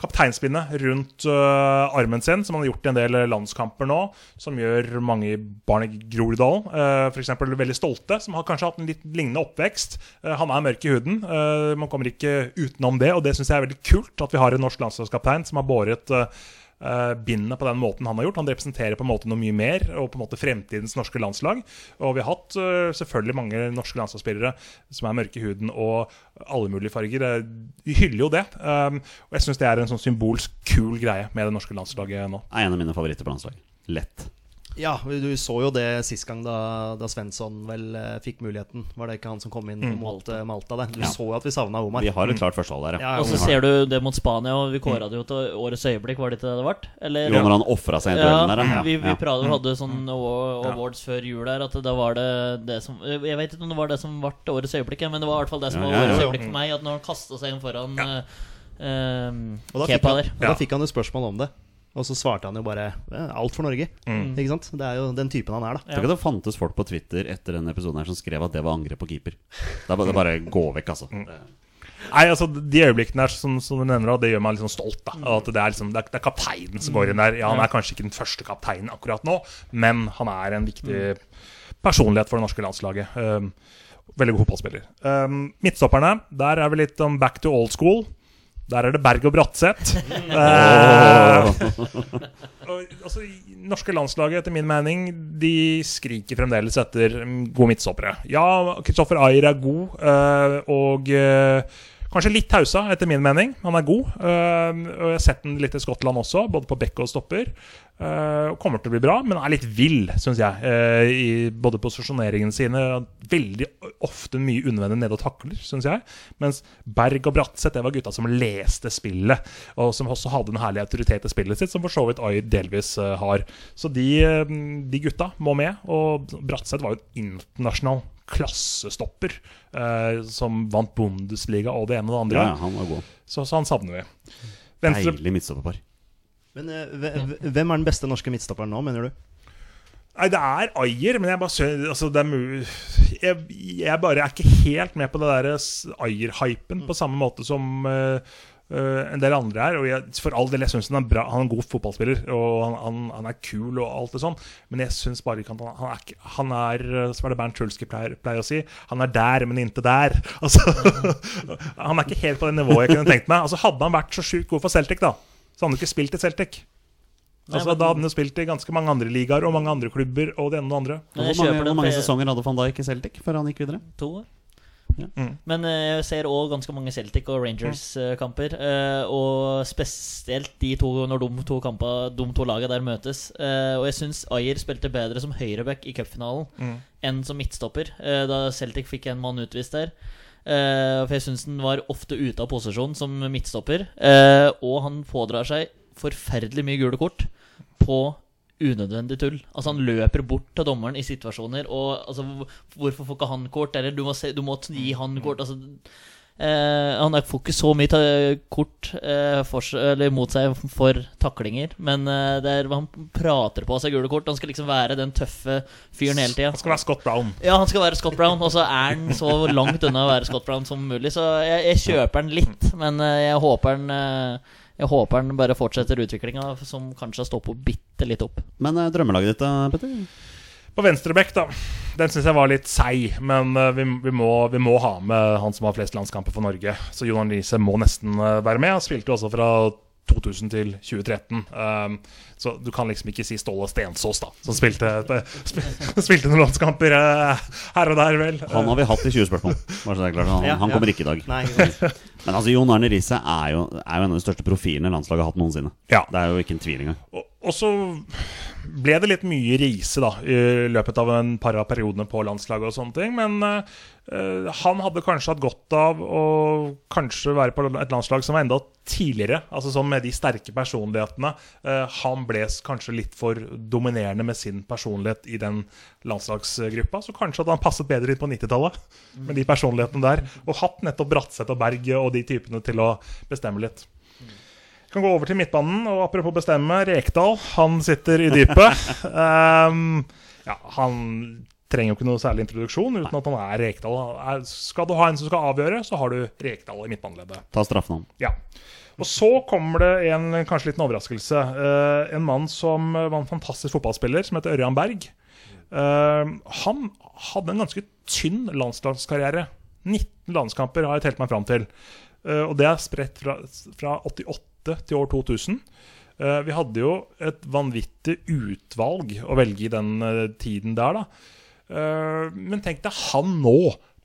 kapteinspinnet 0.00 0.74
rundt 0.82 1.26
uh, 1.28 1.92
armen 1.96 2.22
sin, 2.24 2.44
som 2.46 2.56
han 2.56 2.64
har 2.64 2.70
gjort 2.72 2.86
i 2.86 2.92
en 2.92 2.98
del 2.98 3.18
landskamper 3.30 3.88
nå, 3.88 4.00
som 4.40 4.58
gjør 4.58 5.00
mange 5.04 5.36
barn 5.68 5.86
i 5.86 6.00
Groruddalen 6.10 6.66
uh, 6.72 7.08
f.eks. 7.10 7.32
veldig 7.38 7.76
stolte, 7.76 8.20
som 8.22 8.36
har 8.38 8.46
kanskje 8.48 8.70
hatt 8.70 8.80
en 8.80 8.88
litt 8.88 9.04
lignende 9.04 9.42
oppvekst. 9.44 9.98
Uh, 10.24 10.34
han 10.40 10.52
er 10.54 10.64
mørk 10.64 10.86
i 10.86 10.94
huden, 10.94 11.20
eh, 11.24 11.72
man 11.78 11.90
kommer 11.90 12.08
ikke 12.10 12.50
utenom 12.56 12.98
det, 13.00 13.12
og 13.14 13.22
det 13.24 13.34
syns 13.36 13.50
jeg 13.50 13.58
er 13.58 13.66
veldig 13.66 13.80
kult 13.86 14.24
at 14.24 14.34
vi 14.34 14.40
har 14.40 14.54
en 14.54 14.64
norsk 14.64 14.80
landslagskaptein 14.82 15.46
som 15.48 15.60
har 15.60 15.68
båret 15.68 16.12
uh, 16.14 16.26
bindet 17.26 17.60
på 17.60 17.66
den 17.68 17.76
måten 17.80 18.08
han 18.08 18.16
har 18.16 18.24
gjort. 18.24 18.38
Han 18.40 18.48
representerer 18.48 18.96
på 18.96 19.04
en 19.04 19.10
måte 19.10 19.28
noe 19.28 19.40
mye 19.40 19.52
mer, 19.52 19.84
og 20.00 20.10
på 20.12 20.18
en 20.18 20.24
måte 20.24 20.38
fremtidens 20.40 20.96
norske 20.96 21.20
landslag. 21.20 21.60
Og 22.00 22.16
vi 22.16 22.24
har 22.24 22.30
hatt 22.32 22.56
øh, 22.56 22.88
selvfølgelig 22.96 23.36
mange 23.36 23.62
norske 23.76 24.00
landslagsspillere 24.00 24.54
som 24.88 25.10
er 25.10 25.18
mørke 25.20 25.40
i 25.40 25.44
huden 25.44 25.72
og 25.74 26.12
alle 26.46 26.72
mulige 26.72 26.92
farger. 26.94 27.26
Eh, 27.28 27.46
Vi 27.84 27.96
hyller 28.00 28.24
jo 28.24 28.32
det. 28.32 28.46
Um, 28.60 29.00
og 29.28 29.36
jeg 29.36 29.44
syns 29.46 29.60
det 29.60 29.68
er 29.68 29.82
en 29.82 29.90
sånn 29.92 30.00
symbolsk 30.00 30.56
kul 30.72 30.98
greie 31.00 31.28
med 31.36 31.48
det 31.48 31.54
norske 31.54 31.76
landslaget 31.76 32.30
nå. 32.32 32.42
Er 32.52 32.66
en 32.68 32.76
av 32.76 32.80
mine 32.80 32.96
favoritter 32.96 33.26
på 33.26 33.34
landslag. 33.34 33.56
Lett. 33.90 34.30
Ja, 34.78 34.92
du 35.04 35.32
så 35.36 35.56
jo 35.64 35.70
det 35.74 36.04
sist 36.06 36.24
gang 36.28 36.44
da, 36.46 36.94
da 36.96 37.08
Svensson 37.10 37.66
vel 37.68 37.94
eh, 37.98 38.18
fikk 38.22 38.38
muligheten. 38.44 38.84
Var 38.96 39.10
det 39.10 39.16
ikke 39.18 39.32
han 39.32 39.40
som 39.42 39.50
kom 39.52 39.66
inn 39.72 39.82
mot 39.98 40.28
eh, 40.30 40.44
Malta? 40.46 40.76
Det? 40.78 40.86
Du 40.94 41.00
Ja. 41.02 41.08
så 41.10 41.26
jo 41.26 41.34
at 41.36 41.44
vi 41.44 41.50
savna 41.50 41.80
Omar. 41.82 42.00
Vi 42.06 42.12
har 42.14 42.28
et 42.30 42.38
klart 42.38 42.54
førstehold 42.54 42.86
der, 42.86 42.98
Ja, 43.02 43.16
ja. 43.16 43.20
Og 43.20 43.26
så 43.26 43.36
ser 43.36 43.60
du 43.60 43.84
det 43.90 43.98
mot 44.02 44.14
Spania, 44.14 44.54
og 44.54 44.70
vi 44.72 44.78
kåra 44.78 45.10
det 45.10 45.18
jo 45.18 45.24
til 45.26 45.50
årets 45.58 45.84
øyeblikk, 45.90 46.18
var 46.22 46.30
det 46.30 46.38
ikke 46.38 46.48
det 46.48 46.56
det 46.60 46.66
ble? 46.68 46.90
Eller? 47.08 47.28
Jo, 47.34 47.42
når 47.42 47.56
han 47.58 47.66
ofra 47.74 48.00
seg 48.00 48.14
i 48.16 48.20
duellen 48.22 48.52
der, 48.54 48.62
Ja, 48.70 48.82
vi, 48.86 48.96
vi 49.02 49.08
ja. 49.10 49.16
hadde 49.56 49.74
sånn 49.76 49.96
awa- 50.08 50.70
awards 50.72 51.02
før 51.04 51.26
jul 51.26 51.44
der, 51.44 51.66
at 51.66 51.72
da 51.82 51.94
var 51.94 52.14
det 52.14 52.66
det 52.66 52.82
som 52.82 53.00
Jeg 53.02 53.36
vet 53.36 53.52
ikke 53.56 53.62
om 53.66 53.68
det 53.74 53.76
var 53.82 53.88
det 53.88 53.98
som 54.00 54.20
ble 54.22 54.32
årets 54.54 54.74
øyeblikk, 54.78 55.02
men 55.10 55.20
det 55.20 55.28
var 55.28 55.40
i 55.40 55.44
hvert 55.44 55.50
fall 55.56 55.60
det 55.66 55.72
som 55.74 55.82
var 55.82 55.92
ja, 55.92 55.98
ja. 55.98 56.06
årets 56.08 56.24
øyeblikk 56.24 56.44
for 56.46 56.54
meg. 56.56 56.70
At 56.78 56.82
når 56.86 56.90
han 56.98 57.04
kasta 57.04 57.36
seg 57.42 57.52
inn 57.54 57.60
foran 57.60 57.98
Ja. 58.00 58.22
Og 58.80 59.76
da 59.82 59.84
fikk, 59.84 59.98
Kepa 60.00 60.14
der. 60.22 60.30
og 60.40 60.46
da 60.46 60.54
fikk 60.56 60.70
han 60.72 60.80
jo 60.80 60.86
spørsmål 60.88 61.26
om 61.34 61.36
det. 61.42 61.50
Og 61.98 62.06
så 62.06 62.14
svarte 62.14 62.46
han 62.46 62.54
jo 62.54 62.62
bare 62.62 62.90
alt 63.10 63.56
for 63.56 63.66
Norge. 63.66 63.88
Ikke 64.06 64.50
sant? 64.52 64.68
Det 64.78 64.86
er 64.86 65.00
jo 65.00 65.08
den 65.16 65.30
typen 65.32 65.56
han 65.58 65.64
er, 65.66 65.80
da. 65.80 65.86
Tenk 65.96 66.06
at 66.06 66.12
det 66.12 66.20
fantes 66.22 66.58
folk 66.58 66.76
på 66.78 66.86
Twitter 66.86 67.26
etter 67.32 67.56
denne 67.58 67.72
episoden 67.74 67.98
her 67.98 68.06
som 68.06 68.18
skrev 68.18 68.44
at 68.46 68.54
det 68.54 68.62
var 68.62 68.76
angrep 68.78 69.00
på 69.02 69.08
keeper. 69.10 69.34
Det 69.34 69.90
er 69.90 69.98
bare, 69.98 70.06
det 70.06 70.14
er 70.14 70.20
bare 70.20 70.36
gå 70.46 70.62
vekk, 70.76 70.92
altså. 70.94 71.08
Nei, 72.10 72.24
altså 72.30 72.46
De 72.48 72.80
øyeblikkene 72.86 73.26
her 73.26 73.32
som, 73.34 73.58
som 73.62 73.82
du 73.82 73.84
nevner, 73.90 74.16
det 74.22 74.30
gjør 74.32 74.42
meg 74.44 74.56
litt 74.56 74.64
sånn 74.64 74.72
stolt. 74.72 75.02
da 75.06 75.16
At 75.36 75.50
Det 75.50 75.58
er 75.60 75.74
liksom, 75.74 75.90
det 75.94 76.00
er, 76.00 76.12
det 76.14 76.20
er 76.20 76.24
kapteinen 76.24 76.82
som 76.82 76.96
går 76.96 77.12
inn 77.12 77.22
der. 77.22 77.40
Ja, 77.42 77.50
Han 77.52 77.62
er 77.62 77.72
kanskje 77.72 77.96
ikke 77.96 78.06
den 78.06 78.14
første 78.16 78.46
kapteinen 78.46 78.92
akkurat 78.94 79.26
nå, 79.26 79.40
men 79.72 80.06
han 80.20 80.30
er 80.32 80.56
en 80.58 80.68
viktig 80.70 81.18
personlighet 81.84 82.30
for 82.30 82.38
det 82.38 82.46
norske 82.46 82.64
landslaget. 82.64 83.18
Um, 83.18 83.52
veldig 84.20 84.34
god 84.36 84.42
fotballspiller. 84.44 84.86
Um, 85.06 85.42
midtstopperne, 85.64 86.14
der 86.30 86.60
er 86.62 86.72
vi 86.72 86.82
litt 86.82 87.00
um, 87.04 87.18
back 87.20 87.40
to 87.44 87.52
old 87.54 87.72
school. 87.74 88.04
Der 88.70 88.86
er 88.86 88.94
det 88.94 89.02
Berg 89.02 89.26
og 89.28 89.34
Bratseth. 89.34 89.96
Eh, 92.70 92.84
altså, 93.02 93.24
norske 93.66 93.90
landslaget, 93.90 94.44
etter 94.44 94.54
min 94.54 94.66
mening, 94.68 95.08
de 95.42 95.80
skriker 95.82 96.38
fremdeles 96.38 96.76
etter 96.78 97.16
mm, 97.26 97.48
gode 97.56 97.72
midtstoppere. 97.72 98.12
Ja, 98.30 98.44
Kristoffer 98.86 99.18
Ayer 99.26 99.48
er 99.50 99.58
god, 99.58 99.96
uh, 99.98 100.54
og 100.70 101.10
eh, 101.10 101.80
Kanskje 102.10 102.32
litt 102.34 102.48
tausa, 102.50 102.88
etter 102.90 103.06
min 103.06 103.22
mening. 103.22 103.52
Han 103.62 103.76
er 103.78 103.84
god. 103.86 104.08
øh, 104.18 104.78
og 104.96 105.12
Jeg 105.12 105.14
har 105.14 105.22
sett 105.22 105.44
den 105.44 105.60
litt 105.62 105.76
i 105.78 105.80
Skottland 105.82 106.18
også, 106.18 106.48
både 106.50 106.66
på 106.66 106.78
bekk 106.80 107.04
og 107.04 107.10
stopper. 107.10 107.52
Uh, 108.00 108.56
kommer 108.56 108.80
til 108.80 108.88
å 108.88 108.94
bli 108.94 109.02
bra, 109.04 109.18
men 109.20 109.36
er 109.36 109.52
litt 109.52 109.66
vill, 109.76 110.08
syns 110.18 110.40
jeg. 110.40 110.64
øh, 110.64 111.10
I 111.12 111.30
både 111.52 111.78
posisjoneringene 111.84 112.54
sine. 112.56 112.82
Veldig 113.30 113.68
ofte 114.08 114.40
mye 114.42 114.64
unødvendig 114.64 115.02
ned 115.04 115.14
og 115.14 115.20
takler, 115.22 115.54
syns 115.62 115.86
jeg. 115.86 116.02
Mens 116.42 116.64
Berg 116.82 117.28
og 117.30 117.36
Bratseth 117.36 117.76
det 117.76 117.84
var 117.86 117.94
gutta 117.94 118.14
som 118.16 118.26
leste 118.26 118.90
spillet, 118.90 119.46
og 119.78 119.92
som 119.94 120.10
også 120.10 120.32
hadde 120.34 120.56
en 120.56 120.62
herlig 120.64 120.82
autoritet 120.82 121.28
i 121.28 121.30
spillet 121.30 121.60
sitt, 121.60 121.70
som 121.70 121.84
for 121.84 121.94
så 121.94 122.08
vidt 122.08 122.24
Oi 122.24 122.40
delvis 122.42 122.96
har. 122.98 123.44
Så 123.78 123.92
de, 123.92 124.08
de 124.90 125.04
gutta 125.04 125.30
må 125.38 125.54
med. 125.60 125.78
Og 125.86 126.26
Bratseth 126.40 126.82
var 126.82 126.96
jo 126.96 127.04
internasjonal 127.22 128.02
klassestopper 128.30 129.34
eh, 129.74 130.20
som 130.30 130.64
vant 130.72 130.92
Bundesliga 130.98 131.72
og 131.74 131.88
det 131.90 131.98
ene 132.00 132.10
og 132.10 132.16
det 132.16 132.22
andre. 132.26 132.44
Ja, 132.50 132.58
han 132.60 132.76
var 132.78 132.90
god. 132.96 133.08
Så, 133.26 133.44
så 133.48 133.58
han 133.60 133.68
savner 133.68 134.00
vi. 134.00 134.04
Venstre 134.84 135.12
Deilig 135.16 135.32
midtstopperpar. 135.38 135.80
Men 136.58 136.70
eh, 136.74 136.94
hvem 137.46 137.70
er 137.74 137.80
den 137.82 137.86
beste 137.86 138.08
norske 138.10 138.32
midtstopperen 138.34 138.72
nå, 138.72 138.80
mener 138.86 139.08
du? 139.10 139.26
Nei, 140.20 140.26
det 140.32 140.38
er 140.42 140.72
Ayer, 140.82 141.16
men 141.22 141.30
jeg 141.30 141.38
bare 141.40 141.54
sø- 141.54 141.88
altså, 141.92 142.08
det 142.12 142.18
er 142.24 142.26
mu- 142.26 142.64
jeg, 143.22 143.44
jeg 143.78 144.00
bare 144.02 144.24
er 144.24 144.32
ikke 144.32 144.48
helt 144.66 144.96
med 144.98 145.08
på 145.12 145.20
det 145.22 145.28
der 145.30 145.46
Ayer-hypen 146.02 146.82
på 146.88 146.96
samme 146.98 147.16
måte 147.20 147.46
som 147.46 147.86
eh, 147.88 148.18
eh, 148.70 149.12
en 149.14 149.20
del 149.22 149.34
andre 149.36 149.60
er. 149.66 149.76
Og 149.80 149.86
jeg, 149.88 150.04
for 150.22 150.34
all 150.38 150.48
del, 150.52 150.64
jeg 150.64 150.72
syns 150.74 150.88
han, 150.92 151.00
er 151.02 151.08
bra- 151.10 151.26
han 151.30 151.42
er 151.42 151.46
en 151.46 151.52
god 151.52 151.66
fotballspiller, 151.68 152.22
og 152.32 152.54
han, 152.64 152.76
han, 152.84 153.00
han 153.18 153.28
er 153.32 153.38
kul 153.42 153.78
og 153.82 153.86
alt 153.90 154.16
det 154.16 154.22
sånn, 154.24 154.36
men 154.70 154.84
jeg 154.86 154.94
syns 154.96 155.22
bare 155.26 155.42
ikke 155.44 155.54
at 155.56 155.64
han, 155.66 155.76
han 155.80 155.92
er, 155.96 156.16
han 156.38 156.54
er 156.60 156.86
eh, 157.06 157.12
Som 157.18 157.26
er 157.28 157.34
det 157.34 157.40
Bernt 157.42 157.58
Schulski 157.60 157.88
pleier, 157.90 158.16
pleier 158.22 158.40
å 158.42 158.46
si, 158.46 158.62
han 158.92 159.02
er 159.04 159.12
der, 159.14 159.46
men 159.50 159.58
ikke 159.66 159.82
der. 159.86 160.16
Altså, 160.44 160.64
han 161.86 161.98
er 161.98 162.06
ikke 162.08 162.20
helt 162.24 162.40
på 162.40 162.48
det 162.50 162.56
nivået 162.60 162.88
jeg 162.88 162.96
kunne 162.98 163.10
tenkt 163.14 163.28
meg. 163.30 163.44
Altså, 163.46 163.58
hadde 163.64 163.84
han 163.86 163.94
vært 163.98 164.14
så 164.16 164.24
sjukt 164.24 164.48
god 164.50 164.62
for 164.64 164.72
Celtic, 164.72 165.00
da, 165.02 165.12
så 165.56 165.64
hadde 165.66 165.74
han 165.74 165.80
ikke 165.80 165.90
spilt 165.94 166.16
i 166.16 166.22
Celtic. 166.22 166.60
Nei, 167.50 167.56
Altså, 167.58 167.66
men- 167.72 167.78
Da 167.80 167.86
hadde 167.90 168.04
han 168.04 168.12
spilt 168.12 168.36
i 168.38 168.44
ganske 168.46 168.72
mange 168.76 168.92
andre 168.92 169.08
ligaer 169.10 169.42
og 169.48 169.52
mange 169.56 169.70
andre 169.72 169.88
klubber. 169.90 170.28
Og 170.38 170.52
det 170.52 170.60
ene 170.60 170.70
og 170.70 170.70
det 170.70 170.78
andre 170.78 170.96
Hvor 171.16 171.24
mange, 171.34 171.62
hvor 171.64 171.74
mange 171.80 171.92
sesonger 171.96 172.28
hadde 172.30 172.44
van 172.46 172.58
Dijk 172.60 172.78
i 172.78 172.84
Celtic 172.86 173.18
før 173.24 173.40
han 173.40 173.48
gikk 173.50 173.64
videre? 173.64 173.80
To 173.98 174.10
år. 174.20 174.24
Ja. 174.98 175.06
Mm. 175.16 175.38
Men 175.46 175.64
eh, 175.64 175.96
jeg 175.96 176.04
ser 176.04 176.28
òg 176.30 176.50
ganske 176.52 176.72
mange 176.74 176.92
Celtic 176.92 177.28
og 177.28 177.42
Rangers-kamper. 177.44 178.56
og 179.08 179.64
spesielt 179.66 180.52
de 180.60 180.74
to 180.76 181.06
når 181.06 181.20
de 181.22 181.44
to, 181.48 181.60
kampa, 181.60 182.10
de 182.10 182.26
to 182.36 182.44
lagene 182.44 182.68
der 182.68 182.80
møtes. 182.84 183.30
Eh, 183.38 183.76
og 183.78 183.86
jeg 183.88 183.94
syns 183.94 184.24
Ayer 184.30 184.58
spilte 184.60 184.90
bedre 184.92 185.20
som 185.20 185.32
høyreback 185.32 185.86
i 185.86 185.92
cupfinalen 185.96 186.46
Mm. 186.58 186.76
enn 187.02 187.24
som 187.24 187.36
midtstopper, 187.36 187.90
eh, 188.00 188.26
da 188.26 188.50
Celtic 188.50 188.86
fikk 188.86 189.06
en 189.06 189.20
mann 189.20 189.38
utvist 189.38 189.72
der. 189.72 189.92
Eh, 190.46 191.06
for 191.06 191.14
jeg 191.14 191.22
syns 191.22 191.44
den 191.44 191.60
var 191.60 191.82
ofte 191.88 192.16
ute 192.16 192.40
av 192.40 192.48
posisjon 192.48 192.94
som 192.96 193.10
midtstopper. 193.30 193.86
Eh, 194.00 194.50
og 194.62 194.82
han 194.82 195.04
pådrar 195.04 195.44
seg 195.46 195.68
forferdelig 196.00 196.64
mye 196.64 196.78
gule 196.80 196.96
kort 196.96 197.26
på 197.80 198.14
unødvendig 198.60 199.18
tull. 199.20 199.40
Altså 199.54 199.72
Han 199.72 199.82
løper 199.88 200.22
bort 200.26 200.46
til 200.56 200.68
dommeren 200.68 200.98
i 200.98 201.06
situasjoner. 201.06 201.68
Og 201.70 201.98
altså 202.06 202.26
Hvorfor 202.76 203.04
får 203.08 203.18
ikke 203.18 203.32
han 203.32 203.50
kort? 203.52 203.76
Eller 203.76 203.96
du 203.96 204.04
må, 204.06 204.14
se, 204.16 204.32
du 204.36 204.42
må 204.46 204.58
gi 204.68 204.92
han 204.96 205.18
kort. 205.24 205.40
Altså 205.40 205.56
eh, 206.40 207.00
Han 207.00 207.16
får 207.26 207.42
ikke 207.42 207.54
så 207.56 207.72
mye 207.76 208.00
kort 208.52 208.92
eh, 209.00 209.40
for, 209.48 209.64
eller 209.80 210.12
mot 210.14 210.30
seg 210.32 210.54
for 210.72 211.00
taklinger, 211.22 211.74
men 211.78 212.06
eh, 212.08 212.38
det 212.44 212.54
er, 212.60 212.70
han 212.72 212.88
prater 213.16 213.66
på 213.68 213.80
seg 213.82 213.96
gule 213.96 214.10
kort. 214.12 214.28
Han 214.30 214.38
skal 214.38 214.52
liksom 214.52 214.68
være 214.70 214.98
den 215.00 215.12
tøffe 215.16 215.60
fyren 215.96 216.20
hele 216.22 216.36
tida. 216.36 216.52
Han 216.52 216.60
skal 216.60 216.74
være 216.74 216.84
Scott 216.84 217.04
Brown. 217.04 217.34
Ja, 217.44 217.58
han 217.60 217.68
skal 217.70 217.84
være 217.84 218.00
Scott 218.00 218.18
Brown, 218.20 218.40
og 218.40 218.52
så 218.54 218.64
er 218.64 218.94
han 218.94 219.10
så 219.16 219.34
langt 219.50 219.84
unna 219.88 220.06
å 220.06 220.12
være 220.12 220.30
Scott 220.30 220.48
Brown 220.48 220.68
som 220.68 220.84
mulig. 220.92 221.12
Så 221.16 221.26
jeg, 221.46 221.66
jeg 221.72 221.84
kjøper 221.88 222.24
den 222.24 222.34
litt, 222.40 222.72
men 222.78 223.00
eh, 223.04 223.20
jeg 223.30 223.44
håper 223.46 223.80
den 223.80 223.94
eh, 223.96 224.58
Jeg 224.80 224.88
håper 224.88 225.20
han 225.20 225.36
bare 225.36 225.56
fortsetter 225.56 226.00
utviklinga, 226.00 226.54
som 226.64 226.90
kanskje 226.96 227.26
har 227.28 227.42
på 227.44 227.54
bitte 227.54 228.06
litt 228.08 228.22
opp. 228.24 228.40
Men 228.64 228.78
eh, 228.80 228.88
drømmelaget 228.94 229.34
ditt, 229.34 229.42
da, 229.42 229.68
Petter? 229.72 230.38
På 230.74 230.84
venstrebekk, 230.86 231.34
da. 231.36 231.44
Den 231.98 232.12
syns 232.12 232.28
jeg 232.30 232.36
var 232.36 232.48
litt 232.48 232.70
seig, 232.70 233.18
men 233.20 233.52
eh, 233.58 233.74
vi, 233.76 233.84
vi, 234.06 234.14
må, 234.14 234.30
vi 234.48 234.62
må 234.62 234.78
ha 234.80 234.94
med 235.04 235.36
han 235.42 235.56
som 235.56 235.68
har 235.68 235.76
flest 235.76 235.98
landskamper 235.98 236.32
for 236.32 236.46
Norge. 236.46 236.76
Så 236.96 237.08
Jon 237.08 237.20
Arne 237.24 237.36
Riise 237.36 237.60
må 237.60 237.76
nesten 237.82 238.16
eh, 238.16 238.40
være 238.46 238.62
med. 238.62 238.78
Han 238.78 238.84
spilte 238.84 239.12
jo 239.12 239.18
også 239.18 239.32
fra 239.34 239.50
2000 240.10 240.52
til 240.52 240.72
2013. 240.78 241.44
Um, 241.54 241.96
så 242.40 242.54
du 242.60 242.70
kan 242.74 242.90
liksom 242.90 243.10
ikke 243.12 243.24
si 243.26 243.38
Ståle 243.40 243.68
Stensås, 243.70 244.20
da, 244.22 244.30
som 244.46 244.56
spilte, 244.56 244.90
spil, 245.48 245.66
spilte 246.06 246.30
noen 246.32 246.44
landskamper 246.44 246.94
uh, 246.96 247.40
her 247.76 247.92
og 247.92 248.00
der, 248.00 248.20
vel. 248.20 248.40
Han 248.52 248.70
har 248.72 248.80
vi 248.80 248.88
hatt 248.90 249.06
i 249.06 249.14
20 249.14 249.30
spørsmål. 249.30 249.58
Bare 249.70 249.96
så 249.96 250.00
det 250.02 250.10
er 250.10 250.16
klart. 250.18 250.32
Han, 250.34 250.48
Ja, 250.50 250.56
han 250.60 250.70
ja. 250.72 250.76
kommer 250.76 250.92
ikke 250.92 251.04
i 251.06 251.10
dag. 251.10 251.24
Nei. 251.30 251.42
Men 252.26 252.36
altså, 252.36 252.50
Jon 252.52 252.70
Arne 252.74 252.90
Riise 252.92 253.16
er, 253.20 253.50
er 253.50 253.56
jo 253.56 253.66
en 253.80 254.06
av 254.10 254.16
de 254.16 254.22
største 254.24 254.44
profilene 254.46 254.92
landslaget 254.92 255.24
har 255.24 255.32
hatt 255.32 255.40
noensinne. 255.40 255.72
Ja. 255.92 256.04
Det 256.10 256.20
er 256.20 256.32
jo 256.34 256.42
ikke 256.42 256.56
en 256.56 256.62
tvil 256.62 256.84
engang. 256.84 256.98
Og, 257.14 257.26
og 257.40 257.54
så 257.56 257.70
ble 258.60 258.98
det 259.00 259.08
litt 259.08 259.22
mye 259.24 259.56
reise 259.60 260.02
da 260.02 260.10
i 260.20 260.68
løpet 260.70 260.98
av 261.00 261.10
en 261.14 261.32
par 261.40 261.56
av 261.56 261.64
periodene 261.70 262.04
på 262.08 262.20
landslaget 262.26 262.68
og 262.68 262.74
sånne 262.76 262.96
ting. 262.96 263.14
Men 263.16 263.38
eh, 263.46 264.50
han 264.60 264.82
hadde 264.84 265.02
kanskje 265.04 265.32
hatt 265.32 265.42
godt 265.42 265.76
av 265.76 266.02
å 266.04 266.24
kanskje 266.92 267.32
være 267.38 267.54
på 267.56 267.64
et 267.70 267.94
landslag 267.94 268.26
som 268.26 268.36
var 268.36 268.44
enda 268.44 268.58
tidligere. 268.90 269.40
Altså 269.48 269.72
sånn 269.72 269.88
med 269.88 270.04
de 270.04 270.12
sterke 270.14 270.52
personlighetene. 270.56 271.30
Uh, 271.64 271.84
han 272.00 272.26
ble 272.28 272.42
kanskje 272.66 272.96
litt 272.96 273.16
for 273.16 273.38
dominerende 273.72 274.26
med 274.26 274.38
sin 274.38 274.60
personlighet 274.66 275.28
i 275.30 275.38
den 275.40 275.62
landslagsgruppa. 276.10 277.00
Så 277.06 277.14
kanskje 277.16 277.44
hadde 277.44 277.54
han 277.56 277.62
passet 277.62 277.88
bedre 277.88 278.12
inn 278.12 278.20
på 278.20 278.28
90-tallet 278.32 278.76
med 279.28 279.38
de 279.38 279.46
personlighetene 279.48 280.04
der. 280.04 280.24
Og 280.44 280.58
hatt 280.60 280.84
nettopp 280.84 281.14
Bratseth 281.14 281.54
og 281.54 281.62
Berg 281.62 281.88
og 282.00 282.12
de 282.18 282.26
typene 282.34 282.60
til 282.66 282.82
å 282.82 282.92
bestemme 283.30 283.62
litt. 283.64 283.86
Kan 284.90 285.04
gå 285.04 285.10
over 285.12 285.28
til 285.28 285.38
midtbanen, 285.38 285.84
og 285.86 286.02
apropos 286.08 286.34
bestemme, 286.34 286.80
Rekdal, 286.88 287.36
han 287.52 287.78
sitter 287.86 288.24
i 288.26 288.30
dypet. 288.32 288.80
um, 289.06 290.00
ja, 290.48 290.56
han 290.74 290.96
trenger 291.70 291.92
jo 291.92 291.98
ikke 291.98 292.08
noe 292.08 292.18
særlig 292.18 292.48
introduksjon 292.48 292.98
uten 292.98 293.14
at 293.20 293.28
han 293.30 293.36
er 293.38 293.62
Rekdal. 293.62 293.94
Er, 294.18 294.42
skal 294.50 294.88
du 294.90 294.96
ha 294.98 295.06
en 295.06 295.20
som 295.20 295.30
skal 295.30 295.52
avgjøre, 295.52 295.84
så 295.86 296.00
har 296.00 296.10
du 296.10 296.24
Rekdal 296.42 296.82
i 296.82 296.90
midtbaneleddet. 296.90 297.44
Ta 297.54 297.62
straffen 297.66 298.00
han. 298.00 298.08
Ja. 298.22 298.34
Og 299.00 299.06
så 299.08 299.30
kommer 299.48 299.80
det 299.80 300.10
en 300.10 300.34
kanskje 300.48 300.72
liten 300.72 300.84
overraskelse. 300.84 301.44
Uh, 301.54 302.10
en 302.16 302.26
mann 302.26 302.50
som 302.50 302.90
var 302.98 303.20
en 303.22 303.30
fantastisk 303.30 303.78
fotballspiller, 303.78 304.26
som 304.26 304.40
heter 304.40 304.58
Ørjan 304.58 304.76
Berg. 304.76 305.06
Uh, 305.70 306.34
han 306.64 306.90
hadde 307.30 307.54
en 307.54 307.62
ganske 307.62 307.86
tynn 308.10 308.48
landslagskarriere. 308.50 309.46
19 309.86 310.34
landskamper 310.34 310.84
har 310.84 310.98
jeg 310.98 311.08
telt 311.08 311.22
meg 311.22 311.30
fram 311.30 311.46
til. 311.48 311.70
Eh, 312.26 312.44
og 312.44 312.56
det 312.60 312.68
er 312.68 312.82
spredt 312.82 313.20
fra, 313.22 313.38
fra 313.80 313.96
88 314.08 314.76
til 314.88 315.00
år 315.00 315.10
2000. 315.12 315.60
Eh, 316.20 316.40
vi 316.46 316.56
hadde 316.56 316.82
jo 316.82 316.94
et 317.22 317.44
vanvittig 317.48 318.20
utvalg 318.28 319.16
å 319.24 319.36
velge 319.38 319.68
i 319.68 319.72
den 319.72 319.92
eh, 320.04 320.24
tiden 320.40 320.78
der, 320.78 321.02
da. 321.02 321.06
Men 321.70 322.58
tenk 322.64 322.80
deg 322.82 322.96
han 323.12 323.36
nå 323.44 323.52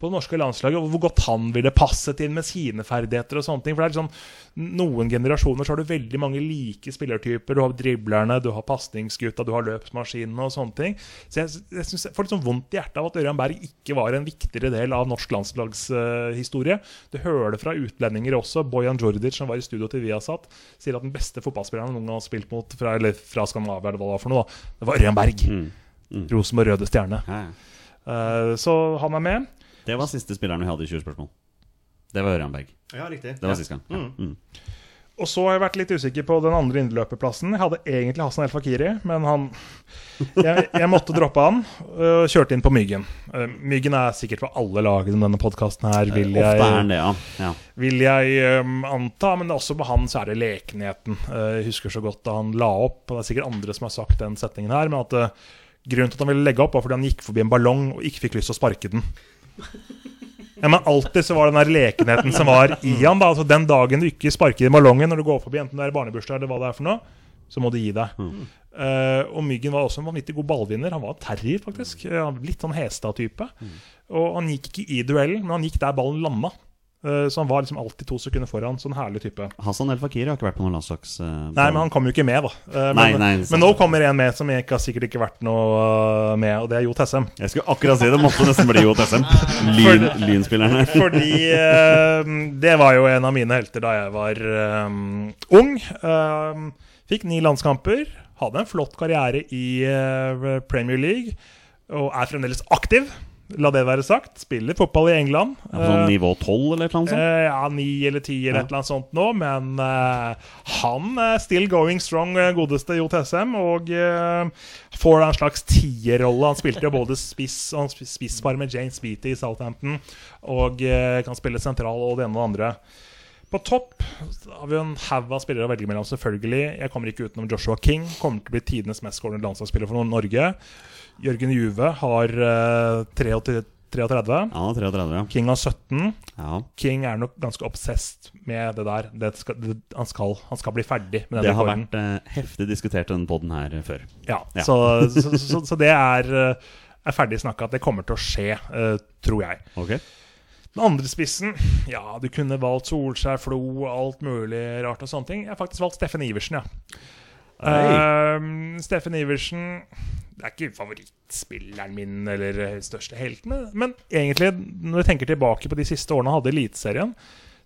på 0.06 0.12
det 0.12 0.18
norske 0.20 0.38
landslaget, 0.40 0.78
og 0.80 0.92
hvor 0.94 1.08
godt 1.08 1.24
han 1.26 1.50
ville 1.56 1.74
passet 1.74 2.22
inn 2.22 2.36
med 2.38 2.46
sine 2.46 2.86
ferdigheter. 2.86 3.40
og 3.42 3.46
sånne 3.48 3.66
ting, 3.66 3.76
for 3.76 3.84
det 3.84 3.90
er 3.90 3.96
liksom 3.96 4.12
Noen 4.56 5.10
generasjoner 5.12 5.68
så 5.68 5.74
har 5.74 5.82
du 5.82 5.90
veldig 5.90 6.20
mange 6.22 6.40
like 6.40 6.88
spillertyper. 6.94 7.58
Du 7.58 7.60
har 7.60 7.74
driblerne, 7.76 8.38
du 8.40 8.54
har 8.56 8.64
pasningsgutta, 8.64 9.44
du 9.44 9.52
har 9.52 9.66
løpsmaskinene 9.68 10.46
og 10.46 10.54
sånne 10.54 10.76
ting. 10.78 10.96
Så 11.28 11.42
jeg, 11.42 11.64
jeg, 11.76 11.88
synes 11.90 12.06
jeg 12.08 12.16
får 12.16 12.24
litt 12.24 12.36
sånn 12.38 12.46
vondt 12.46 12.72
i 12.72 12.80
hjertet 12.80 13.02
av 13.02 13.10
at 13.10 13.20
Ørjan 13.20 13.42
Berg 13.42 13.66
ikke 13.68 13.98
var 14.00 14.16
en 14.16 14.24
viktigere 14.24 14.72
del 14.72 14.96
av 14.96 15.10
norsk 15.12 15.36
landslagshistorie. 15.36 16.80
du 17.12 17.20
hører 17.26 17.52
det 17.52 17.60
fra 17.66 17.76
utlendinger 17.76 18.38
også. 18.40 18.64
Bojan 18.64 19.02
Jordic, 19.02 19.36
som 19.36 19.52
var 19.52 19.60
i 19.60 19.66
studio 19.66 19.92
til 19.92 20.06
Viasat, 20.06 20.48
sier 20.80 20.96
at 20.96 21.04
den 21.04 21.12
beste 21.12 21.44
fotballspilleren 21.44 21.92
han 21.92 22.00
noen 22.00 22.14
gang 22.14 22.22
har 22.22 22.28
spilt 22.30 22.48
mot 22.56 22.80
fra, 22.80 22.96
eller 22.96 23.12
fra 23.12 23.44
Skandinavia, 23.52 23.92
eller 23.92 24.00
hva 24.00 24.08
det 24.08 24.16
var 24.16 24.24
for 24.24 24.32
noe, 24.32 24.46
da, 24.46 24.72
det 24.80 24.88
var 24.88 25.04
Ørjan 25.04 25.20
Berg. 25.20 25.48
Mm. 25.52 25.68
Mm. 26.16 26.28
Rosenborg 26.32 26.72
Røde 26.72 26.88
Stjerne. 26.88 27.26
Ja, 27.28 27.44
ja. 27.50 27.72
Uh, 28.06 28.54
så 28.62 28.72
han 29.02 29.18
er 29.18 29.24
med. 29.26 29.48
Det 29.86 29.98
var 30.00 30.10
siste 30.12 30.38
spilleren 30.38 30.64
vi 30.64 30.70
hadde 30.70 30.84
i 30.88 30.90
20 30.90 31.04
spørsmål. 31.06 31.30
Det 32.16 32.24
var 32.24 32.38
Ørjan 32.38 32.54
Berg. 32.56 32.72
Ja, 32.96 33.10
riktig. 33.12 33.36
Det 33.40 33.44
var 33.44 33.56
Ja. 33.56 33.60
sist 33.60 33.70
gang. 33.70 33.82
Ja. 33.90 33.98
Mm. 33.98 34.12
Mm. 34.18 34.36
Og 35.16 35.30
så 35.32 35.46
har 35.46 35.54
jeg 35.56 35.62
vært 35.64 35.78
litt 35.80 35.92
usikker 35.96 36.26
på 36.28 36.42
den 36.44 36.52
andre 36.52 36.82
innløperplassen. 36.84 37.54
Jeg 37.56 37.62
hadde 37.62 37.78
egentlig 37.88 38.24
Hassan 38.26 38.44
El 38.44 38.50
Fakiri, 38.52 38.90
men 39.08 39.24
han 39.24 39.46
Jeg, 40.36 40.66
jeg 40.74 40.90
måtte 40.92 41.16
droppe 41.16 41.40
han 41.40 41.62
og 41.96 42.28
kjørte 42.32 42.52
inn 42.56 42.64
på 42.64 42.72
Myggen. 42.72 43.06
Eh, 43.34 43.46
Myggen 43.48 43.96
er 43.96 44.12
sikkert 44.16 44.44
for 44.44 44.52
alle 44.60 44.84
lagene 44.84 45.16
i 45.16 45.24
denne 45.24 45.40
podkasten 45.40 45.88
her, 45.92 46.12
vil 46.16 46.36
Ofte 46.36 46.68
er 46.68 46.88
det, 46.90 46.98
ja. 47.00 47.14
ja. 47.40 47.52
vil 47.80 48.04
jeg 48.04 48.60
um, 48.64 48.84
anta. 48.88 49.36
Men 49.40 49.56
også 49.56 49.78
med 49.80 49.88
han 49.88 50.08
så 50.12 50.22
er 50.22 50.34
det 50.34 50.38
lekenheten. 50.42 51.16
Eh, 51.32 51.52
jeg 51.62 51.70
husker 51.70 51.96
så 51.96 52.04
godt 52.04 52.24
da 52.28 52.36
han 52.42 52.52
la 52.52 52.72
opp, 52.88 53.06
og 53.08 53.16
det 53.16 53.24
er 53.24 53.30
sikkert 53.32 53.52
andre 53.54 53.76
som 53.78 53.88
har 53.88 53.96
sagt 53.96 54.20
den 54.20 54.36
setningen 54.40 54.76
her, 54.76 54.92
men 54.92 55.00
at 55.00 55.16
grunnen 55.88 56.12
til 56.12 56.20
at 56.20 56.26
han 56.26 56.32
ville 56.34 56.44
legge 56.48 56.64
opp, 56.64 56.76
var 56.76 56.84
fordi 56.84 56.98
han 57.00 57.08
gikk 57.08 57.24
forbi 57.24 57.44
en 57.46 57.52
ballong 57.56 57.88
og 57.96 58.04
ikke 58.04 58.26
fikk 58.28 58.36
lyst 58.40 58.52
til 58.52 58.58
å 58.58 58.60
sparke 58.60 58.92
den. 58.92 59.04
Ja, 60.62 60.70
men 60.72 60.80
alltid 60.88 61.26
så 61.28 61.36
var 61.36 61.52
den 61.52 61.60
der 61.60 61.70
lekenheten 61.72 62.32
som 62.34 62.48
var 62.48 62.78
i 62.82 62.94
han. 63.04 63.20
da, 63.20 63.28
altså 63.34 63.44
Den 63.48 63.66
dagen 63.68 64.02
du 64.02 64.08
ikke 64.08 64.32
sparker 64.32 64.66
i 64.68 64.72
ballongen 64.72 65.12
når 65.12 65.20
du 65.22 65.26
går 65.28 65.42
forbi, 65.44 65.60
enten 65.62 65.78
det 65.80 65.90
er 65.90 65.96
barnebursdag 65.96 66.40
eller 66.40 66.50
hva 66.52 66.60
det 66.64 66.70
er 66.70 66.78
for 66.78 66.88
noe, 66.88 67.00
så 67.52 67.62
må 67.62 67.70
du 67.74 67.78
gi 67.78 67.92
deg. 67.96 68.16
Eh, 68.76 69.24
og 69.32 69.44
Myggen 69.48 69.72
var 69.76 69.86
også 69.88 70.02
en 70.02 70.08
vanvittig 70.10 70.36
god 70.36 70.48
ballvinner. 70.50 70.92
Han 70.96 71.04
var 71.04 71.20
terrier, 71.24 71.60
faktisk. 71.64 72.06
Eh, 72.10 72.40
litt 72.48 72.64
sånn 72.64 72.74
Hestad-type. 72.76 73.46
Og 74.16 74.40
han 74.40 74.50
gikk 74.52 74.72
ikke 74.72 74.88
i 74.96 75.04
duellen, 75.08 75.44
men 75.44 75.58
han 75.60 75.68
gikk 75.68 75.78
der 75.84 75.96
ballen 75.96 76.24
landa. 76.26 76.52
Eh, 77.06 77.30
så 77.30 77.42
han 77.42 77.48
var 77.48 77.62
liksom 77.62 77.78
alltid 77.78 78.08
to 78.08 78.18
sekunder 78.20 78.50
foran. 78.50 78.80
Sånn 78.82 78.96
herlig 78.98 79.22
type. 79.26 79.48
Hassan 79.62 79.92
El 79.94 80.00
Fakiri 80.02 80.30
har 80.32 80.40
ikke 80.40 80.48
vært 80.48 80.58
på 80.58 80.66
noen 80.66 80.78
landslags... 80.78 81.20
Uh, 81.22 81.52
Nei, 81.54 81.68
men 81.70 81.84
han 81.84 81.92
kom 81.94 82.08
jo 82.08 82.14
ikke 82.16 82.26
med, 82.26 82.48
da. 82.48 82.52
Eh, 82.72 82.90
Nei, 82.98 83.08
men, 83.14 83.22
nei, 83.22 83.34
men 83.52 83.62
nå 83.62 83.70
kommer 83.78 84.06
en 84.08 84.18
med 84.18 84.34
som 84.38 84.50
ikke 84.50 84.78
har 84.78 84.82
sikkert 84.82 85.06
ikke 85.10 85.22
vært 85.22 85.46
noe 85.46 86.34
med, 86.42 86.56
og 86.64 86.70
det 86.72 86.80
er 86.80 86.88
Jo 86.88 86.96
Tessem. 86.98 87.28
Jeg 87.38 87.54
skulle 87.54 87.68
akkurat 87.76 88.02
si 88.02 88.10
det. 88.10 88.22
Måtte 88.22 88.48
nesten 88.50 88.70
bli 88.70 88.86
Jo 88.88 88.96
Tessem. 88.98 89.26
Lyn, 89.78 90.08
lynspilleren 90.24 90.80
her. 90.82 90.90
Fordi 90.96 91.30
uh, 91.54 92.34
det 92.66 92.74
var 92.82 92.98
jo 92.98 93.06
en 93.12 93.30
av 93.30 93.36
mine 93.36 93.62
helter 93.62 93.86
da 93.86 93.94
jeg 94.00 94.16
var 94.16 94.42
eh, 94.56 94.98
ung. 95.60 95.76
Uh, 96.02 96.90
fikk 97.12 97.28
ni 97.30 97.42
landskamper. 97.46 98.08
Hadde 98.42 98.64
en 98.64 98.68
flott 98.68 98.98
karriere 99.00 99.46
i 99.54 99.86
Premier 100.68 101.00
League. 101.00 101.38
Og 101.94 102.10
er 102.10 102.28
fremdeles 102.28 102.66
aktiv. 102.74 103.08
La 103.62 103.70
det 103.70 103.84
være 103.86 104.02
sagt. 104.02 104.40
Spiller 104.42 104.74
fotball 104.74 105.12
i 105.12 105.20
England. 105.20 105.54
Ja, 105.70 105.78
sånn 105.78 106.00
Eh, 106.02 106.08
nivå 106.10 106.32
12 106.40 106.74
eller 106.74 106.88
annet 106.90 107.12
sånt? 107.12 107.12
Eh, 107.14 107.44
ja, 107.46 107.68
9 107.70 108.08
eller 108.10 108.20
10 108.20 108.48
eller 108.50 108.60
Ja. 108.60 108.64
et 108.64 108.72
eller 108.72 108.80
annet 108.80 108.90
sånt 108.90 109.14
nå. 109.14 109.26
Men 109.38 109.80
uh, 109.80 110.34
han 110.82 111.20
er 111.22 111.38
still 111.38 111.68
going 111.70 112.00
strong, 112.02 112.34
godeste 112.58 112.98
Jo 112.98 113.06
Tessem. 113.08 113.54
Og 113.56 113.92
uh, 113.94 114.50
får 114.98 115.22
en 115.28 115.38
slags 115.38 115.62
tierrolle. 115.62 116.48
Han 116.48 116.58
spilte 116.58 116.82
jo 116.82 116.90
både 116.90 117.16
spiss 117.16 117.72
og 117.78 117.94
spisspar 117.94 118.58
med 118.58 118.74
James 118.74 118.98
Beatty 119.00 119.36
i 119.36 119.38
Southampton. 119.38 120.00
Og 120.42 120.82
uh, 120.82 121.22
kan 121.22 121.38
spille 121.38 121.62
sentral 121.62 122.02
og 122.02 122.18
det 122.18 122.26
ene 122.26 122.34
og 122.34 122.42
det 122.42 122.50
andre. 122.50 122.74
På 123.54 123.62
topp 123.62 124.02
har 124.50 124.68
vi 124.68 124.76
en 124.76 124.96
haug 124.98 125.30
av 125.32 125.40
spillere 125.46 125.68
å 125.68 125.70
velge 125.70 125.86
mellom, 125.86 126.04
selvfølgelig. 126.04 126.80
Jeg 126.82 126.92
kommer 126.92 127.14
ikke 127.14 127.30
utenom 127.30 127.48
Joshua 127.48 127.78
King. 127.78 128.10
Kommer 128.18 128.42
til 128.42 128.50
å 128.50 128.58
bli 128.58 128.66
tidenes 128.74 129.04
mest 129.06 129.22
skårende 129.22 129.46
landslagsspiller 129.46 129.88
for 129.88 130.02
Norge. 130.10 130.50
Jørgen 131.24 131.52
Juve 131.56 131.94
har 132.02 132.36
uh, 132.36 133.06
33. 133.16 133.64
33. 133.96 134.50
Ja, 134.52 134.64
33, 134.76 135.04
ja. 135.16 135.26
King 135.32 135.48
har 135.48 135.56
17. 135.56 136.14
ja. 136.36 136.58
King 136.76 137.06
er 137.08 137.20
nok 137.22 137.36
ganske 137.40 137.64
obsessed 137.64 138.28
med 138.46 138.76
det 138.76 138.84
der. 138.88 139.08
Det 139.14 139.30
skal, 139.40 139.56
det, 139.62 139.78
han, 139.96 140.10
skal, 140.10 140.36
han 140.50 140.60
skal 140.60 140.76
bli 140.76 140.84
ferdig 140.84 141.22
med 141.30 141.38
den 141.40 141.46
Det 141.48 141.54
har 141.56 141.70
rekorden. 141.70 141.86
vært 141.94 142.26
uh, 142.26 142.34
heftig 142.36 142.68
diskutert 142.68 143.14
den 143.14 143.24
poden 143.30 143.54
her 143.56 143.78
eh, 143.78 143.86
før. 143.88 144.04
Ja, 144.28 144.42
Ja. 144.58 144.66
Så, 144.68 144.76
så, 145.14 145.32
så, 145.40 145.62
så 145.70 145.78
det 145.80 145.94
er, 145.94 146.28
eh, 146.28 146.76
er 147.08 147.16
ferdig 147.16 147.40
snakka. 147.46 147.70
Det 147.72 147.80
kommer 147.84 148.04
til 148.04 148.18
å 148.18 148.20
skje, 148.20 148.58
uh, 148.74 148.98
tror 149.24 149.46
jeg. 149.48 149.64
Okay. 149.80 150.04
Den 150.76 150.84
andre 150.90 151.08
spissen 151.08 151.54
Ja, 151.88 152.18
du 152.20 152.28
kunne 152.28 152.58
valgt 152.60 152.92
Solskjær, 152.92 153.40
Flo 153.40 153.62
alt 153.88 154.20
mulig 154.26 154.66
rart 154.84 155.06
og 155.06 155.12
sånne 155.14 155.30
ting. 155.30 155.46
Jeg 155.46 155.54
har 155.54 155.62
faktisk 155.62 155.86
valgt 155.86 156.02
Steffen 156.02 156.26
Iversen, 156.26 156.60
ja. 156.60 157.00
Uh, 157.64 158.76
Steffen 158.84 159.16
Iversen 159.16 159.70
Det 160.36 160.44
er 160.44 160.52
ikke 160.54 160.76
favorittspilleren 160.76 161.94
min 161.96 162.28
eller 162.28 162.58
eh, 162.68 162.80
største 162.84 163.16
helten, 163.16 163.50
men- 163.54 163.70
men 163.74 163.94
egentlig, 164.12 164.50
når 164.84 164.98
jeg 165.04 165.06
tenker 165.12 165.26
tilbake 165.32 165.70
på 165.72 165.76
de 165.80 165.86
siste 165.88 166.12
årene 166.14 166.30
han 166.34 166.42
hadde 166.42 166.52
i 166.52 166.58
Eliteserien, 166.58 167.16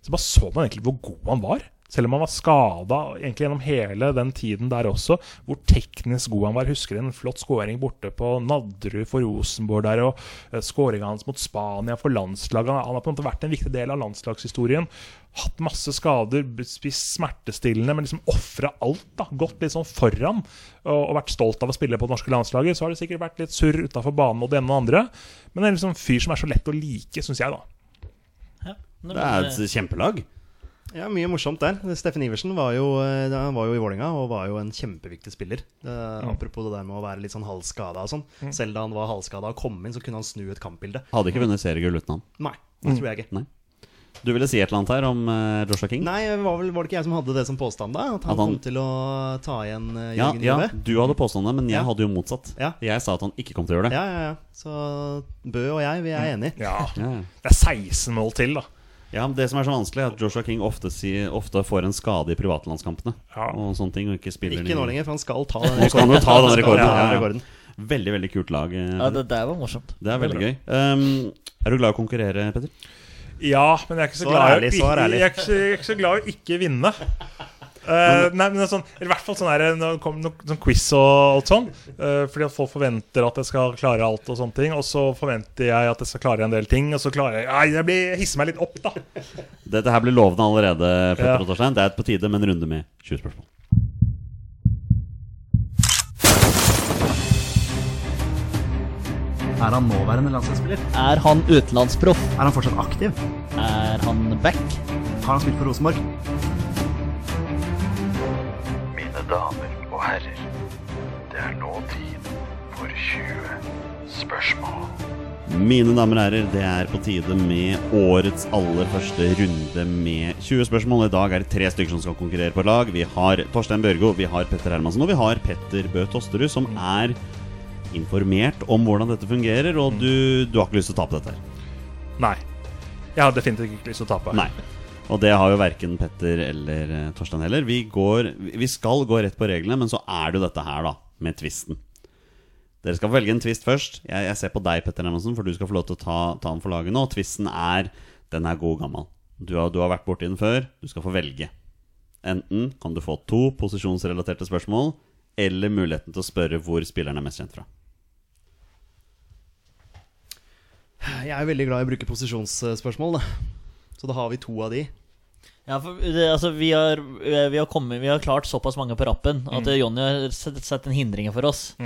så 0.02 0.10
bare 0.14 0.22
så 0.24 0.50
man 0.54 0.64
egentlig 0.68 0.82
hvor 0.86 1.00
god 1.02 1.28
han 1.34 1.42
var. 1.42 1.64
Selv 1.90 2.06
om 2.06 2.14
han 2.16 2.22
var 2.22 2.30
skada 2.30 2.98
egentlig 3.18 3.46
gjennom 3.46 3.62
hele 3.64 4.10
den 4.14 4.30
tiden 4.36 4.70
der 4.70 4.88
også. 4.90 5.18
Hvor 5.46 5.58
teknisk 5.68 6.30
god 6.30 6.46
han 6.48 6.58
var. 6.60 6.70
Husker 6.70 7.00
en 7.00 7.14
flott 7.14 7.42
skåring 7.42 7.80
borte 7.82 8.12
på 8.14 8.36
Nadderud 8.44 9.08
for 9.10 9.26
Rosenborg 9.26 9.88
der, 9.88 10.04
og 10.06 10.20
uh, 10.54 10.60
skåringa 10.64 11.08
hans 11.08 11.26
mot 11.26 11.40
Spania 11.40 11.98
for 11.98 12.14
landslaget. 12.14 12.70
Han, 12.70 12.94
har 12.94 13.02
på 13.02 13.10
en 13.10 13.18
måte 13.18 13.26
vært 13.26 13.46
en 13.46 13.54
viktig 13.54 13.74
del 13.74 13.90
av 13.90 13.98
landslagshistorien. 14.04 14.86
Hatt 15.40 15.60
masse 15.62 15.92
skader, 15.94 16.46
spist 16.66 17.12
smertestillende, 17.16 17.94
men 17.94 18.06
liksom 18.06 18.22
ofra 18.30 18.72
alt. 18.86 19.06
da 19.18 19.26
Gått 19.30 19.62
litt 19.62 19.74
sånn 19.74 19.86
foran 19.86 20.42
og, 20.42 20.96
og 20.96 21.14
vært 21.20 21.34
stolt 21.34 21.62
av 21.62 21.70
å 21.70 21.76
spille 21.76 21.98
på 21.98 22.06
det 22.06 22.16
norske 22.16 22.34
landslaget. 22.34 22.78
Så 22.78 22.86
har 22.86 22.94
det 22.94 23.02
sikkert 23.02 23.22
vært 23.26 23.42
litt 23.42 23.54
surr 23.54 23.84
utafor 23.86 24.14
banen 24.14 24.46
og 24.46 24.50
det 24.50 24.62
ene 24.62 24.70
og 24.70 24.74
det 24.74 24.82
andre. 24.84 25.06
Men 25.52 25.62
det 25.62 25.70
er 25.70 25.78
liksom 25.78 25.94
en 25.94 26.02
fyr 26.02 26.22
som 26.22 26.34
er 26.34 26.42
så 26.42 26.50
lett 26.50 26.70
å 26.70 26.74
like, 26.74 27.26
syns 27.26 27.42
jeg, 27.42 27.50
da. 27.50 28.10
Ja. 28.66 28.76
Det 29.10 29.24
er 29.24 29.48
et 29.48 29.64
kjempelag. 29.72 30.22
Ja, 30.96 31.06
Mye 31.12 31.28
morsomt 31.30 31.60
der. 31.62 31.76
Steffen 31.94 32.22
Iversen 32.26 32.50
var 32.58 32.72
jo, 32.74 32.96
eh, 33.04 33.30
han 33.30 33.54
var 33.54 33.68
jo 33.70 33.76
i 33.76 33.82
Vålinga 33.82 34.08
og 34.10 34.28
var 34.32 34.48
jo 34.50 34.56
en 34.58 34.72
kjempeviktig 34.74 35.30
spiller. 35.30 35.62
Eh, 35.86 36.26
Apropos 36.26 36.66
det 36.66 36.72
der 36.78 36.82
med 36.88 36.98
å 36.98 37.04
være 37.04 37.22
litt 37.22 37.30
sånn 37.34 37.46
halvskada 37.46 38.02
og 38.02 38.10
sånn. 38.10 38.24
Selv 38.50 38.74
da 38.74 38.82
han 38.82 38.96
var 38.96 39.06
halvskada 39.12 39.52
og 39.52 39.56
kom 39.60 39.78
inn, 39.86 39.94
så 39.94 40.02
kunne 40.02 40.18
han 40.18 40.26
snu 40.26 40.50
et 40.50 40.58
kampbilde. 40.62 41.04
Hadde 41.12 41.30
ikke 41.30 41.44
vunnet 41.46 41.62
seriegull 41.62 41.94
uten 42.00 42.16
han. 42.18 42.22
Nei, 42.42 42.56
det 42.82 42.96
tror 42.98 43.06
jeg 43.12 43.18
ikke. 43.22 43.32
Nei. 43.38 43.46
Du 44.26 44.32
ville 44.34 44.48
si 44.50 44.58
et 44.58 44.66
eller 44.68 44.80
annet 44.80 44.90
her 44.90 45.04
om 45.06 45.20
uh, 45.30 45.62
Joshua 45.70 45.86
King? 45.88 46.02
Nei, 46.04 46.24
var, 46.42 46.56
vel, 46.58 46.72
var 46.74 46.82
det 46.82 46.90
ikke 46.90 46.96
jeg 46.98 47.06
som 47.06 47.12
hadde 47.14 47.34
det 47.36 47.44
som 47.46 47.56
påstand, 47.56 47.94
da? 47.94 48.08
At 48.16 48.24
han, 48.26 48.32
At 48.34 48.40
han- 48.42 48.50
kom 48.50 48.56
til 48.66 48.74
å 48.82 48.86
ta 49.46 49.60
igjen 49.68 49.86
uh, 49.94 50.08
Ja, 50.18 50.32
Jørgen 50.32 50.42
ja, 50.42 50.56
Juve? 50.58 50.82
du 50.90 50.90
hadde 50.98 51.14
påstand 51.16 51.46
det, 51.46 51.54
men 51.60 51.68
jeg 51.70 51.78
Ja. 51.78 51.84
hadde 51.86 52.02
jo 52.02 52.08
motsatt. 52.10 52.50
Ja. 52.58 52.72
Jeg 52.82 53.00
sa 53.06 53.14
at 53.14 53.22
han 53.22 53.30
ikke 53.38 53.54
kom 53.54 53.64
til 53.70 53.78
å 53.78 53.78
gjøre 53.78 53.88
det. 53.88 53.94
Ja, 53.94 54.04
ja, 54.10 54.20
ja. 54.26 54.34
Så 54.52 55.22
Bø 55.46 55.62
og 55.76 55.80
jeg, 55.86 56.02
vi 56.02 56.10
er 56.18 56.26
enige. 56.34 56.58
Ja, 56.58 56.74
Ja. 56.98 57.12
Det 57.46 57.54
er 57.54 57.54
16 57.54 58.12
mål 58.18 58.34
til, 58.34 58.58
da. 58.58 58.66
Ja, 59.12 59.24
men 59.26 59.34
Det 59.34 59.48
som 59.50 59.58
er 59.58 59.64
så 59.66 59.72
vanskelig, 59.74 60.02
er 60.04 60.12
at 60.12 60.20
Joshua 60.22 60.42
King 60.46 60.60
ofte, 60.62 60.90
si, 60.94 61.10
ofte 61.26 61.64
får 61.66 61.84
en 61.88 61.92
skade 61.96 62.30
i 62.30 62.36
privatlandskampene. 62.38 63.14
Ja. 63.34 63.48
Og 63.58 63.72
sånne 63.74 63.92
ting, 63.96 64.08
og 64.12 64.20
ikke 64.20 64.30
spiller 64.32 64.62
Ikke 64.62 64.76
nå 64.78 64.84
lenger, 64.86 65.02
for 65.08 65.16
han 65.16 65.22
skal 65.22 65.44
ta 65.50 65.62
den 65.64 65.80
rekorden. 65.82 66.20
ta 66.22 66.36
den 66.46 66.56
rekorden. 66.60 66.84
Ja, 66.86 66.94
Ja, 66.94 67.08
ja. 67.08 67.18
rekorden. 67.18 67.42
Veldig 67.80 68.12
veldig 68.12 68.30
kult 68.34 68.50
lag. 68.54 68.72
eh, 68.76 68.96
Ja, 69.00 69.10
det 69.10 69.26
der 69.28 69.46
var 69.48 69.56
morsomt. 69.56 69.94
Det 69.98 70.12
er 70.12 70.18
veldig 70.22 70.40
gøy. 70.44 70.54
Um, 70.68 71.32
er 71.64 71.70
du 71.70 71.78
glad 71.80 71.90
i 71.90 71.94
å 71.94 71.96
konkurrere, 71.96 72.52
Petter? 72.52 72.70
Ja, 73.40 73.66
men 73.88 73.96
jeg 73.98 74.04
er 74.04 74.10
ikke 74.10 74.20
så, 74.20 74.26
Svar 74.28 74.36
glad 74.36 74.44
i 74.44 74.52
å 74.52 74.56
ærlig, 74.60 74.68
ikke- 74.70 74.80
svar 74.84 74.98
ærlig. 75.00 75.18
Jeg 75.18 75.26
er 75.26 75.32
ikke, 75.34 75.46
så- 75.46 75.56
jeg 75.58 75.70
er 75.72 75.76
ikke 75.78 75.88
så 75.90 75.96
glad 75.96 76.12
i 76.12 76.20
å 76.20 76.34
ikke 76.34 76.58
vinne. 76.60 76.92
Eh, 77.90 78.24
nei, 78.38 78.46
men 78.54 78.68
sånn, 78.70 78.84
I 79.02 79.08
hvert 79.10 79.24
fall 79.24 79.36
sånn 79.38 79.50
her, 79.50 79.64
når 79.78 79.96
det 79.96 80.02
kommer 80.04 80.22
noe 80.28 80.46
sånn 80.46 80.60
quiz 80.62 80.84
og 80.94 81.10
alt 81.40 81.50
sånn. 81.50 81.68
Uh, 81.98 82.24
fordi 82.30 82.46
at 82.46 82.54
folk 82.54 82.70
forventer 82.70 83.26
at 83.26 83.40
jeg 83.40 83.48
skal 83.50 83.74
klare 83.78 84.06
alt, 84.06 84.28
og 84.30 84.38
sånne 84.38 84.56
ting 84.56 84.74
Og 84.76 84.84
så 84.86 85.10
forventer 85.18 85.70
jeg 85.70 85.90
at 85.90 86.02
jeg 86.02 86.10
skal 86.12 86.22
klare 86.22 86.46
en 86.46 86.54
del 86.54 86.68
ting, 86.70 86.92
og 86.94 87.02
så 87.02 87.12
klarer 87.12 87.42
jeg 87.42 87.48
Nei, 87.50 87.64
jeg, 87.74 87.86
blir, 87.88 88.02
jeg 88.12 88.20
hisser 88.22 88.40
meg 88.40 88.52
litt 88.52 88.62
opp, 88.62 88.76
da. 88.84 88.94
Dette 89.76 89.94
her 89.94 90.04
blir 90.04 90.14
lovende 90.14 90.46
allerede, 90.46 90.92
Petter 91.18 91.56
Ja. 91.56 91.70
Det 91.74 91.86
er 91.86 91.96
på 91.96 92.06
tide 92.06 92.30
med 92.30 92.44
en 92.44 92.52
runde 92.52 92.70
med 92.70 92.86
20 93.06 93.24
spørsmål. 93.24 93.48
Er 99.60 99.74
han 99.76 99.90
nåværende 99.90 100.30
landslagsspiller? 100.32 100.80
Er 100.96 101.20
han 101.20 101.42
utenlandsproff? 101.50 102.22
Er 102.38 102.46
han 102.46 102.54
fortsatt 102.56 102.78
aktiv? 102.80 103.10
Er 103.60 104.00
han 104.06 104.38
back? 104.42 104.62
Har 105.26 105.34
han 105.34 105.42
spilt 105.44 105.58
for 105.60 105.68
Rosenborg? 105.68 105.98
Damer 109.30 109.74
og 109.92 110.00
herrer, 110.02 110.38
det 111.30 111.38
er 111.38 111.52
nå 111.60 111.70
tid 111.92 112.30
for 112.74 112.90
20 112.90 114.08
spørsmål. 114.10 114.88
Mine 115.60 115.94
damer 115.94 116.18
og 116.18 116.24
herrer, 116.24 116.48
det 116.50 116.64
er 116.66 116.90
på 116.90 116.98
tide 117.04 117.36
med 117.38 117.94
årets 117.94 118.48
aller 118.56 118.88
første 118.90 119.28
runde 119.38 119.84
med 119.92 120.40
20 120.42 120.66
spørsmål. 120.66 121.04
I 121.06 121.12
dag 121.14 121.36
er 121.36 121.44
det 121.44 121.50
tre 121.52 121.70
stykker 121.70 121.94
som 121.94 122.02
skal 122.02 122.18
konkurrere 122.18 122.54
på 122.56 122.64
lag. 122.66 122.90
Vi 122.90 123.04
har 123.14 123.44
Torstein 123.54 123.86
Børgo, 123.86 124.10
vi 124.18 124.26
har 124.32 124.50
Petter 124.50 124.74
Hermansen 124.74 125.06
og 125.06 125.12
vi 125.12 125.18
har 125.22 125.42
Petter 125.46 125.86
Bø 125.94 126.08
Tosterud, 126.10 126.50
som 126.50 126.66
er 126.74 127.14
informert 127.94 128.66
om 128.66 128.82
hvordan 128.86 129.14
dette 129.14 129.30
fungerer. 129.30 129.78
Og 129.78 129.94
du, 130.02 130.42
du 130.50 130.58
har 130.58 130.66
ikke 130.66 130.80
lyst 130.80 130.90
til 130.90 130.98
å 130.98 131.04
tape 131.04 131.20
dette 131.20 131.36
her? 131.36 131.64
Nei. 132.26 132.34
Jeg 133.14 133.22
har 133.28 133.38
definitivt 133.38 133.78
ikke 133.78 133.94
lyst 133.94 134.02
til 134.02 134.10
å 134.10 134.12
tape. 134.16 134.34
Nei. 134.42 134.50
Og 135.10 135.18
det 135.18 135.32
har 135.34 135.50
jo 135.50 135.58
verken 135.58 135.96
Petter 135.98 136.38
eller 136.44 136.90
eh, 136.94 137.06
Torstein 137.18 137.42
heller. 137.42 137.64
Vi, 137.66 137.82
går, 137.90 138.30
vi 138.38 138.68
skal 138.70 139.02
gå 139.10 139.18
rett 139.24 139.38
på 139.38 139.48
reglene, 139.50 139.78
men 139.80 139.90
så 139.90 139.98
er 140.06 140.30
det 140.30 140.38
jo 140.38 140.44
dette 140.44 140.62
her, 140.62 140.84
da, 140.86 140.92
med 141.18 141.38
tvisten. 141.40 141.80
Dere 142.86 142.96
skal 142.96 143.10
velge 143.12 143.34
en 143.34 143.42
twist 143.42 143.66
først. 143.66 144.00
Jeg, 144.06 144.28
jeg 144.28 144.38
ser 144.38 144.52
på 144.54 144.62
deg, 144.62 144.84
Petter 144.86 145.04
Hermansen, 145.04 145.34
for 145.34 145.44
du 145.44 145.50
skal 145.56 145.68
få 145.68 145.76
lov 145.76 145.88
til 145.88 145.98
å 145.98 146.00
ta, 146.04 146.18
ta 146.38 146.52
den 146.52 146.62
for 146.62 146.72
laget 146.72 146.94
nå. 146.94 147.02
Tvisten 147.10 147.50
er 147.50 147.90
Den 148.30 148.46
er 148.46 148.60
god 148.60 148.84
gammel. 148.84 149.08
Du 149.42 149.56
har, 149.58 149.72
du 149.74 149.80
har 149.82 149.90
vært 149.90 150.06
borti 150.06 150.28
den 150.28 150.38
før. 150.38 150.68
Du 150.78 150.86
skal 150.86 151.02
få 151.02 151.10
velge. 151.10 151.50
Enten 152.22 152.70
kan 152.78 152.94
du 152.94 153.02
få 153.02 153.18
to 153.26 153.48
posisjonsrelaterte 153.58 154.46
spørsmål, 154.46 154.92
eller 155.40 155.72
muligheten 155.72 156.14
til 156.14 156.22
å 156.22 156.26
spørre 156.26 156.60
hvor 156.62 156.84
spilleren 156.86 157.18
er 157.18 157.24
mest 157.24 157.42
kjent 157.42 157.56
fra. 157.56 157.66
Jeg 161.24 161.34
er 161.34 161.48
veldig 161.48 161.66
glad 161.66 161.82
i 161.82 161.88
å 161.88 161.90
bruke 161.90 162.06
posisjonsspørsmål, 162.06 163.18
da. 163.18 163.24
Så 163.98 164.08
da 164.08 164.14
har 164.16 164.30
vi 164.30 164.38
to 164.40 164.54
av 164.62 164.70
de. 164.72 164.84
Ja, 165.70 165.76
for 165.78 166.00
det, 166.02 166.24
altså, 166.32 166.50
vi 166.56 166.72
har, 166.74 166.98
vi, 167.22 167.58
har 167.60 167.66
kommet, 167.70 168.00
vi 168.02 168.08
har 168.10 168.18
klart 168.22 168.48
såpass 168.50 168.74
mange 168.80 168.96
på 168.98 169.06
rappen 169.06 169.44
at 169.46 169.62
Mm. 169.70 169.76
Jonny 169.78 170.02
har 170.02 170.32
sett, 170.34 170.58
sett 170.66 170.88
en 170.90 170.96
hindring 170.96 171.28
for 171.32 171.46
oss. 171.46 171.76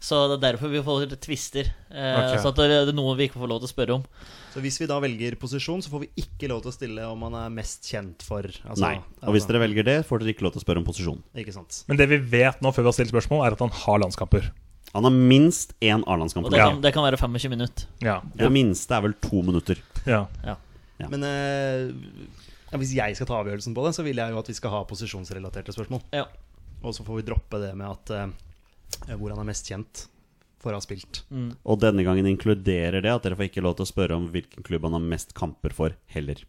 Så 0.00 0.18
det 0.28 0.36
er 0.36 0.42
derfor 0.52 0.68
vi 0.68 0.82
får 0.84 1.06
tvister. 1.24 1.70
Eh, 1.88 2.18
okay. 2.20 2.36
Så 2.42 2.50
at 2.52 2.58
det, 2.60 2.66
det 2.68 2.92
er 2.92 2.96
noe 2.98 3.14
vi 3.16 3.30
ikke 3.30 3.40
får 3.40 3.48
lov 3.48 3.62
til 3.62 3.70
å 3.70 3.72
spørre 3.72 3.96
om. 3.96 4.04
Så 4.52 4.60
hvis 4.64 4.76
vi 4.82 4.88
da 4.90 4.98
velger 5.00 5.36
posisjon, 5.40 5.80
så 5.80 5.88
får 5.92 6.02
vi 6.04 6.10
ikke 6.20 6.48
lov 6.52 6.60
til 6.64 6.72
å 6.72 6.74
stille 6.74 7.06
om 7.08 7.20
man 7.24 7.36
er 7.38 7.52
mest 7.54 7.86
kjent 7.88 8.24
for 8.26 8.44
altså, 8.44 8.82
Nei. 8.82 8.96
Og 9.24 9.36
hvis 9.36 9.46
dere 9.48 9.62
velger 9.62 9.86
det, 9.88 9.96
får 10.08 10.20
dere 10.24 10.34
ikke 10.34 10.44
lov 10.48 10.56
til 10.56 10.60
å 10.60 10.64
spørre 10.66 10.82
om 10.82 10.88
posisjon. 10.88 11.20
Ikke 11.40 11.54
sant. 11.54 11.84
Men 11.88 12.00
det 12.00 12.08
vi 12.10 12.18
vet 12.34 12.60
nå, 12.60 12.72
før 12.76 12.84
vi 12.88 12.90
har 12.92 12.98
stilt 12.98 13.12
spørsmål, 13.14 13.46
er 13.46 13.56
at 13.56 13.62
han 13.64 13.72
har 13.84 14.02
landskamper. 14.04 14.50
Han 14.90 15.06
har 15.06 15.14
minst 15.14 15.72
én 15.86 16.02
A-landskamp. 16.10 16.50
Det 16.50 16.58
kan, 16.58 16.80
det 16.82 16.90
kan 16.96 17.04
være 17.06 17.16
25 17.20 17.52
minutter. 17.56 17.86
Ja. 18.02 18.18
Det 18.34 18.50
minste 18.52 18.96
er 18.98 19.04
vel 19.06 19.14
to 19.22 19.40
minutter. 19.46 19.80
ja. 20.04 20.26
Ja. 20.44 20.58
Men 21.08 21.22
eh, 21.24 21.86
ja, 22.70 22.78
hvis 22.78 22.94
jeg 22.96 23.18
skal 23.18 23.28
ta 23.28 23.40
avgjørelsen 23.40 23.74
på 23.76 23.84
det, 23.86 23.92
så 23.96 24.04
vil 24.06 24.20
jeg 24.22 24.32
jo 24.32 24.38
at 24.40 24.50
vi 24.50 24.56
skal 24.56 24.74
ha 24.74 24.84
posisjonsrelaterte 24.88 25.74
spørsmål. 25.74 26.04
Ja. 26.14 26.28
Og 26.80 26.94
så 26.96 27.04
får 27.06 27.20
vi 27.20 27.26
droppe 27.28 27.60
det 27.62 27.74
med 27.76 27.90
at 27.90 28.14
uh, 28.14 29.16
hvor 29.16 29.34
han 29.34 29.42
er 29.42 29.50
mest 29.50 29.68
kjent 29.68 30.06
for 30.60 30.72
å 30.72 30.78
ha 30.78 30.84
spilt. 30.84 31.22
Og 31.64 31.80
denne 31.80 32.04
gangen 32.04 32.28
inkluderer 32.28 33.00
det 33.04 33.12
at 33.12 33.24
dere 33.24 33.38
får 33.38 33.48
ikke 33.48 33.64
lov 33.64 33.78
til 33.78 33.86
å 33.86 33.90
spørre 33.90 34.16
om 34.20 34.28
hvilken 34.32 34.64
klubb 34.66 34.84
han 34.86 34.96
har 34.98 35.06
mest 35.12 35.32
kamper 35.36 35.72
for, 35.76 35.96
heller. 36.12 36.42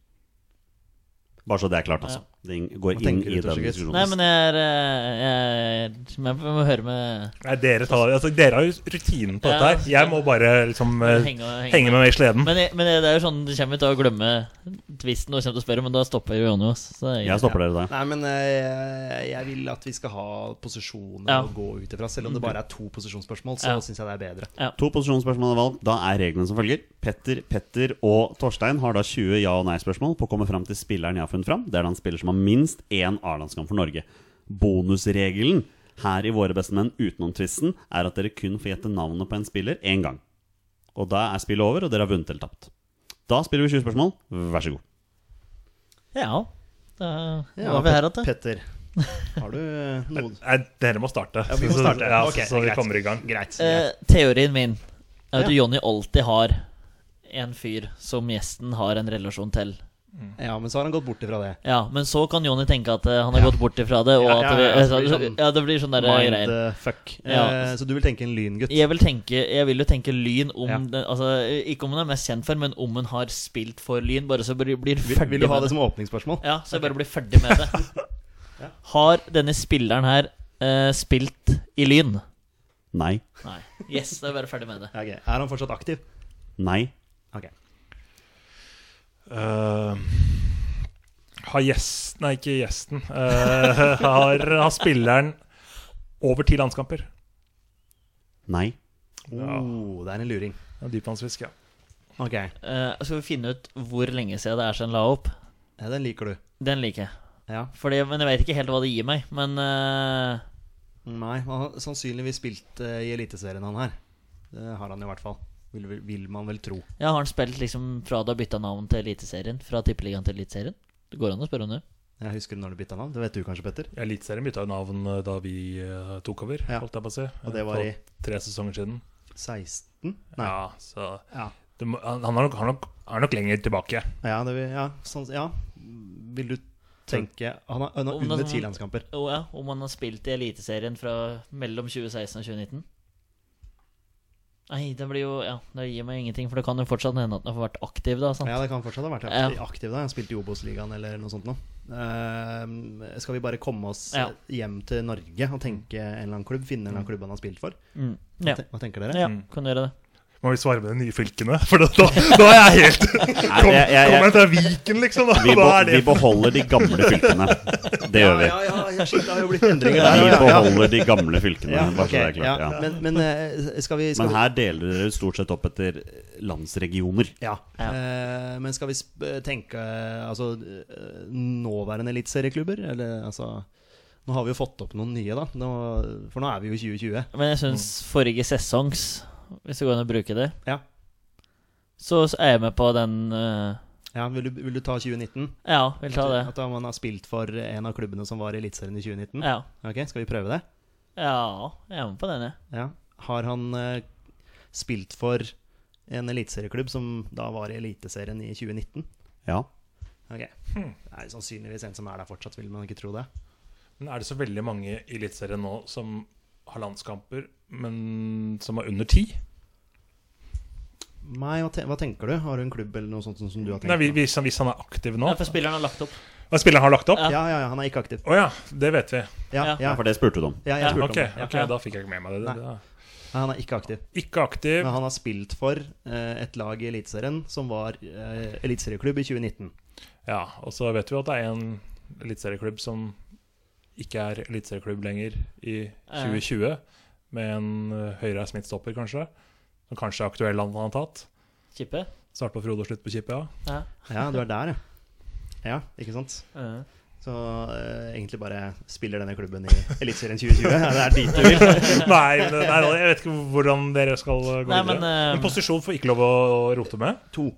Bare 1.47 1.63
så 1.63 1.69
det 1.71 1.79
er 1.79 1.87
klart, 1.87 2.03
altså. 2.05 2.25
Det 2.41 2.55
går 2.81 2.95
Hva 2.97 3.09
inn 3.11 3.19
i 3.21 3.35
den 3.37 3.59
diskusjonen. 3.61 3.93
Nei, 3.93 4.05
men 4.09 4.21
jeg 4.25 4.55
er 4.57 5.91
Vi 5.91 6.23
Jeg, 6.25 6.37
jeg 6.41 6.55
må 6.57 6.63
høre 6.65 6.85
med 6.87 7.35
Nei, 7.45 7.55
dere, 7.61 7.85
tar, 7.85 8.09
altså, 8.15 8.31
dere 8.33 8.57
har 8.57 8.65
jo 8.65 8.71
rutinen 8.95 9.37
på 9.43 9.51
Ja, 9.51 9.59
dette 9.59 9.67
her. 9.67 9.91
Jeg 9.91 10.09
må 10.09 10.21
bare 10.25 10.49
liksom 10.71 10.95
eh, 11.05 11.19
Henge, 11.27 11.45
henge, 11.45 11.69
henge 11.75 11.91
med 11.93 11.99
meg 12.01 12.09
i 12.09 12.15
sleden. 12.15 12.41
Men, 12.47 12.61
men 12.73 12.89
det 12.89 13.11
er 13.11 13.19
jo 13.19 13.23
sånn 13.27 13.43
du 13.45 13.53
kommer 13.53 13.81
til 13.83 13.91
å 13.93 13.99
glemme 13.99 14.31
tvisten 15.03 15.37
og 15.37 15.43
kommer 15.45 15.53
til 15.53 15.61
å 15.61 15.65
spørre, 15.67 15.83
men 15.85 15.93
da 15.93 16.03
stopper 16.07 16.39
jo 16.39 16.47
Jonny 16.49 16.65
oss. 16.71 16.87
Er 17.05 17.21
Jeg 17.27 17.43
stopper 17.43 17.61
dere 17.65 17.75
der. 17.77 17.93
Nei, 17.93 18.01
men 18.09 18.25
jeg, 18.25 19.29
jeg 19.35 19.47
vil 19.51 19.71
at 19.75 19.85
vi 19.85 19.93
skal 19.99 20.13
ha 20.15 20.27
posisjoner 20.65 21.29
Ja. 21.29 21.39
å 21.45 21.53
gå 21.53 21.67
ut 21.83 21.93
ifra. 21.93 22.09
Selv 22.09 22.31
om 22.31 22.35
det 22.37 22.41
bare 22.43 22.65
er 22.65 22.69
to 22.73 22.89
posisjonsspørsmål, 22.89 23.61
så 23.61 23.75
Ja. 23.75 23.77
syns 23.85 24.01
jeg 24.01 24.07
det 24.09 24.17
er 24.17 24.23
bedre. 24.25 24.49
To 24.81 24.89
posisjonsspørsmål 24.97 25.53
er 25.53 25.61
valgt. 25.61 25.83
Da 25.85 25.99
er 26.09 26.17
reglene 26.25 26.47
som 26.49 26.57
følger. 26.57 26.81
Petter, 27.01 27.41
Petter 27.49 27.95
og 28.05 28.35
Torstein 28.41 28.77
har 28.81 28.93
da 28.93 29.01
20 29.05 29.41
ja- 29.41 29.55
og 29.57 29.65
nei-spørsmål 29.69 30.17
på 30.17 30.25
å 30.27 30.29
komme 30.29 30.45
fram 30.49 30.65
til 30.65 30.75
spilleren 30.77 31.17
jeg 31.17 31.25
har 31.25 31.31
funnet 31.31 31.45
fram. 31.49 31.65
Det 31.65 31.77
er 31.79 31.85
da 31.85 31.89
en 31.93 31.97
spiller 31.97 32.17
som 32.21 32.30
har 32.31 32.39
minst 32.39 32.81
én 32.89 33.19
A-landskamp 33.21 33.67
for 33.69 33.77
Norge. 33.79 34.03
Bonusregelen 34.49 35.63
her 36.01 36.25
i 36.25 36.31
Våre 36.33 36.55
bestemenn 36.57 36.91
utenom 36.97 37.33
tvisten 37.37 37.73
er 37.91 38.07
at 38.09 38.15
dere 38.17 38.31
kun 38.33 38.57
får 38.59 38.73
gjette 38.75 38.89
navnet 38.91 39.29
på 39.29 39.37
en 39.37 39.45
spiller 39.47 39.77
én 39.83 40.01
gang. 40.05 40.17
Og 40.97 41.07
da 41.11 41.27
er 41.35 41.39
spillet 41.43 41.63
over, 41.63 41.85
og 41.85 41.91
dere 41.93 42.03
har 42.05 42.11
vunnet 42.11 42.29
eller 42.33 42.41
tapt. 42.47 42.69
Da 43.31 43.41
spiller 43.47 43.67
vi 43.67 43.75
20 43.77 43.85
spørsmål. 43.85 44.11
Vær 44.51 44.65
så 44.65 44.73
god. 44.73 44.81
Ja. 46.17 46.45
Da 46.99 47.11
Ja, 47.57 47.71
var 47.73 47.81
vi 47.85 47.93
her 47.93 48.03
igjen, 48.07 48.15
da. 48.17 48.23
Petter, 48.27 48.59
har 49.39 49.53
du 49.53 49.59
eh, 49.61 50.09
noe 50.11 50.31
Nei, 50.35 50.57
dere 50.83 50.99
må 50.99 51.07
starte. 51.09 51.45
Ja, 51.47 51.55
vi 51.61 51.69
må 51.69 51.77
Så- 51.77 51.85
starte. 51.85 52.09
Ja, 52.11 52.23
okay, 52.27 52.45
så 52.45 52.59
vi 52.59 52.67
greit. 52.67 52.75
kommer 52.77 52.99
i 52.99 53.01
gang. 53.05 53.21
Greit. 53.27 53.59
Eh, 53.63 53.91
teorien 54.07 54.51
min 54.53 54.75
er 55.31 55.45
at 55.45 55.49
Ja. 55.49 55.61
Jonny 55.61 55.79
alltid 55.81 56.23
har 56.27 56.55
en 57.31 57.53
fyr 57.55 57.87
som 57.97 58.27
gjesten 58.27 58.73
har 58.75 58.97
en 58.99 59.07
relasjon 59.07 59.51
til. 59.55 59.77
Ja, 60.37 60.57
men 60.59 60.67
så 60.69 60.79
har 60.79 60.83
han 60.85 60.91
gått 60.91 61.05
bort 61.07 61.21
ifra 61.23 61.37
det. 61.39 61.49
Ja, 61.63 61.87
Men 61.93 62.03
så 62.03 62.25
kan 62.29 62.43
Jonny 62.43 62.65
tenke 62.67 62.91
at 62.91 63.05
eh, 63.07 63.21
han 63.23 63.31
har 63.33 63.39
Ja. 63.39 63.45
gått 63.49 63.59
bort 63.61 63.77
ifra 63.79 64.01
det, 64.03 64.17
og 64.19 64.25
Ja, 64.27 64.41
ja, 64.41 64.49
ja, 64.49 64.55
vi, 64.57 64.63
ja, 64.63 64.73
blir 64.75 65.07
det 65.07 65.11
sånn 65.13 65.37
ja, 65.39 65.51
det 65.55 65.63
blir 65.63 65.79
sånn 65.79 65.91
der 65.95 66.01
Mind 66.03 66.33
greier. 66.33 66.73
fuck. 66.75 67.13
Ja. 67.23 67.45
Eh, 67.47 67.75
så 67.79 67.87
du 67.87 67.93
vil 67.95 68.03
tenke 68.03 68.21
en 68.27 68.35
lyngutt? 68.35 68.69
Jeg 68.75 68.89
vil, 68.91 68.97
tenke, 68.99 69.31
jeg 69.47 69.65
vil 69.69 69.77
jo 69.79 69.85
tenke 69.85 70.11
Lyn 70.11 70.51
om 70.53 70.67
Ja. 70.69 70.77
den, 70.79 71.05
altså, 71.05 71.29
Ikke 71.65 71.83
om 71.87 71.91
hun 71.95 71.99
er 72.03 72.09
mest 72.11 72.27
kjent 72.27 72.43
for, 72.45 72.55
men 72.55 72.73
om 72.77 72.93
hun 72.99 73.05
har 73.05 73.25
spilt 73.27 73.79
for 73.79 74.01
Lyn. 74.01 74.27
Bare 74.27 74.43
så 74.43 74.53
blir, 74.53 74.75
blir 74.75 74.95
Vil, 74.99 75.15
ferdig 75.15 75.29
vil 75.29 75.39
du 75.39 75.47
ha 75.47 75.59
det 75.61 75.69
som 75.69 75.77
åpningsspørsmål? 75.79 76.43
Ja, 76.43 76.59
så 76.65 76.73
jeg 76.75 76.81
bare 76.81 76.93
blir 76.99 77.05
ferdig 77.07 77.41
med 77.41 77.57
det. 77.57 77.69
Har 78.93 79.17
denne 79.31 79.53
spilleren 79.55 80.03
her 80.03 80.27
eh, 80.59 80.91
spilt 80.91 81.55
i 81.77 81.85
Lyn? 81.87 82.19
Nei. 82.93 83.21
Nei. 83.45 83.59
Yes, 83.89 84.19
da 84.19 84.27
er 84.27 84.33
jeg 84.33 84.43
bare 84.43 84.51
ferdig 84.51 84.67
med 84.67 84.81
det. 84.81 84.89
Okay. 84.91 85.17
Er 85.25 85.39
han 85.39 85.47
fortsatt 85.47 85.71
aktiv? 85.71 85.99
Nei. 86.59 86.91
Ok. 87.33 87.47
Eh, 89.31 89.95
har 91.51 91.63
gjesten 91.63 92.21
Nei, 92.21 92.35
ikke 92.37 92.59
gjesten. 92.59 92.99
Uh, 93.09 93.97
har, 94.03 94.43
har 94.61 94.73
spilleren 94.73 95.31
over 96.21 96.45
ti 96.45 96.59
landskamper? 96.59 97.01
Nei. 98.51 98.67
Oh, 99.31 100.03
det 100.05 100.13
er 100.13 100.21
en 100.21 100.29
luring. 100.29 100.53
Ja, 100.81 100.89
Dypvannsfisk, 100.91 101.47
ja. 101.47 101.51
Ok, 102.21 102.35
Uh, 102.61 102.93
skal 103.01 103.21
vi 103.21 103.25
finne 103.25 103.55
ut 103.55 103.69
hvor 103.89 104.11
lenge 104.13 104.37
siden 104.37 104.59
det 104.59 104.67
er 104.67 104.77
siden 104.77 104.91
han 104.91 104.99
la 104.99 105.15
opp? 105.15 105.31
ja, 105.79 105.89
den 105.89 106.03
liker 106.05 106.29
du. 106.29 106.35
Den 106.61 106.83
liker 106.83 107.07
jeg. 107.07 107.13
Ja. 107.49 107.65
Fordi, 107.73 108.03
men 108.05 108.21
jeg 108.21 108.29
vet 108.29 108.43
ikke 108.45 108.57
helt 108.59 108.69
hva 108.69 108.81
det 108.83 108.91
gir 108.91 109.07
meg. 109.07 109.25
Men 109.33 109.57
uh... 109.57 110.43
Nei, 111.09 111.39
han 111.47 111.63
har 111.63 111.79
sannsynligvis 111.81 112.37
spilt 112.37 112.83
uh, 112.83 112.99
i 113.01 113.15
Eliteserien, 113.15 113.65
han 113.65 113.79
her. 113.81 113.95
Det 114.51 114.75
har 114.77 114.93
han 114.93 115.01
i 115.01 115.09
hvert 115.09 115.23
fall. 115.23 115.39
Vil, 115.71 115.85
vil, 116.03 116.27
man 116.27 116.47
vel 116.49 116.59
tro. 116.59 116.81
ja, 116.99 117.07
har 117.11 117.15
han 117.21 117.29
spilt 117.29 117.57
liksom 117.61 118.01
fra 118.07 118.23
du 118.27 118.33
har 118.33 118.39
bytta 118.39 118.59
navn 118.59 118.89
til 118.91 118.99
Eliteserien? 119.05 119.61
Fra 119.63 119.79
Tippeligaen 119.87 120.25
til 120.27 120.35
Eliteserien? 120.35 120.75
Det 121.11 121.19
går 121.19 121.31
an 121.35 121.43
å 121.43 121.47
spørre 121.47 121.63
om 121.67 121.71
det. 121.77 121.81
Jeg 122.21 122.35
husker 122.35 122.59
når 122.59 122.73
du 122.73 122.81
bytta 122.83 122.97
navn. 122.99 123.13
Det 123.15 123.21
vet 123.23 123.33
du 123.39 123.43
kanskje, 123.47 123.63
Petter? 123.65 123.87
Ja, 123.95 124.03
Eliteserien 124.03 124.45
bytta 124.45 124.65
jo 124.65 124.69
navn 124.69 125.07
eh, 125.09 125.21
da 125.25 125.37
vi 125.41 125.55
uh, 125.81 126.19
tok 126.27 126.43
over, 126.45 126.61
Ja. 126.67 126.81
holdt 126.83 126.93
jeg 126.99 127.05
på 127.07 127.09
å 127.09 127.15
si. 127.15 127.25
Og 127.47 127.55
det 127.55 127.63
var 127.65 127.81
i 127.81 127.93
tre 128.21 128.37
sesonger 128.43 128.77
siden. 128.77 128.99
16? 129.33 130.11
Nei. 130.37 130.45
Ja, 130.45 130.67
så 130.77 131.07
Ja. 131.33 131.47
det 131.79 131.87
han, 131.87 132.21
er 132.27 132.45
nok, 132.45 132.53
han 132.59 132.69
nok, 132.73 132.85
er 133.07 133.23
nok 133.25 133.33
lenger 133.39 133.63
tilbake. 133.65 134.03
Ja, 134.27 134.43
det 134.43 134.53
vil, 134.53 134.69
ja, 134.75 134.89
sånn, 135.07 135.25
ja. 135.33 135.47
Vil 136.35 136.53
du 136.53 136.57
tenke 137.09 137.55
Han 137.67 137.81
har, 137.81 137.91
han 137.95 138.07
har 138.07 138.21
under 138.21 138.43
ti 138.47 138.61
landskamper. 138.63 139.07
Jo, 139.11 139.25
ja, 139.31 139.45
Om 139.51 139.71
han 139.73 139.81
har 139.81 139.89
spilt 139.91 140.27
i 140.29 140.35
Eliteserien 140.35 140.95
fra 140.99 141.15
mellom 141.51 141.89
2016 141.89 142.37
og 142.39 142.45
2019? 142.45 142.83
Nei, 144.69 144.93
det 144.95 145.07
blir 145.09 145.21
jo 145.25 145.41
Ja, 145.43 145.57
det 145.75 145.87
gir 145.91 146.03
meg 146.07 146.21
ingenting, 146.21 146.47
for 146.47 146.55
det 146.55 146.63
kan 146.65 146.77
jo 146.77 146.85
fortsatt 146.85 147.15
hende 147.17 147.35
at 147.35 147.43
han 147.43 147.55
har 147.57 147.67
vært 147.69 147.79
aktiv, 147.83 148.19
da. 148.21 148.31
Sant? 148.33 148.47
Ja, 148.49 148.59
det 148.61 148.69
kan 148.69 148.83
fortsatt 148.83 149.03
ha 149.03 149.09
vært 149.11 149.25
Ja. 149.29 149.49
aktiv. 149.65 149.91
da 149.91 149.97
Han 149.97 150.09
spilte 150.09 150.31
i 150.31 150.39
Obos-ligaen 150.39 150.93
eller 150.95 151.17
noe 151.17 151.29
sånt 151.29 151.45
noe. 151.45 151.55
Uh, 151.91 153.17
skal 153.19 153.33
vi 153.35 153.39
bare 153.43 153.57
komme 153.57 153.89
oss 153.89 154.13
Ja. 154.15 154.29
hjem 154.47 154.81
til 154.85 155.03
Norge 155.03 155.49
og 155.51 155.59
tenke 155.59 155.99
en 155.99 156.23
eller 156.23 156.35
annen 156.37 156.45
klubb? 156.47 156.63
Finne 156.63 156.87
en 156.87 156.93
eller 156.93 157.01
annen 157.01 157.07
klubb 157.09 157.21
han 157.25 157.29
har 157.33 157.37
spilt 157.41 157.59
for? 157.59 157.71
Mm. 157.97 158.17
Hva, 158.39 158.47
Ja. 158.47 158.55
te 158.55 158.63
hva 158.71 158.79
tenker 158.79 159.01
dere? 159.01 159.13
ja, 159.19 159.27
kan 159.51 159.63
du 159.63 159.69
gjøre 159.73 159.89
det? 159.89 159.91
Må 160.41 160.49
vi 160.55 160.57
svare 160.57 160.81
med 160.81 160.95
de 160.95 161.03
nye 161.05 161.13
fylkene? 161.13 161.57
For 161.69 161.77
da, 161.83 161.87
da, 161.93 162.05
da 162.41 162.45
er 162.49 162.55
jeg 162.57 162.77
helt 162.79 163.03
Nei, 163.13 163.33
Kom, 163.61 163.67
jeg- 163.75 164.31
til 164.33 164.47
Viken, 164.49 165.01
liksom? 165.03 165.27
Da? 165.29 165.35
Vi, 165.45 165.53
be, 165.53 165.65
er 165.69 165.91
vi 165.91 165.99
beholder 166.07 166.53
de 166.55 166.63
gamle 166.71 166.97
fylkene. 167.11 167.45
Det 168.09 168.23
gjør 168.23 168.39
vi. 168.39 168.47
Ja, 168.49 168.57
ja, 168.65 168.79
ja, 168.97 169.05
shit, 169.05 169.21
det 169.27 169.35
har 169.35 169.43
jo 169.43 169.51
blitt 169.51 169.65
endringer 169.69 170.01
der. 170.07 170.23
Vi 170.23 170.31
beholder 170.41 170.89
de 170.95 171.01
gamle 171.11 171.41
fylkene. 171.43 171.75
Ja, 171.77 171.83
bare 171.93 172.09
så 172.09 172.15
det 172.17 172.23
er 172.25 172.33
klart. 172.39 172.47
ja. 172.47 172.71
Ja. 172.71 172.81
Men, 172.81 172.97
men 173.05 173.21
eh, 173.21 173.77
skal 173.85 174.01
vi, 174.01 174.09
skal 174.17 174.31
Men 174.31 174.39
her 174.39 174.55
deler 174.57 174.95
dere 174.97 175.13
stort 175.13 175.37
sett 175.37 175.53
opp 175.53 175.69
etter 175.69 176.01
landsregioner. 176.41 177.29
Ja. 177.45 177.55
Ja. 177.77 177.91
Eh, 177.93 178.57
men 178.65 178.73
skal 178.73 178.89
vi 178.89 178.97
sp 178.97 179.29
tenke 179.45 179.77
eh, 179.77 180.25
altså 180.25 180.55
eh, 180.57 181.21
nåværende 181.29 182.09
eliteserieklubber? 182.17 182.81
Eller 182.95 183.21
altså 183.29 183.59
Nå 184.25 184.35
har 184.35 184.43
vi 184.45 184.51
jo 184.53 184.57
fått 184.57 184.81
opp 184.85 184.91
noen 184.97 185.15
nye, 185.17 185.33
da. 185.33 185.47
Nå, 185.57 185.67
for 186.33 186.43
nå 186.43 186.49
er 186.51 186.59
vi 186.61 186.69
jo 186.73 186.81
2020. 186.81 187.23
Men 187.41 187.47
jeg 187.55 187.61
syns 187.63 187.85
forrige 188.05 188.43
sesongs, 188.45 189.05
hvis 189.65 189.79
det 189.81 189.87
går 189.87 189.97
an 189.97 190.05
å 190.05 190.09
bruke 190.09 190.35
det, 190.37 190.49
Ja. 190.67 190.79
så 192.01 192.23
er 192.39 192.55
jeg 192.55 192.61
med 192.63 192.75
på 192.79 192.89
den 192.97 193.15
eh, 193.35 193.75
ja 194.15 194.25
vil, 194.33 194.43
du, 194.49 194.61
vil 194.65 194.73
du 194.75 194.81
ta 194.83 194.97
2019? 194.99 195.45
Ja, 195.71 195.93
vil 196.01 196.11
ta 196.15 196.25
det. 196.31 196.41
At 196.51 196.57
man 196.71 196.83
har 196.83 196.95
spilt 196.97 197.27
for 197.29 197.47
en 197.47 197.85
av 197.87 197.93
klubbene 197.95 198.25
som 198.27 198.41
var 198.41 198.53
i 198.57 198.59
Eliteserien 198.59 198.97
i 198.99 199.03
2019? 199.05 199.43
Ja. 199.45 199.61
Ok, 199.87 200.01
Skal 200.11 200.25
vi 200.25 200.29
prøve 200.31 200.49
det? 200.51 200.61
ja, 201.19 201.69
jeg 201.91 201.99
er 201.99 202.07
med 202.09 202.19
på 202.19 202.27
den, 202.31 202.41
jeg. 202.47 202.53
Ja. 202.75 202.89
Har 203.27 203.43
han 203.47 203.69
eh, 203.77 204.01
spilt 204.75 205.13
for 205.15 205.43
en 206.11 206.27
eliteserieklubb 206.31 206.89
som 206.91 207.05
da 207.31 207.45
var 207.53 207.71
i 207.71 207.77
Eliteserien 207.79 208.41
i 208.43 208.49
2019? 208.55 209.05
Ja. 209.47 209.61
Ok. 210.31 210.43
Det 210.75 211.15
er 211.21 211.31
sannsynligvis 211.31 211.83
en 211.87 211.95
som 211.95 212.07
er 212.11 212.19
der 212.21 212.27
fortsatt, 212.27 212.57
vil 212.59 212.69
man 212.71 212.83
ikke 212.87 212.97
tro 212.99 213.11
det? 213.15 213.25
Men 213.99 214.09
er 214.11 214.19
det 214.23 214.27
så 214.27 214.35
veldig 214.39 214.63
mange 214.65 214.91
i 214.97 215.15
Eliteserien 215.19 215.61
nå 215.61 215.81
som 215.91 216.21
har 216.67 216.81
landskamper, 216.83 217.47
men 217.69 218.59
som 218.61 218.77
er 218.77 218.87
under 218.91 219.05
ti? 219.05 219.25
Nei, 221.31 221.61
hva, 221.61 221.69
te 221.71 221.83
hva 221.87 221.95
tenker 221.99 222.27
du? 222.27 222.35
Har 222.43 222.57
du 222.57 222.63
en 222.65 222.71
klubb 222.73 222.95
eller 222.97 223.07
noe 223.11 223.23
sånt 223.23 223.39
som 223.39 223.47
du 223.63 223.69
har 223.71 223.79
tenkt 223.79 223.91
Nei, 223.93 223.97
på? 224.09 224.15
hvis, 224.17 224.33
hvis 224.41 224.57
han 224.59 224.71
er 224.71 224.79
aktiv 224.81 225.15
nå 225.21 225.29
Ja, 225.31 225.35
for 225.39 225.47
spilleren 225.47 225.77
har 225.77 225.83
lagt 225.83 226.01
opp. 226.03 226.13
Hva 226.51 226.59
spilleren 226.59 226.83
har 226.83 226.91
lagt 226.91 227.11
opp? 227.13 227.21
Ja. 227.21 227.29
Ja, 227.31 227.43
ja, 227.61 227.67
han 227.71 227.79
er 227.79 227.87
ikke 227.87 228.01
aktiv. 228.03 228.23
ja, 228.25 228.47
det 228.83 228.89
vet 228.91 229.13
vi. 229.13 229.21
Ja, 229.53 229.65
Ja. 229.71 229.75
ja, 229.79 229.91
For 229.95 230.03
det 230.03 230.15
spurte 230.17 230.41
du 230.41 230.47
om. 230.49 230.55
ja, 230.65 230.79
jeg 230.81 230.91
spurte 230.95 231.11
okay, 231.13 231.27
om 231.29 231.37
det. 231.37 231.43
Ja. 231.43 231.45
ok, 231.47 231.69
da 231.69 231.77
fikk 231.79 231.93
jeg 231.95 232.03
ikke 232.03 232.11
med 232.15 232.23
meg 232.25 232.33
det. 232.41 232.55
Nei. 232.57 232.73
Nei, 233.31 233.39
han 233.45 233.53
er 233.53 233.61
ikke 233.63 233.77
aktiv. 233.79 234.01
Ikke 234.17 234.43
aktiv. 234.43 234.81
Men 234.83 234.91
han 234.97 235.05
har 235.07 235.13
spilt 235.15 235.53
for 235.55 235.79
eh, 235.79 236.33
et 236.43 236.57
lag 236.59 236.81
i 236.83 236.89
Eliteserien 236.89 237.43
som 237.47 237.69
var 237.71 237.95
eh, 238.03 238.57
eliteserieklubb 238.65 239.21
i 239.21 239.23
2019. 239.23 239.69
Ja, 240.27 240.41
og 240.65 240.73
så 240.75 240.91
vet 240.91 241.07
vi 241.13 241.15
at 241.21 241.29
det 241.29 241.37
er 241.37 241.53
en 241.53 241.79
eliteserieklubb 242.25 242.81
som 242.83 243.13
ikke 243.99 244.23
er 244.23 244.43
eliteserieklubb 244.47 245.03
lenger 245.03 245.35
i 245.63 245.75
2020, 246.07 246.77
med 247.35 247.51
en 247.57 247.67
uh, 247.95 248.05
høyreist 248.21 248.55
midtstopper, 248.55 248.95
kanskje. 248.95 249.25
Som 249.89 249.99
kanskje 249.99 250.23
er 250.25 250.31
aktuell 250.31 250.61
han 250.63 250.73
har 250.77 250.93
tatt. 250.95 251.25
Kippe. 251.75 252.05
Start 252.35 252.55
på 252.55 252.63
Frode 252.63 252.83
og 252.83 252.87
slutt 252.87 253.03
på 253.03 253.11
Kippe, 253.11 253.35
ja. 253.35 253.45
Ja. 253.67 253.83
Ja, 254.15 254.31
du 254.31 254.39
er 254.39 254.49
der, 254.49 254.73
ja. 254.73 254.79
Ja, 255.61 255.77
ikke 255.99 256.15
sant? 256.15 256.41
Ja. 256.55 256.81
Så 257.21 257.31
uh, 257.69 258.07
egentlig 258.15 258.39
bare 258.41 258.71
spiller 258.89 259.21
denne 259.21 259.35
klubben 259.37 259.67
i 259.69 259.73
Eliteserien 260.01 260.39
2020. 260.41 260.71
Ja, 260.73 260.87
det 260.89 261.03
er 261.03 261.11
dit 261.13 261.35
du 261.35 261.43
vil. 261.45 261.59
Nei, 262.09 262.39
nei, 262.49 262.79
jeg 262.97 263.11
vet 263.11 263.21
ikke 263.21 263.35
hvordan 263.53 263.91
dere 263.93 264.15
skal 264.17 264.41
uh, 264.41 264.55
gå 264.65 264.71
Nei, 264.71 264.79
videre. 264.81 264.95
men, 264.95 265.05
uh, 265.05 265.35
en 265.35 265.43
posisjon 265.43 265.83
får 265.85 265.99
ikke 265.99 266.09
lov 266.09 266.23
å 266.25 266.31
rote 266.79 266.97
med. 266.97 267.19
To. 267.37 267.51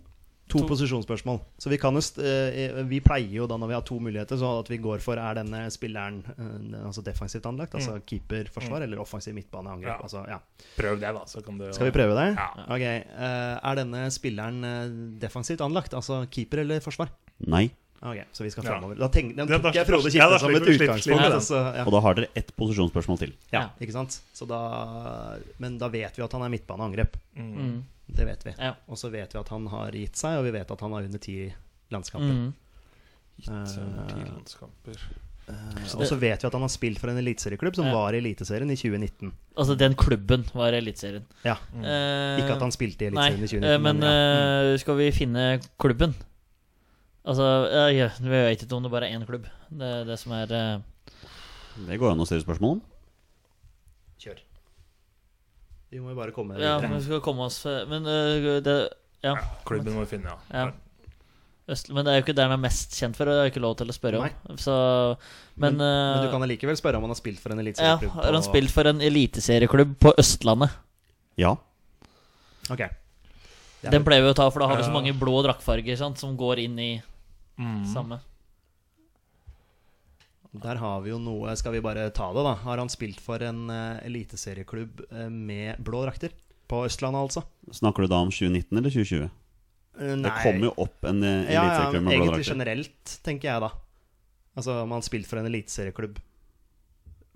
To, 0.51 0.59
To. 0.59 0.65
posisjonsspørsmål. 0.67 1.39
Så 1.57 1.69
vi 1.71 1.77
kan 1.79 1.95
jo 1.95 2.01
eh, 2.21 2.81
Vi 2.85 2.99
pleier 2.99 3.31
jo 3.39 3.45
da 3.47 3.55
når 3.57 3.69
vi 3.71 3.75
har 3.77 3.85
to 3.87 3.95
muligheter, 4.03 4.37
så 4.37 4.49
at 4.59 4.69
vi 4.69 4.77
går 4.77 4.99
for 5.01 5.17
er 5.17 5.37
denne 5.39 5.61
spilleren 5.71 6.19
eh, 6.35 6.81
altså 6.83 7.01
defensivt 7.05 7.47
anlagt, 7.49 7.73
altså 7.79 7.95
keeper, 8.05 8.49
forsvar, 8.51 8.83
eller 8.83 8.99
offensiv 9.01 9.33
midtbaneangrep? 9.37 9.93
Ja. 9.95 10.01
Altså, 10.03 10.25
ja. 10.27 10.39
Prøv 10.75 10.99
det, 10.99 11.13
da. 11.15 11.23
Så 11.31 11.41
kan 11.45 11.57
du 11.57 11.69
Skal 11.71 11.87
vi 11.89 11.95
prøve 11.95 12.17
det? 12.19 12.27
Ja. 12.35 12.49
Ok, 12.67 12.83
eh, 12.83 13.55
Er 13.63 13.79
denne 13.79 14.03
spilleren 14.11 14.63
eh, 14.67 14.97
defensivt 15.23 15.63
anlagt? 15.63 15.95
Altså 15.95 16.25
keeper 16.29 16.65
eller 16.65 16.83
forsvar? 16.83 17.09
Nei. 17.47 17.69
Ok, 18.03 18.17
Så 18.35 18.43
vi 18.43 18.49
skal 18.51 18.65
Ja. 18.65 18.71
framover. 18.73 18.97
Da, 18.99 19.07
tenk, 19.07 19.35
den 19.37 19.47
tok 19.47 19.73
jeg 19.73 19.85
Frode 19.87 20.11
ja, 20.11 20.27
Kippe 20.27 20.39
som 20.39 20.55
et 20.55 20.67
utgangspunkt. 20.73 21.23
altså, 21.39 21.59
ja. 21.77 21.83
Og 21.87 21.91
da 21.95 21.99
har 22.03 22.13
dere 22.15 22.27
ett 22.35 22.51
posisjonsspørsmål 22.57 23.17
til. 23.19 23.33
ja, 23.53 23.61
Ja. 23.61 23.69
ikke 23.79 23.93
sant? 23.95 24.19
Så 24.35 24.45
da, 24.47 25.37
men 25.59 25.77
da 25.77 25.87
vet 25.87 26.17
vi 26.17 26.23
at 26.23 26.31
han 26.35 26.41
er 26.43 26.49
midtbane 26.49 26.83
angrep. 26.83 27.15
Mm. 27.37 27.83
Det 28.13 28.25
vet 28.27 28.43
vi. 28.43 28.53
Ja. 28.59 28.73
Og 28.89 28.97
så 28.99 29.09
vet 29.09 29.31
vi 29.33 29.39
at 29.39 29.47
han 29.49 29.67
har 29.67 29.91
gitt 29.91 30.15
seg, 30.19 30.37
og 30.37 30.43
vi 30.43 30.51
vet 30.51 30.69
at 30.69 30.79
han 30.81 30.91
har 30.91 31.01
under 31.07 31.17
ti 31.19 31.53
landskamper. 31.91 32.33
Mm. 32.33 32.53
Gitt 33.39 33.49
under 33.49 34.07
ti 34.11 34.19
Eh, 34.19 34.33
landskamper. 34.33 34.99
Eh, 35.47 35.53
Og 35.99 36.05
så 36.07 36.15
vet 36.19 36.41
vi 36.43 36.47
at 36.47 36.53
han 36.53 36.61
har 36.61 36.69
spilt 36.71 36.99
for 36.99 37.09
en 37.09 37.17
eliteserieklubb 37.17 37.75
som 37.75 37.85
Ja. 37.85 37.93
var 37.93 38.13
i 38.13 38.17
Eliteserien 38.21 38.69
i 38.71 38.75
2019. 38.75 39.31
Altså, 39.57 39.77
den 39.77 39.93
klubben 39.95 40.45
var 40.53 40.71
Eliteserien. 40.71 41.23
Ja, 41.43 41.55
Eh, 41.75 42.39
Ikke 42.39 42.53
at 42.55 42.61
han 42.61 42.71
spilte 42.71 43.01
i 43.03 43.07
Eliteserien 43.11 43.43
i 43.43 43.47
2019. 43.47 43.81
Men, 43.81 43.99
men 43.99 44.01
ja. 44.09 44.71
eh, 44.73 44.77
skal 44.77 44.95
vi 44.97 45.11
finne 45.11 45.59
klubben? 45.79 46.13
Altså, 47.23 47.45
jeg, 47.71 47.99
ja, 48.01 48.07
vi 48.19 48.31
vet 48.33 48.63
ikke 48.65 48.75
om 48.75 48.83
det 48.83 48.91
bare 48.91 49.07
er 49.07 49.15
én 49.15 49.23
klubb. 49.27 49.45
Det 49.71 49.91
er 49.99 50.07
det 50.07 50.17
som 50.19 50.33
er 50.35 50.51
eh, 50.51 51.27
Det 51.87 51.99
går 51.99 52.11
an 52.11 52.23
å 52.23 52.27
stille 52.27 52.43
spørsmål 52.43 52.75
om. 52.77 52.81
Kjør. 54.23 54.41
Vi 55.93 56.01
må 56.03 56.11
jo 56.11 56.17
bare 56.17 56.33
komme 56.35 56.57
Ja, 56.57 56.77
videre. 56.81 56.97
vi 56.97 57.05
skal 57.05 57.21
komme 57.21 57.45
oss 57.45 57.59
eh, 57.69 57.83
Men 57.85 58.07
uh, 58.07 58.59
det 58.65 58.75
Ja. 59.23 59.35
Klubben 59.67 59.93
må 59.95 60.03
vi 60.03 60.15
finne, 60.17 60.33
ja. 60.33 60.63
Ja. 60.65 60.71
Øst, 61.71 61.87
men 61.95 62.03
det 62.03 62.11
er 62.11 62.17
jo 62.17 62.23
ikke 62.25 62.35
det 62.35 62.43
han 62.43 62.51
er 62.57 62.59
mest 62.59 62.95
kjent 62.99 63.15
for, 63.15 63.29
og 63.29 63.31
det 63.31 63.39
har 63.39 63.45
jeg 63.47 63.53
ikke 63.53 63.61
lov 63.63 63.77
til 63.79 63.87
å 63.87 63.93
spørre 63.95 64.19
om. 64.19 64.57
Så, 64.59 64.73
men 65.55 65.77
Men 65.77 65.83
du 66.19 66.25
eh, 66.27 66.31
kan 66.33 66.43
allikevel 66.43 66.75
spørre 66.75 66.99
om 66.99 67.05
han 67.07 67.13
har 67.13 67.19
spilt 67.21 67.39
for 67.39 67.53
en 67.55 67.61
ja, 67.61 67.63
eliteserieklubb. 67.63 68.17
Har 68.17 68.35
han 68.35 68.43
spilt 68.43 68.73
for 68.73 68.89
en 68.91 68.99
eliteserieklubb 68.99 69.93
på 70.03 70.11
Østlandet? 70.19 70.75
Ja. 71.39 71.53
Ok. 72.67 72.83
Den 73.87 74.03
pleier 74.03 74.27
vi 74.27 74.33
å 74.33 74.35
ta, 74.35 74.49
for 74.51 74.63
da 74.63 74.67
har 74.73 74.81
vi 74.81 74.89
så 74.89 74.91
mange 74.91 75.15
blå 75.15 75.39
draktfarger 75.47 76.03
som 76.03 76.35
går 76.39 76.65
inn 76.65 76.75
i 76.83 76.91
Mm. 77.59 77.83
samme. 77.85 78.19
Der 80.53 80.77
har 80.77 81.01
vi 81.01 81.11
jo 81.11 81.19
noe 81.21 81.53
Skal 81.57 81.75
vi 81.75 81.81
bare 81.85 82.07
ta 82.13 82.27
det, 82.33 82.43
da? 82.45 82.53
Har 82.61 82.81
han 82.81 82.89
spilt 82.89 83.21
for 83.21 83.41
en 83.45 83.65
uh, 83.69 84.01
eliteserieklubb 84.05 85.01
uh, 85.11 85.29
med 85.29 85.81
blå 85.81 86.03
drakter? 86.05 86.33
På 86.69 86.83
Østlandet, 86.87 87.21
altså? 87.25 87.43
Snakker 87.73 88.05
du 88.05 88.11
da 88.11 88.21
om 88.21 88.29
2019 88.33 88.77
eller 88.77 88.93
2020? 88.93 89.31
Eh, 89.99 90.13
Det 90.23 90.33
kommer 90.41 90.69
jo 90.69 90.73
opp 90.85 91.05
en 91.05 91.21
eh, 91.21 91.49
ja, 91.51 91.57
ja, 91.57 91.63
eliteserieklubb 91.63 92.03
med 92.05 92.13
blå 92.13 92.27
Egentlig 92.27 92.47
generelt, 92.47 93.15
tenker 93.25 93.49
jeg 93.49 93.65
da. 93.65 93.71
Altså 94.57 94.77
om 94.83 94.93
han 94.95 95.05
spilt 95.05 95.29
for 95.29 95.41
en 95.41 95.49
eliteserieklubb 95.49 96.21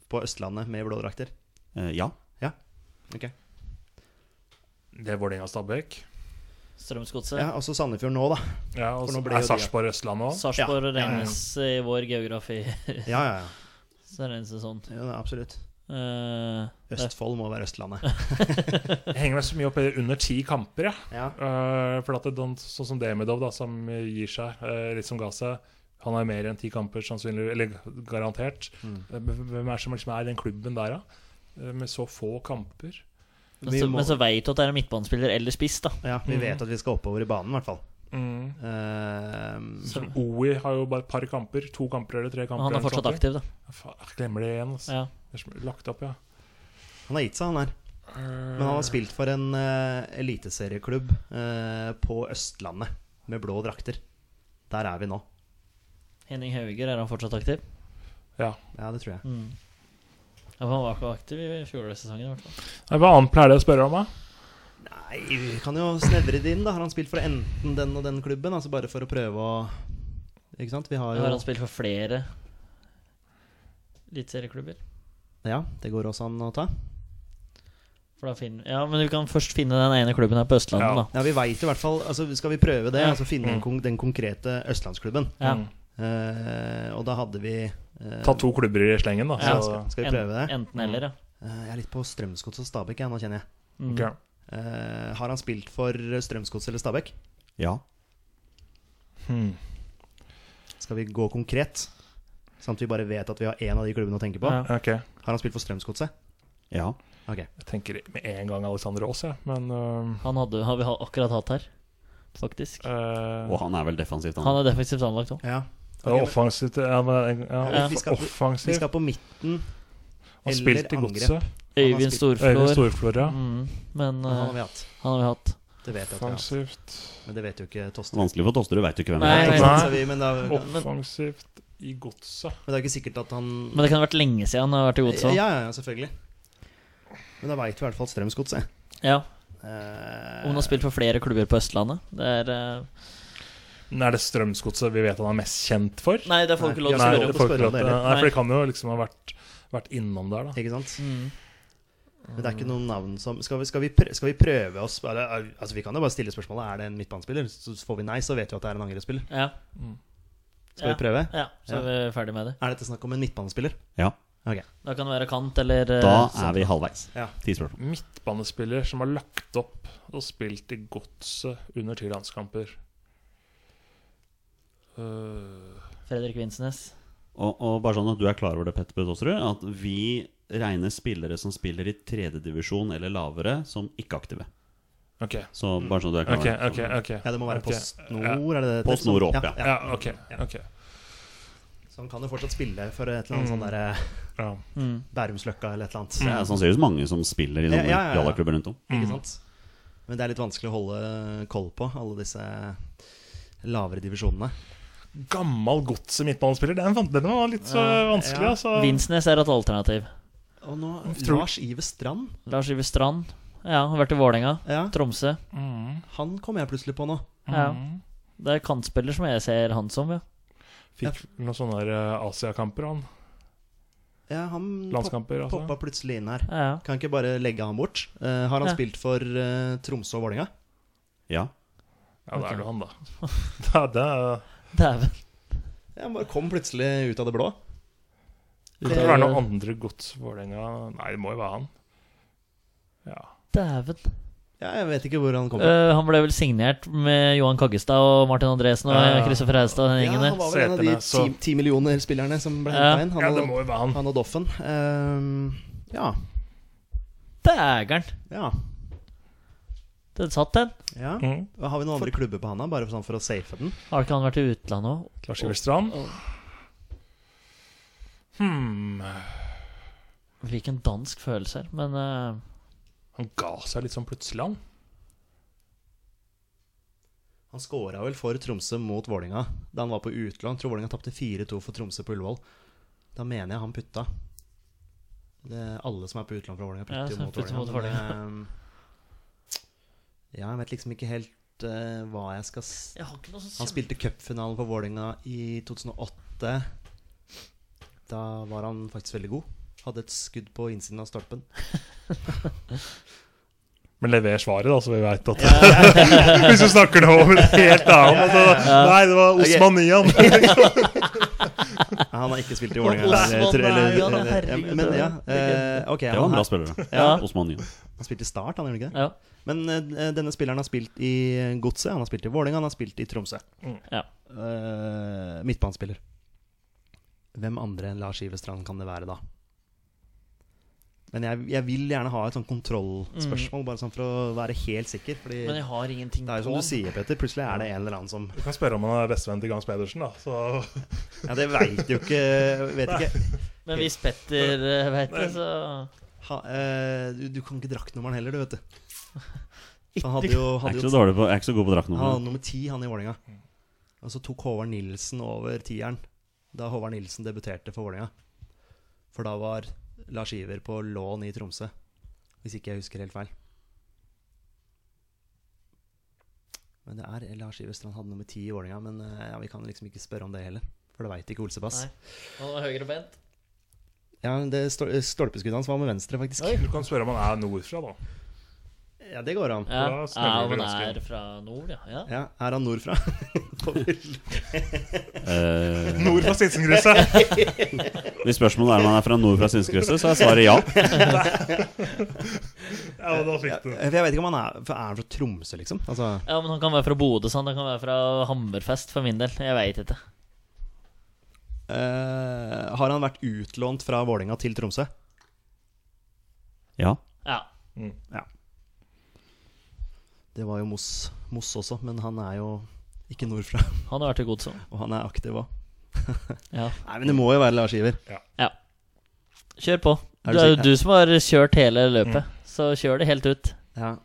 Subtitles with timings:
[0.08, 1.34] på Østlandet med blå drakter.
[1.76, 2.10] ja.
[2.42, 2.52] ja.
[3.14, 3.28] Ok
[4.98, 6.00] Det er Vålerenga Stabæk.
[6.78, 7.40] Strømsgodset.
[7.42, 8.38] Ja, også Sandefjord nå, da.
[8.78, 10.36] Ja, og nå så er Sarpsborg Østlandet òg.
[10.38, 10.98] Sarpsborg Ja, ja, ja.
[11.00, 12.60] regnes i vår geografi.
[13.14, 13.48] Ja, ja, ja.
[14.08, 14.84] Så regnes det sånn.
[14.94, 15.58] ja absolutt.
[15.88, 18.04] Uh, Østfold må være Østlandet.
[19.08, 20.94] Jeg henger meg så mye opp i under ti kamper, ja.
[21.16, 21.28] Ja.
[21.40, 25.20] Uh, for at det, er sånn som Demidov, da, som gir seg, uh, litt som
[25.20, 25.74] ga seg.
[26.06, 27.74] Han har mer enn ti kamper, sannsynlig, eller
[28.08, 28.70] garantert.
[28.84, 29.00] Mm.
[29.10, 31.24] Hvem er det som liksom er i den klubben der, da?
[31.74, 33.00] Med så få kamper.
[33.60, 35.92] Men, så, må- men så veit du at det er en midtbanespiller eller spiss, da.
[36.06, 36.44] Ja, vi mm.
[36.44, 37.80] vet at vi skal oppover i banen, i hvert fall.
[38.12, 38.54] Mm.
[38.62, 41.68] Uh, Så, OI har jo bare et par kamper.
[41.76, 42.70] To kamper eller tre kamper.
[42.70, 43.42] han er fortsatt aktiv, da.
[43.74, 44.76] Jeg glemmer det igjen.
[44.78, 44.94] Altså.
[44.94, 45.04] Ja.
[45.28, 46.14] Det er som- Lagt opp, ja.
[47.08, 47.76] han har gitt seg, han her.
[48.18, 52.94] Men han har spilt for en uh, eliteserieklubb uh, på Østlandet
[53.28, 54.00] med blå drakter.
[54.72, 55.20] Der er vi nå.
[56.30, 57.60] Henning Hauger, er han fortsatt aktiv?
[58.40, 58.54] Ja.
[58.78, 59.22] Ja, det tror jeg.
[59.26, 59.52] Mm.
[60.58, 62.64] Ja, for han var ikke aktiv i fjorårssesongen, i hvert fall.
[62.92, 64.06] Nei, Hva annet pleier dere å spørre om, da?
[64.88, 66.74] Nei, vi kan jo snevre det inn, da.
[66.74, 68.54] Har han spilt for enten den og den klubben?
[68.58, 69.52] Altså bare for å prøve å
[70.58, 70.88] Ikke sant?
[70.90, 72.24] Vi har jo Har han spilt for flere
[74.12, 74.76] eliteserieklubber?
[75.48, 76.68] Ja, det går også an å ta.
[78.18, 80.88] For da finner, ja, men vi kan først finne den ene klubben her på Østlandet,
[80.90, 80.96] Ja.
[80.96, 81.08] da.
[81.14, 83.02] Ja, vi veit i hvert fall altså Skal vi prøve det?
[83.02, 83.12] Ja.
[83.14, 83.82] Altså finne den Mm.
[83.84, 85.30] den konkrete østlandsklubben.
[85.40, 85.54] Ja.
[85.54, 85.68] Mm.
[86.00, 89.40] Uh, og da hadde vi Ta to klubber i slengen, da.
[89.42, 90.46] Ja, Så, skal, skal vi prøve det?
[90.54, 91.12] Enten eller, ja.
[91.42, 93.48] Eh, jeg er litt på Strømsgods og Stabæk, jeg, nå kjenner jeg.
[93.82, 93.92] Mm.
[93.94, 94.04] ok.
[94.58, 97.12] Eh, har han spilt for Strømsgods eller Stabæk?
[97.62, 97.78] Ja.
[99.28, 99.52] Hmm.
[100.78, 101.88] Skal vi gå konkret?
[102.64, 104.50] Sånn at vi bare vet at vi har én av de klubbene å tenke på.
[104.52, 104.64] Ja.
[104.78, 104.90] Ok.
[105.26, 106.14] Har han spilt for Strømsgodset?
[106.74, 106.92] Ja.
[107.28, 107.42] Ok.
[107.44, 109.36] Jeg tenker med en gang Alexander Aas, jeg.
[109.48, 110.14] Men uh...
[110.24, 111.68] Han hadde, har vi akkurat hatt her,
[112.40, 112.86] faktisk.
[112.88, 113.50] Uh...
[113.52, 114.48] Og han er vel defensivt, han.
[114.48, 115.44] Han er defensivt anlagt òg.
[115.48, 115.66] Ja.
[116.24, 119.62] Offensivt ja, ja, Vi skal- Vi skal på midten.
[120.48, 121.44] Han eller angrep.
[121.78, 122.48] Øyvind Storflor.
[122.50, 123.18] Øyvind Storflor.
[123.18, 123.30] Ja.
[123.30, 124.86] Mm, men Han har eh, vi hatt.
[125.02, 125.56] han har vi hatt.
[125.86, 126.20] Det vet jeg.
[126.22, 126.96] Offensivt.
[127.28, 128.20] Men det vet jo ikke Tosterud.
[128.24, 129.92] Vanskelig for Tosterud, veit jo ikke hvem Nei, det er.
[129.92, 130.06] nei.
[130.06, 132.54] men, da, men Offensivt i Godset.
[132.66, 134.92] det er ikke sikkert at han Men det kan ha vært lenge siden han har
[134.92, 135.36] vært i Godset.
[135.36, 136.10] Ja, ja, ja, selvfølgelig.
[137.42, 138.66] Men da veit vi i hvert fall Strømsgodset.
[139.06, 139.22] Ja.
[139.62, 142.00] Uh, Om han har spilt for flere klubber på Østlandet.
[142.10, 142.88] Det er Men
[143.92, 146.20] Er det Strømsgodset vi vet han er mest kjent for?
[146.28, 147.84] Nei, det får ikke lov til å spørre spørre om det.
[147.88, 149.34] Nei, for det kan jo liksom ha vært,
[149.72, 150.56] vært innom der, da.
[150.60, 150.96] Ikke sant?
[151.00, 151.28] Mm.
[152.28, 154.82] Men det er ikke noen navn som Skal vi, skal vi, prøve, skal vi prøve
[154.84, 157.46] oss eller, Altså Vi kan jo bare stille spørsmålet Er det en midtbanespiller.
[157.48, 159.24] Så får vi nei, så vet vi at det er en angrepsspiller.
[159.32, 159.46] Ja.
[160.76, 160.94] Skal Ja.
[160.94, 161.22] vi prøve?
[161.34, 162.56] ja, så er vi ferdig med det.
[162.62, 163.78] Er dette snakk om en midtbanespiller?
[163.98, 164.12] Ja.
[164.48, 164.60] Ok.
[164.84, 166.18] Da kan det være kant eller eh, Da
[166.50, 167.08] er vi halvveis.
[167.16, 167.30] Ja.
[167.44, 167.90] Ti spørsmål.
[167.96, 172.76] Midtbanespiller som har lagt opp og spilt i Godset under ti landskamper.
[174.98, 176.94] Øh, Fredrik Vinsnes.
[177.38, 180.90] Og, og bare sånn at du er klar over det, Petter Bøtåsrud, at vi regner
[180.90, 184.46] spillere som spiller i tredjedivisjon eller lavere, som ikke-aktive.
[185.22, 185.44] Okay.
[185.52, 186.72] Så bare sånn at du er klar Ok, over det.
[186.72, 187.20] okay, okay.
[187.26, 187.74] Ja, det må være okay.
[187.74, 188.84] Post Nord, er det det?
[188.88, 189.54] Post Nord opp, ja.
[189.58, 190.06] Ja, ok.
[190.32, 190.38] Ja.
[190.46, 190.56] ok
[191.90, 193.54] Så han kan jo fortsatt spille for et eller annet Mm.
[193.54, 193.98] sånn derre
[194.38, 194.50] Ja.
[194.78, 195.04] Mm.
[195.18, 196.20] Bærumsløkka eller et eller annet.
[196.22, 198.34] Det ut sannsynligvis mange som spiller i Ja, noen ja, ja, ja.
[198.54, 198.76] rundt om.
[198.90, 199.10] Ikke Mm.
[199.10, 199.40] sant?
[200.08, 202.40] Men det er litt vanskelig å holde koll på alle disse
[203.66, 204.50] lavere divisjonene.
[205.32, 206.78] Gammal Godset midtbanespiller.
[206.78, 208.54] Den, den var litt så vanskelig, ja.
[208.54, 208.78] altså.
[208.84, 210.08] Vinsnes er et alternativ.
[210.68, 210.94] Og nå
[211.32, 212.30] Lars Ive Strand.
[212.52, 213.32] Lars Iver Strand.
[213.68, 214.58] Ja, har vært i Vålerenga.
[214.70, 215.34] Ja, Tromsø.
[215.52, 216.00] Mm.
[216.16, 217.18] han kom jeg plutselig på nå.
[217.50, 217.72] Ja.
[217.76, 218.00] Mm.
[218.38, 220.22] Det er kantspiller som jeg ser han som, ja.
[220.98, 223.04] Fikk noen sånne eh, Asiakamper, han.
[224.28, 225.62] Ja, han Landskamper, altså.
[225.62, 226.44] poppa plutselig inn her.
[226.50, 226.64] ja.
[226.72, 226.74] ja.
[226.84, 228.08] Kan ikke bare legge han bort.
[228.20, 228.76] Uh, har han Ja.
[228.76, 230.48] spilt for uh, Tromsø og Vålerenga?
[231.32, 231.48] Ja.
[232.28, 232.54] Ja, da okay.
[232.54, 232.90] er det han, da.
[233.68, 234.42] da det er,
[234.78, 235.10] Dæven.
[235.98, 237.48] Han bare kom plutselig ut av det blå.
[238.78, 241.64] Det kan være noen andre gods Vålerenga Nei, det må jo være han.
[243.10, 243.24] Ja.
[243.58, 244.04] Dæven.
[244.58, 245.70] Ja, jeg vet ikke hvor han kom fra.
[245.70, 249.20] Eh, han ble vel signert med Johan Kaggestad og Martin Andresen og ja.
[249.26, 252.74] Kristoffer Haugstad Ja, han var vel en av de ti, ti millioner spillerne som ble
[252.74, 252.96] Ja.
[252.98, 253.12] henta inn.
[253.18, 253.94] Han, ja, det må jo være han.
[253.98, 254.48] han og Doffen.
[254.58, 255.54] Uh,
[255.94, 256.10] ja.
[257.46, 258.10] Dægeren.
[258.34, 258.50] ja.
[260.18, 260.72] Den satt, den.
[260.98, 261.14] ja.
[261.22, 261.46] Mm.
[261.62, 262.66] Har vi noen andre klubber på han, da?
[262.72, 263.70] Bare sånn for å safe den?
[263.92, 265.28] Har ikke han vært i utlandet òg?
[265.30, 265.94] Lars Iver Strand.
[268.40, 269.04] Hmm.
[270.46, 272.40] Fikk en dansk følelse her, men uh...
[273.18, 274.58] Han ga seg litt sånn plutselig, han.
[277.54, 280.60] Han skåra vel for Tromsø mot Vålinga da han var på utlån.
[280.60, 282.38] Tror Vålinga tapte 4-2 for Tromsø på Ullevål.
[283.18, 284.04] Da mener jeg han putta.
[285.48, 288.04] Det, alle som er på utlån fra Vålinga, putter ja, mot Vålinga.
[290.36, 291.34] Ja, jeg vet liksom ikke helt
[291.66, 295.08] uh, hva jeg skal s Jeg har ikke noe sånn Han spilte cupfinalen for Vålinga
[295.30, 296.52] i 2008.
[298.08, 299.46] Da var han faktisk veldig god.
[299.88, 301.42] Hadde et skudd på innsiden av stolpen.
[304.00, 305.40] Men lever svaret, da, så vi veit at
[306.52, 310.06] Hvis du snakker nå om helt annet altså, Nei, det var Osman Nian.
[312.12, 313.10] Han har ikke spilt i herregud,
[314.78, 316.70] Men ja, det eh, okay, Det var en bra har- spiller.
[316.92, 317.18] Ja.
[317.26, 317.66] Osman Nyan.
[317.98, 319.06] Han spilte i Start, han gjorde ikke det?
[319.08, 319.38] Ja.
[319.50, 321.14] Men uh, denne spilleren har spilt i
[321.64, 323.42] Godset, han har spilt i Vålerenga, han har spilt i Tromsø.
[323.92, 324.04] ja.
[324.28, 326.00] Uh, midtbanespiller.
[327.38, 329.18] Hvem andre enn Lars Ivestrand kan det være da?
[331.14, 334.92] Men jeg, jeg vil gjerne ha et sånn kontrollspørsmål, bare sånn for å være helt
[334.92, 335.16] sikker.
[335.24, 337.70] Fordi Men jeg har ingenting det er jo som du sier, Petter, plutselig er det
[337.72, 340.12] en eller annen som Du kan spørre om han er bestevenn til Gans Pedersen, da.
[340.20, 340.36] Så
[341.30, 342.20] Ja, det veit jo ikke
[342.76, 343.24] Vet ikke.
[343.70, 345.48] Men hvis Petter vet veit det, så
[346.28, 348.60] Ha, eh, du, du kan ikke draktnummeren heller, du, vet du.
[350.04, 351.72] Han hadde jo, Jeg er ikke så dårlig på Jeg er ikke så god på
[351.72, 352.04] Han draktnummer.
[352.12, 353.16] hadde nummer ti, han i Vålinga.
[354.06, 355.98] Og så tok Håvard Nilsen over tieren
[356.58, 358.08] da Håvard Nilsen debuterte for Vålinga.
[359.14, 359.66] For da var
[360.14, 361.68] Lars Iver på lån i Tromsø,
[362.44, 363.30] hvis ikke jeg husker helt feil.
[366.88, 369.50] Men det er Lars Iver Strand hadde nummer ti i Vålinga, men eh, ja, vi
[369.52, 370.64] kan liksom ikke spørre om det heller.
[370.96, 371.82] For det veit ikke Olsebass.
[371.84, 372.14] Nei.
[372.40, 373.18] Han var høyrebent.
[374.26, 376.46] Ja, det stol Stolpeskuddet hans var med venstre, faktisk.
[376.48, 376.56] Oi.
[376.62, 378.14] du kan spørre om han er nordfra, da.
[379.08, 379.66] Ja, det går an.
[379.72, 381.78] Ja, ja det er fra nord, ja.
[381.88, 382.02] ja.
[382.12, 382.98] Ja, Er han nordfra?
[385.28, 386.98] Eh, Nord fra Stinsenkrysset.
[388.26, 390.56] hvis spørsmålet er om han er fra nord fra Synskrysset, så er svaret ja.
[392.98, 395.08] Ja, men da fikk du jeg vet ikke om han er, for er han fra
[395.18, 395.82] Tromsø, liksom?
[395.84, 397.50] Altså, Ja, men Han kan være fra Bodø, sånn.
[397.52, 397.98] Han kan være fra
[398.30, 399.34] Hammerfest, for min del.
[399.36, 400.00] Jeg veit ikke.
[401.70, 404.86] Eh, har han vært utlånt fra Vålinga til Tromsø?
[406.78, 406.96] Ja.
[407.28, 408.24] Ja.
[410.38, 412.50] Det var jo Moss, Moss også, men han er jo
[413.10, 413.62] ikke nordfra.
[413.90, 414.58] Han har vært i Godset.
[414.70, 415.48] Og han er aktiv òg.
[416.54, 416.68] Ja.
[416.86, 417.98] Nei, men det må jo være Lars Iver.
[418.38, 418.50] ja.
[419.58, 419.92] Kjør på.
[420.28, 423.26] Er Det du er jo du som har kjørt hele løpet, så kjør det helt
[423.26, 423.50] ut.
[423.80, 423.96] Ja.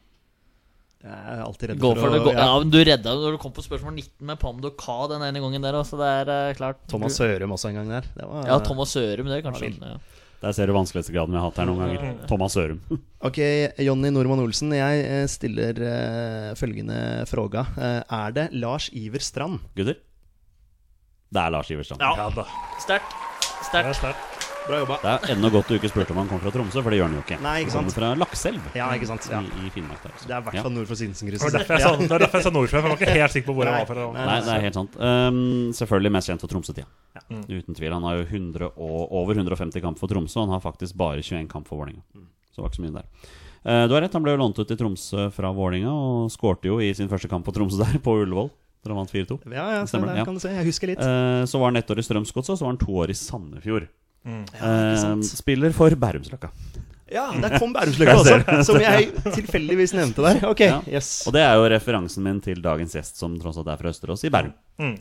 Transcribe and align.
Jeg 1.03 1.35
er 1.35 1.41
alltid 1.43 1.71
redd 1.73 1.83
for, 1.83 1.99
for 1.99 2.15
det. 2.15 2.21
å 2.21 2.25
Gå. 2.29 2.33
ja. 2.37 2.47
Ja, 2.47 2.59
men 2.63 2.71
Du 2.71 2.79
redda 2.79 3.15
når 3.19 3.35
du 3.35 3.39
kom 3.43 3.55
på 3.57 3.65
spørsmål 3.65 3.97
19 3.99 4.27
med 4.29 4.39
Pando 4.39 4.71
Ka 4.79 4.99
den 5.11 5.25
ene 5.27 5.43
gangen 5.43 5.65
der 5.67 5.79
òg, 5.81 5.87
så 5.89 5.99
det 5.99 6.11
er 6.21 6.31
uh, 6.31 6.55
klart. 6.59 6.79
Thomas 6.93 7.19
Sørum 7.19 7.55
også 7.57 7.73
en 7.73 7.81
gang 7.81 7.91
der. 7.97 8.07
Det 8.15 8.29
var, 8.29 8.47
Ja, 8.47 8.59
Thomas 8.63 8.95
Sørum, 8.95 9.31
det 9.31 9.41
er 9.41 9.47
kanskje 9.49 9.73
Ja, 9.75 9.95
ja. 9.97 10.03
Der 10.43 10.55
ser 10.57 10.67
du 10.67 10.73
vanskelighetsgraden 10.75 11.31
vi 11.31 11.39
har 11.39 11.45
hatt 11.47 11.59
her 11.61 11.69
noen 11.71 11.83
ganger. 11.85 12.15
Thomas 12.31 12.57
Sørum. 12.59 12.81
Ok, 13.23 13.39
Jonny 13.79 14.11
Normann 14.11 14.43
Olsen, 14.43 14.73
jeg 14.75 15.05
eh, 15.07 15.27
stiller 15.31 15.79
uh, 15.79 16.49
følgende 16.59 16.97
fråga. 17.31 17.63
Uh, 17.77 18.01
er 18.03 18.35
det 18.35 18.49
Lars 18.59 18.89
Iver 18.91 19.23
Strand? 19.23 19.63
Gutter? 19.79 20.01
Det 21.33 21.41
er 21.41 21.55
Lars 21.55 21.71
Iverstrand. 21.71 22.03
Ja 22.03 22.29
da. 22.35 22.47
Sterkt. 22.83 23.19
Er 23.73 23.95
Sterkt. 23.95 24.32
Bra 24.63 24.79
jobba. 24.79 24.97
Det 25.03 25.13
er 25.13 25.33
ennå 25.35 25.49
godt 25.51 25.71
du 25.71 25.75
ikke 25.75 25.89
spurte 25.91 26.15
om 26.15 26.21
han 26.23 26.29
kom 26.31 26.39
fra 26.43 26.53
Tromsø, 26.55 26.83
for 26.85 26.95
det 26.95 27.01
gjør 27.01 27.09
han 27.09 27.17
jo 27.17 27.23
ikke. 27.25 27.39
Nei, 27.43 27.55
ikke 27.65 27.73
Han 27.75 27.81
kommer 27.81 27.95
fra 27.97 28.11
Lakselv 28.21 28.77
Ja, 28.79 28.87
ikke 28.95 29.09
sant. 29.11 29.27
Ja. 29.33 29.41
i, 29.43 29.67
i 29.67 29.71
Finnmark. 29.75 30.03
der 30.05 30.13
også. 30.15 30.29
Det 30.29 30.37
er 30.37 30.45
i 30.45 30.47
hvert 30.47 30.59
fall 30.67 30.75
nord 30.77 30.87
for 30.87 30.95
Det 30.95 30.95
var 30.95 31.01
Sinsenkrysset. 31.03 31.57
derfor 31.57 31.75
jeg 31.75 31.83
sa, 31.83 31.93
det 31.99 32.11
var 32.13 32.23
derfor 32.23 32.39
jeg 32.39 32.47
sa 32.47 32.53
nordfra, 32.55 32.83
for 32.83 32.89
jeg 32.89 32.95
var 32.95 33.03
ikke 33.03 33.17
helt 33.19 33.35
sikker 33.35 33.49
på 33.51 33.57
hvor 33.59 33.71
jeg 33.71 33.75
var 33.81 33.91
fra. 33.91 34.07
Nei. 34.15 34.27
Nei, 34.29 34.37
det 34.47 34.55
er 34.55 34.65
helt 34.69 34.79
sant. 34.79 34.99
Um, 35.03 35.41
selvfølgelig 35.81 36.15
mest 36.19 36.31
kjent 36.31 36.45
for 36.45 36.55
Tromsø-tida. 36.55 36.87
Mm. 37.27 37.43
Uten 37.51 37.79
tvil. 37.81 37.97
Han 37.97 38.07
har 38.07 38.21
jo 38.21 38.25
100 38.29 38.71
og, 38.71 39.03
over 39.23 39.43
150 39.43 39.83
kamp 39.83 39.99
for 39.99 40.15
Tromsø, 40.15 40.39
og 40.39 40.47
han 40.47 40.55
har 40.55 40.63
faktisk 40.63 40.97
bare 41.03 41.19
21 41.27 41.51
kamp 41.51 41.67
for 41.67 41.83
Vålerenga. 41.83 42.05
Så 42.53 42.61
det 42.61 42.63
var 42.63 42.71
ikke 42.71 42.79
så 42.79 42.87
mye 42.87 42.97
der. 43.01 43.11
Uh, 43.63 43.85
du 43.91 43.97
har 43.97 44.07
rett, 44.07 44.15
han 44.15 44.23
ble 44.23 44.37
jo 44.37 44.43
lånt 44.45 44.63
ut 44.63 44.69
til 44.71 44.79
Tromsø 44.79 45.27
fra 45.35 45.51
Vålerenga, 45.57 45.91
og 45.91 46.31
skårte 46.35 46.71
jo 46.71 46.79
i 46.79 46.93
sin 46.95 47.11
første 47.11 47.31
kamp 47.31 47.47
på 47.49 47.55
Tromsø 47.59 47.81
der, 47.83 47.99
på 47.99 48.15
Ullevål. 48.23 48.53
Han 48.87 48.99
vant 48.99 49.13
4-2. 49.15 49.37
Ja, 49.47 49.67
ja, 49.77 49.83
Stemmer 49.87 50.11
det, 50.11 50.19
ja. 50.19 50.25
kan 50.27 50.35
du 50.35 50.43
se. 50.43 50.51
Jeg 50.51 50.67
husker 50.67 50.91
litt. 50.91 50.99
Eh, 50.99 51.45
så 51.47 51.59
var 51.63 51.71
han 51.71 51.79
ett 51.79 51.91
år 51.95 52.01
i 52.03 52.03
Strømsgodset, 52.03 52.57
og 52.57 52.59
så 52.59 52.65
var 52.67 52.73
han 52.73 52.81
to 52.83 52.97
år 52.99 53.13
i 53.13 53.15
Sandefjord. 53.15 53.87
Mm. 54.25 54.45
Ja, 54.55 54.69
Eh, 54.93 54.97
sant. 55.03 55.25
spiller 55.27 55.73
for 55.75 55.91
Bærumsløkka. 55.91 56.51
Ja, 57.13 57.27
der 57.43 57.59
kom 57.59 57.75
Bærumsløkka 57.75 58.15
også, 58.23 58.65
som 58.65 58.79
jeg 58.81 59.11
tilfeldigvis 59.35 59.93
nevnte 59.99 60.23
der. 60.25 60.39
Ok, 60.49 60.61
Ja. 60.65 60.79
yes. 60.89 61.27
Og 61.27 61.35
det 61.35 61.43
er 61.45 61.55
jo 61.59 61.67
referansen 61.69 62.23
min 62.25 62.39
til 62.41 62.63
dagens 62.65 62.95
gjest, 62.97 63.19
som 63.21 63.35
tross 63.43 63.59
alt 63.61 63.69
er 63.69 63.77
fra 63.77 63.91
Østerås, 63.91 64.23
i 64.25 64.31
Bærum. 64.33 64.55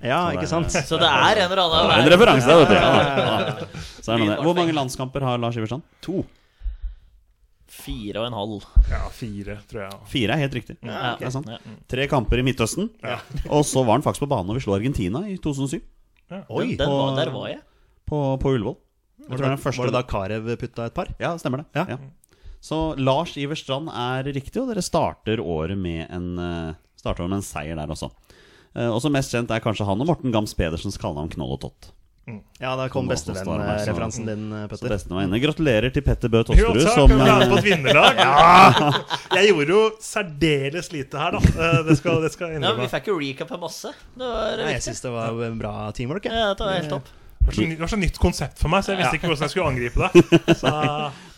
Ja, 0.03 0.31
ikke 0.35 0.47
sant? 0.49 0.67
Så 0.73 0.97
det 0.99 1.07
er 1.07 1.39
en 1.45 1.51
eller 1.51 1.61
er 1.61 1.63
annen 1.63 2.03
en 2.03 2.11
referanse 2.11 2.47
der, 2.49 2.59
vet 2.59 2.67
du. 2.73 2.75
Ja, 2.75 2.81
Ja, 2.81 3.01
ja, 3.01 3.15
ja, 3.15 3.39
ja. 3.47 3.81
Så 4.01 4.11
er 4.13 4.17
det. 4.25 4.37
Hvor 4.43 4.55
mange 4.57 4.73
landskamper 4.75 5.21
har 5.23 5.37
Lars 5.39 5.55
Iverstrand? 5.55 5.83
To. 6.01 6.25
Fire 7.71 8.19
og 8.19 8.27
en 8.27 8.35
halv. 8.35 8.65
Ja, 8.91 8.99
fire, 9.15 9.55
tror 9.71 9.81
jeg. 9.85 9.95
Fire 10.11 10.35
er 10.35 10.41
helt 10.43 10.53
riktig. 10.59 10.75
Ja, 10.83 11.15
Det 11.17 11.29
er 11.29 11.31
sant. 11.33 11.47
Tre 11.89 12.07
kamper 12.11 12.41
i 12.41 12.43
Midtøsten. 12.45 12.89
Og 13.49 13.63
så 13.65 13.85
var 13.87 13.95
han 13.95 14.03
faktisk 14.03 14.25
på 14.25 14.29
banen 14.33 14.51
når 14.51 14.59
vi 14.59 14.63
slo 14.65 14.75
Argentina 14.75 15.23
i 15.31 15.37
2007, 15.37 15.79
Oi, 16.49 16.65
Den 16.75 16.77
den 16.77 16.89
var, 16.91 17.15
der 17.15 17.31
var 17.31 17.47
jeg. 17.47 17.59
på, 18.07 18.19
på 18.39 18.49
Ullevål. 18.55 18.75
Var, 19.31 19.37
det 19.39 19.47
det 19.47 19.53
da, 19.55 19.61
første 19.63 19.81
var 19.81 19.91
det 19.91 19.95
da 19.97 20.03
Carew 20.11 20.55
putta 20.61 20.87
et 20.89 20.97
par? 20.97 21.11
Ja, 21.21 21.33
stemmer 21.41 21.63
det. 21.63 21.67
Ja. 21.79 21.85
Ja. 21.95 21.97
Så 22.61 22.81
Lars 23.01 23.33
Iverstrand 23.41 23.89
er 23.89 24.27
riktig, 24.29 24.59
og 24.61 24.69
dere 24.69 24.83
starter 24.85 25.41
året 25.41 25.79
med 25.81 26.05
en, 26.13 26.27
eh, 26.37 26.73
starter 27.01 27.25
med 27.27 27.39
en 27.39 27.47
seier 27.47 27.79
der 27.79 27.89
også. 27.89 28.11
Og 28.71 28.99
Også 29.01 29.09
mest 29.11 29.33
kjent 29.33 29.49
er 29.51 29.59
kanskje 29.59 29.83
han 29.87 29.99
og 29.99 30.07
Morten 30.07 30.31
Gams 30.31 30.53
Pedersens 30.55 30.95
kallenavn 31.01 31.31
Knoll 31.33 31.57
og 31.57 31.59
Tott. 31.65 31.89
Ja, 32.61 32.75
da 32.77 32.85
kom 32.93 33.07
Som 33.09 33.33
bestevenn-referansen 33.33 34.27
din, 34.29 34.43
Petter. 34.69 34.93
Så 35.01 35.09
var 35.09 35.25
inne. 35.25 35.39
Gratulerer 35.41 35.91
til 35.91 36.03
Petter 36.05 36.29
Bø 36.29 36.43
Jo, 36.43 36.43
Tosterud, 36.51 36.83
takk, 36.85 36.93
som 36.93 37.13
er 37.17 37.47
på 37.49 37.55
eh, 37.55 37.57
et 37.57 37.65
vinnerlag. 37.65 38.19
ja. 38.21 38.91
Jeg 39.39 39.49
gjorde 39.49 39.73
jo 39.73 39.79
særdeles 40.05 40.91
lite 40.93 41.17
her, 41.17 41.37
da. 41.37 41.41
Eh, 41.41 41.79
Det 41.89 41.97
skal, 41.97 42.21
det 42.21 42.31
skal 42.35 42.53
Ja, 42.61 42.75
vi 42.77 42.85
fikk 42.93 43.09
jo 43.09 43.17
recap 43.19 43.55
av 43.57 43.63
masse. 43.65 43.91
Det 44.13 44.29
var 44.29 44.61
Nei, 44.61 44.69
jeg 44.77 44.85
syns 44.85 45.01
det 45.01 45.15
var 45.15 45.41
bra 45.57 45.73
teamwork. 45.97 46.29
jeg. 46.29 46.37
Ja, 46.37 46.53
det 46.53 46.67
var 46.67 46.77
helt 46.77 46.93
topp. 46.93 47.09
Det 47.41 47.47
var 47.47 47.55
så, 47.57 47.61
det 47.61 47.81
var 47.81 47.89
så 47.89 47.97
nytt 47.97 48.17
konsept 48.21 48.59
for 48.61 48.69
meg, 48.69 48.83
så 48.85 48.93
jeg 48.93 48.99
visste 49.01 49.17
ikke 49.17 49.29
hvordan 49.31 49.47
jeg 49.47 49.53
skulle 49.53 49.69
angripe 49.71 50.05
det. 50.05 50.39
Så 50.61 50.71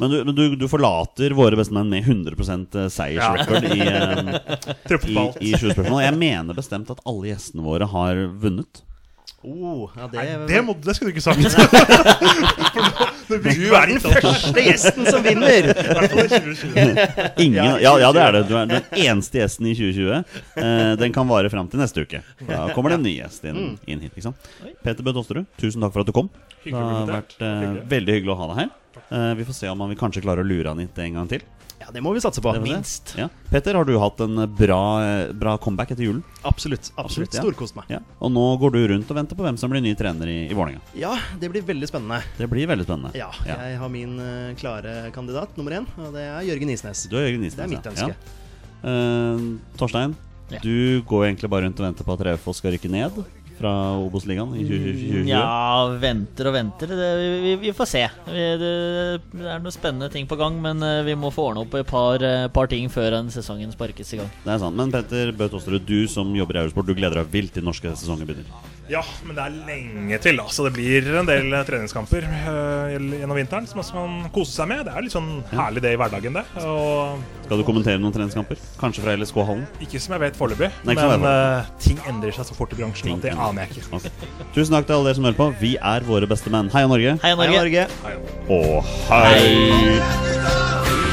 Men 0.01 0.11
du, 0.11 0.17
men 0.27 0.35
du, 0.35 0.41
du 0.59 0.65
forlater 0.67 1.35
våre 1.37 1.55
bestemenn 1.55 1.87
med 1.93 2.03
100 2.03 2.89
seiersrekord 2.91 3.69
i, 3.71 3.79
eh, 3.87 4.33
i, 5.13 5.15
alt. 5.21 5.39
i 5.39 5.53
20 5.55 5.71
spørsmål. 5.77 6.01
Jeg 6.03 6.17
mener 6.19 6.57
bestemt 6.57 6.91
at 6.91 6.99
alle 7.07 7.31
gjestene 7.31 7.63
våre 7.63 7.87
har 7.87 8.19
vunnet. 8.43 8.83
Oh, 9.43 9.91
ja, 9.97 10.07
det, 10.07 10.17
Nei, 10.17 10.47
det, 10.47 10.59
må, 10.63 10.71
det 10.79 10.93
skulle 10.95 11.11
du 11.11 11.17
ikke 11.17 11.25
sagt. 11.25 11.43
Du 13.33 13.35
er 13.75 13.87
den 13.89 13.99
første 14.03 14.61
gjesten 14.61 15.07
som 15.07 15.23
vinner! 15.25 15.67
Ingen, 17.43 17.59
ja, 17.81 17.93
ja, 17.99 18.11
det 18.15 18.21
er 18.23 18.35
det. 18.37 18.41
Du 18.47 18.53
er 18.59 18.69
den 18.69 18.85
eneste 19.03 19.41
gjesten 19.41 19.67
i 19.67 19.73
2020. 19.75 20.39
Eh, 20.63 20.93
den 20.99 21.15
kan 21.15 21.27
vare 21.27 21.51
fram 21.51 21.67
til 21.71 21.81
neste 21.81 22.05
uke. 22.05 22.21
Da 22.45 22.65
kommer 22.75 22.93
det 22.93 22.99
en 22.99 23.05
ny 23.07 23.15
gjest 23.17 23.47
inn, 23.49 23.73
inn 23.83 24.03
hit. 24.03 24.13
Ikke 24.13 24.27
sant? 24.29 24.47
Peter 24.83 25.03
Bø 25.03 25.15
Tosterud, 25.15 25.49
tusen 25.59 25.83
takk 25.83 25.95
for 25.95 26.03
at 26.05 26.11
du 26.11 26.15
kom. 26.15 26.31
Det 26.63 26.75
har 26.75 27.09
vært 27.09 27.35
eh, 27.43 27.67
veldig 27.95 28.17
hyggelig 28.19 28.35
å 28.35 28.39
ha 28.43 28.49
deg 28.51 28.61
her. 28.63 28.71
Eh, 29.03 29.33
vi 29.39 29.47
får 29.49 29.59
se 29.59 29.71
om 29.71 29.83
vi 29.89 29.99
kanskje 29.99 30.23
klarer 30.23 30.45
å 30.45 30.47
lure 30.47 30.71
han 30.71 30.83
hit 30.83 31.03
en 31.03 31.19
gang 31.19 31.31
til. 31.35 31.43
Det 31.93 32.01
må 32.01 32.13
vi 32.15 32.21
satse 32.23 32.41
på. 32.41 32.53
Minst. 32.63 33.13
Ja. 33.19 33.27
Petter, 33.51 33.77
har 33.77 33.85
du 33.85 33.93
hatt 34.01 34.21
en 34.25 34.43
bra, 34.57 34.81
eh, 35.03 35.33
bra 35.37 35.55
comeback 35.61 35.93
etter 35.93 36.07
julen? 36.07 36.23
Absolutt. 36.41 36.89
absolutt 36.95 37.05
Absolutt, 37.05 37.37
ja. 37.37 37.43
Storkost 37.43 37.77
meg. 37.77 37.91
Ja. 37.93 37.99
Og 38.19 38.33
nå 38.33 38.45
går 38.61 38.73
du 38.73 38.79
rundt 38.93 39.11
og 39.13 39.19
venter 39.19 39.37
på 39.37 39.45
hvem 39.45 39.59
som 39.61 39.69
blir 39.73 39.83
ny 39.85 39.93
trener 39.99 40.31
i, 40.31 40.39
i 40.49 40.57
Vålerenga. 40.57 40.81
Ja, 40.97 41.13
det 41.39 41.51
blir 41.53 41.65
veldig 41.67 41.89
spennende. 41.91 42.23
Det 42.39 42.49
blir 42.49 42.69
veldig 42.71 42.87
spennende. 42.87 43.13
Ja, 43.17 43.29
jeg 43.45 43.77
har 43.77 43.93
min 43.93 44.17
uh, 44.17 44.55
klare 44.57 45.11
kandidat 45.13 45.53
nummer 45.59 45.77
én, 45.77 45.87
og 46.01 46.15
det 46.17 46.25
er 46.25 46.41
Jørgen 46.49 46.73
Isnes. 46.73 47.05
Du 47.11 47.19
er 47.19 47.27
Jørgen 47.27 47.45
Isnes. 47.45 47.61
Det 47.61 47.67
er 47.67 47.73
mitt 47.75 47.91
ønske. 47.93 48.41
Eh, 48.83 49.45
Torstein, 49.79 50.17
du 50.63 51.01
går 51.07 51.29
egentlig 51.29 51.49
bare 51.49 51.67
rundt 51.67 51.79
og 51.79 51.87
venter 51.87 52.07
på 52.07 52.17
at 52.17 52.25
Raufoss 52.27 52.59
skal 52.59 52.75
rykke 52.75 52.91
ned 52.91 53.21
fra 53.57 53.71
Obos-ligaen 54.01 54.53
i 54.57 54.65
2020. 54.67 55.29
Ja, 55.29 55.87
venter 56.01 56.49
og 56.49 56.55
venter. 56.57 56.93
Det, 56.97 57.09
vi, 57.43 57.55
vi 57.61 57.73
får 57.75 57.89
se. 57.89 58.03
Vi, 58.27 58.45
det, 58.61 58.73
det 59.33 59.47
er 59.47 59.63
noen 59.63 59.75
spennende 59.75 60.09
ting 60.13 60.27
på 60.29 60.37
gang, 60.39 60.59
men 60.63 60.83
eh, 60.85 61.01
vi 61.07 61.17
må 61.19 61.31
få 61.33 61.49
ordne 61.51 61.65
opp 61.65 61.77
et 61.79 61.89
par, 61.89 62.23
eh, 62.23 62.47
par 62.53 62.71
ting 62.71 62.89
før 62.93 63.19
en 63.19 63.31
sesongen 63.33 63.73
sparkes 63.75 64.15
i 64.15 64.21
gang. 64.21 64.31
Det 64.43 64.55
er 64.55 64.61
sant. 64.63 64.77
Men 64.79 64.93
Petter 64.93 65.33
Bø 65.37 65.49
Tosterud, 65.53 65.85
du 65.87 66.07
som 66.11 66.33
jobber 66.37 66.59
i 66.59 66.63
Eurosport, 66.65 66.89
du 66.89 66.97
gleder 66.97 67.21
deg 67.21 67.33
vilt 67.33 67.55
til 67.57 67.67
norske 67.67 67.93
sesongen 67.95 68.29
begynner. 68.29 68.71
Ja, 68.91 69.01
men 69.23 69.37
det 69.37 69.43
er 69.45 69.59
lenge 69.67 70.17
til, 70.23 70.39
da. 70.41 70.49
Så 70.51 70.65
det 70.67 70.73
blir 70.75 71.07
en 71.15 71.29
del 71.29 71.53
eh, 71.53 71.63
treningskamper 71.67 72.25
eh, 72.27 72.97
gjennom 72.97 73.37
vinteren 73.39 73.67
som 73.69 73.79
man 73.95 74.31
koser 74.33 74.63
seg 74.63 74.71
med. 74.73 74.83
Det 74.87 74.95
er 74.95 75.05
litt 75.05 75.15
sånn 75.15 75.31
herlig 75.53 75.85
det 75.85 75.93
i 75.95 75.99
hverdagen, 76.01 76.35
det. 76.35 76.43
Og 76.67 77.42
Skal 77.53 77.61
du 77.61 77.67
kommentere 77.67 77.99
noen 78.01 78.09
treningskamper? 78.15 78.57
Kanskje 78.81 79.03
fra 79.03 79.13
LSK-hallen? 79.13 79.67
ikke 79.85 79.99
som 80.01 80.15
jeg 80.15 80.23
vet 80.23 80.39
foreløpig, 80.39 80.69
men 80.89 81.27
eh, 81.29 81.67
ting 81.77 81.99
endrer 82.09 82.33
seg 82.33 82.47
så 82.49 82.57
fort 82.57 82.73
i 82.73 82.79
bransjen 82.79 83.11
Ting 83.11 83.19
at 83.21 83.27
det 83.27 83.33
aner 83.37 83.67
jeg 83.67 83.77
ikke. 83.77 83.99
Okay. 83.99 84.09
Tusen 84.55 84.73
takk 84.73 84.89
til 84.89 84.97
alle 84.97 85.11
dere 85.11 85.19
som 85.19 85.27
hører 85.29 85.37
på. 85.37 85.51
Vi 85.61 85.75
er 85.77 86.01
våre 86.09 86.25
beste 86.33 86.49
menn. 86.49 86.73
Heia 86.73 86.89
Norge. 86.89 87.13
Heia 87.21 87.37
Hei, 87.37 87.53
Norge! 87.53 87.85
Norge. 88.01 88.17
Og 88.57 88.81
hei! 89.11 91.12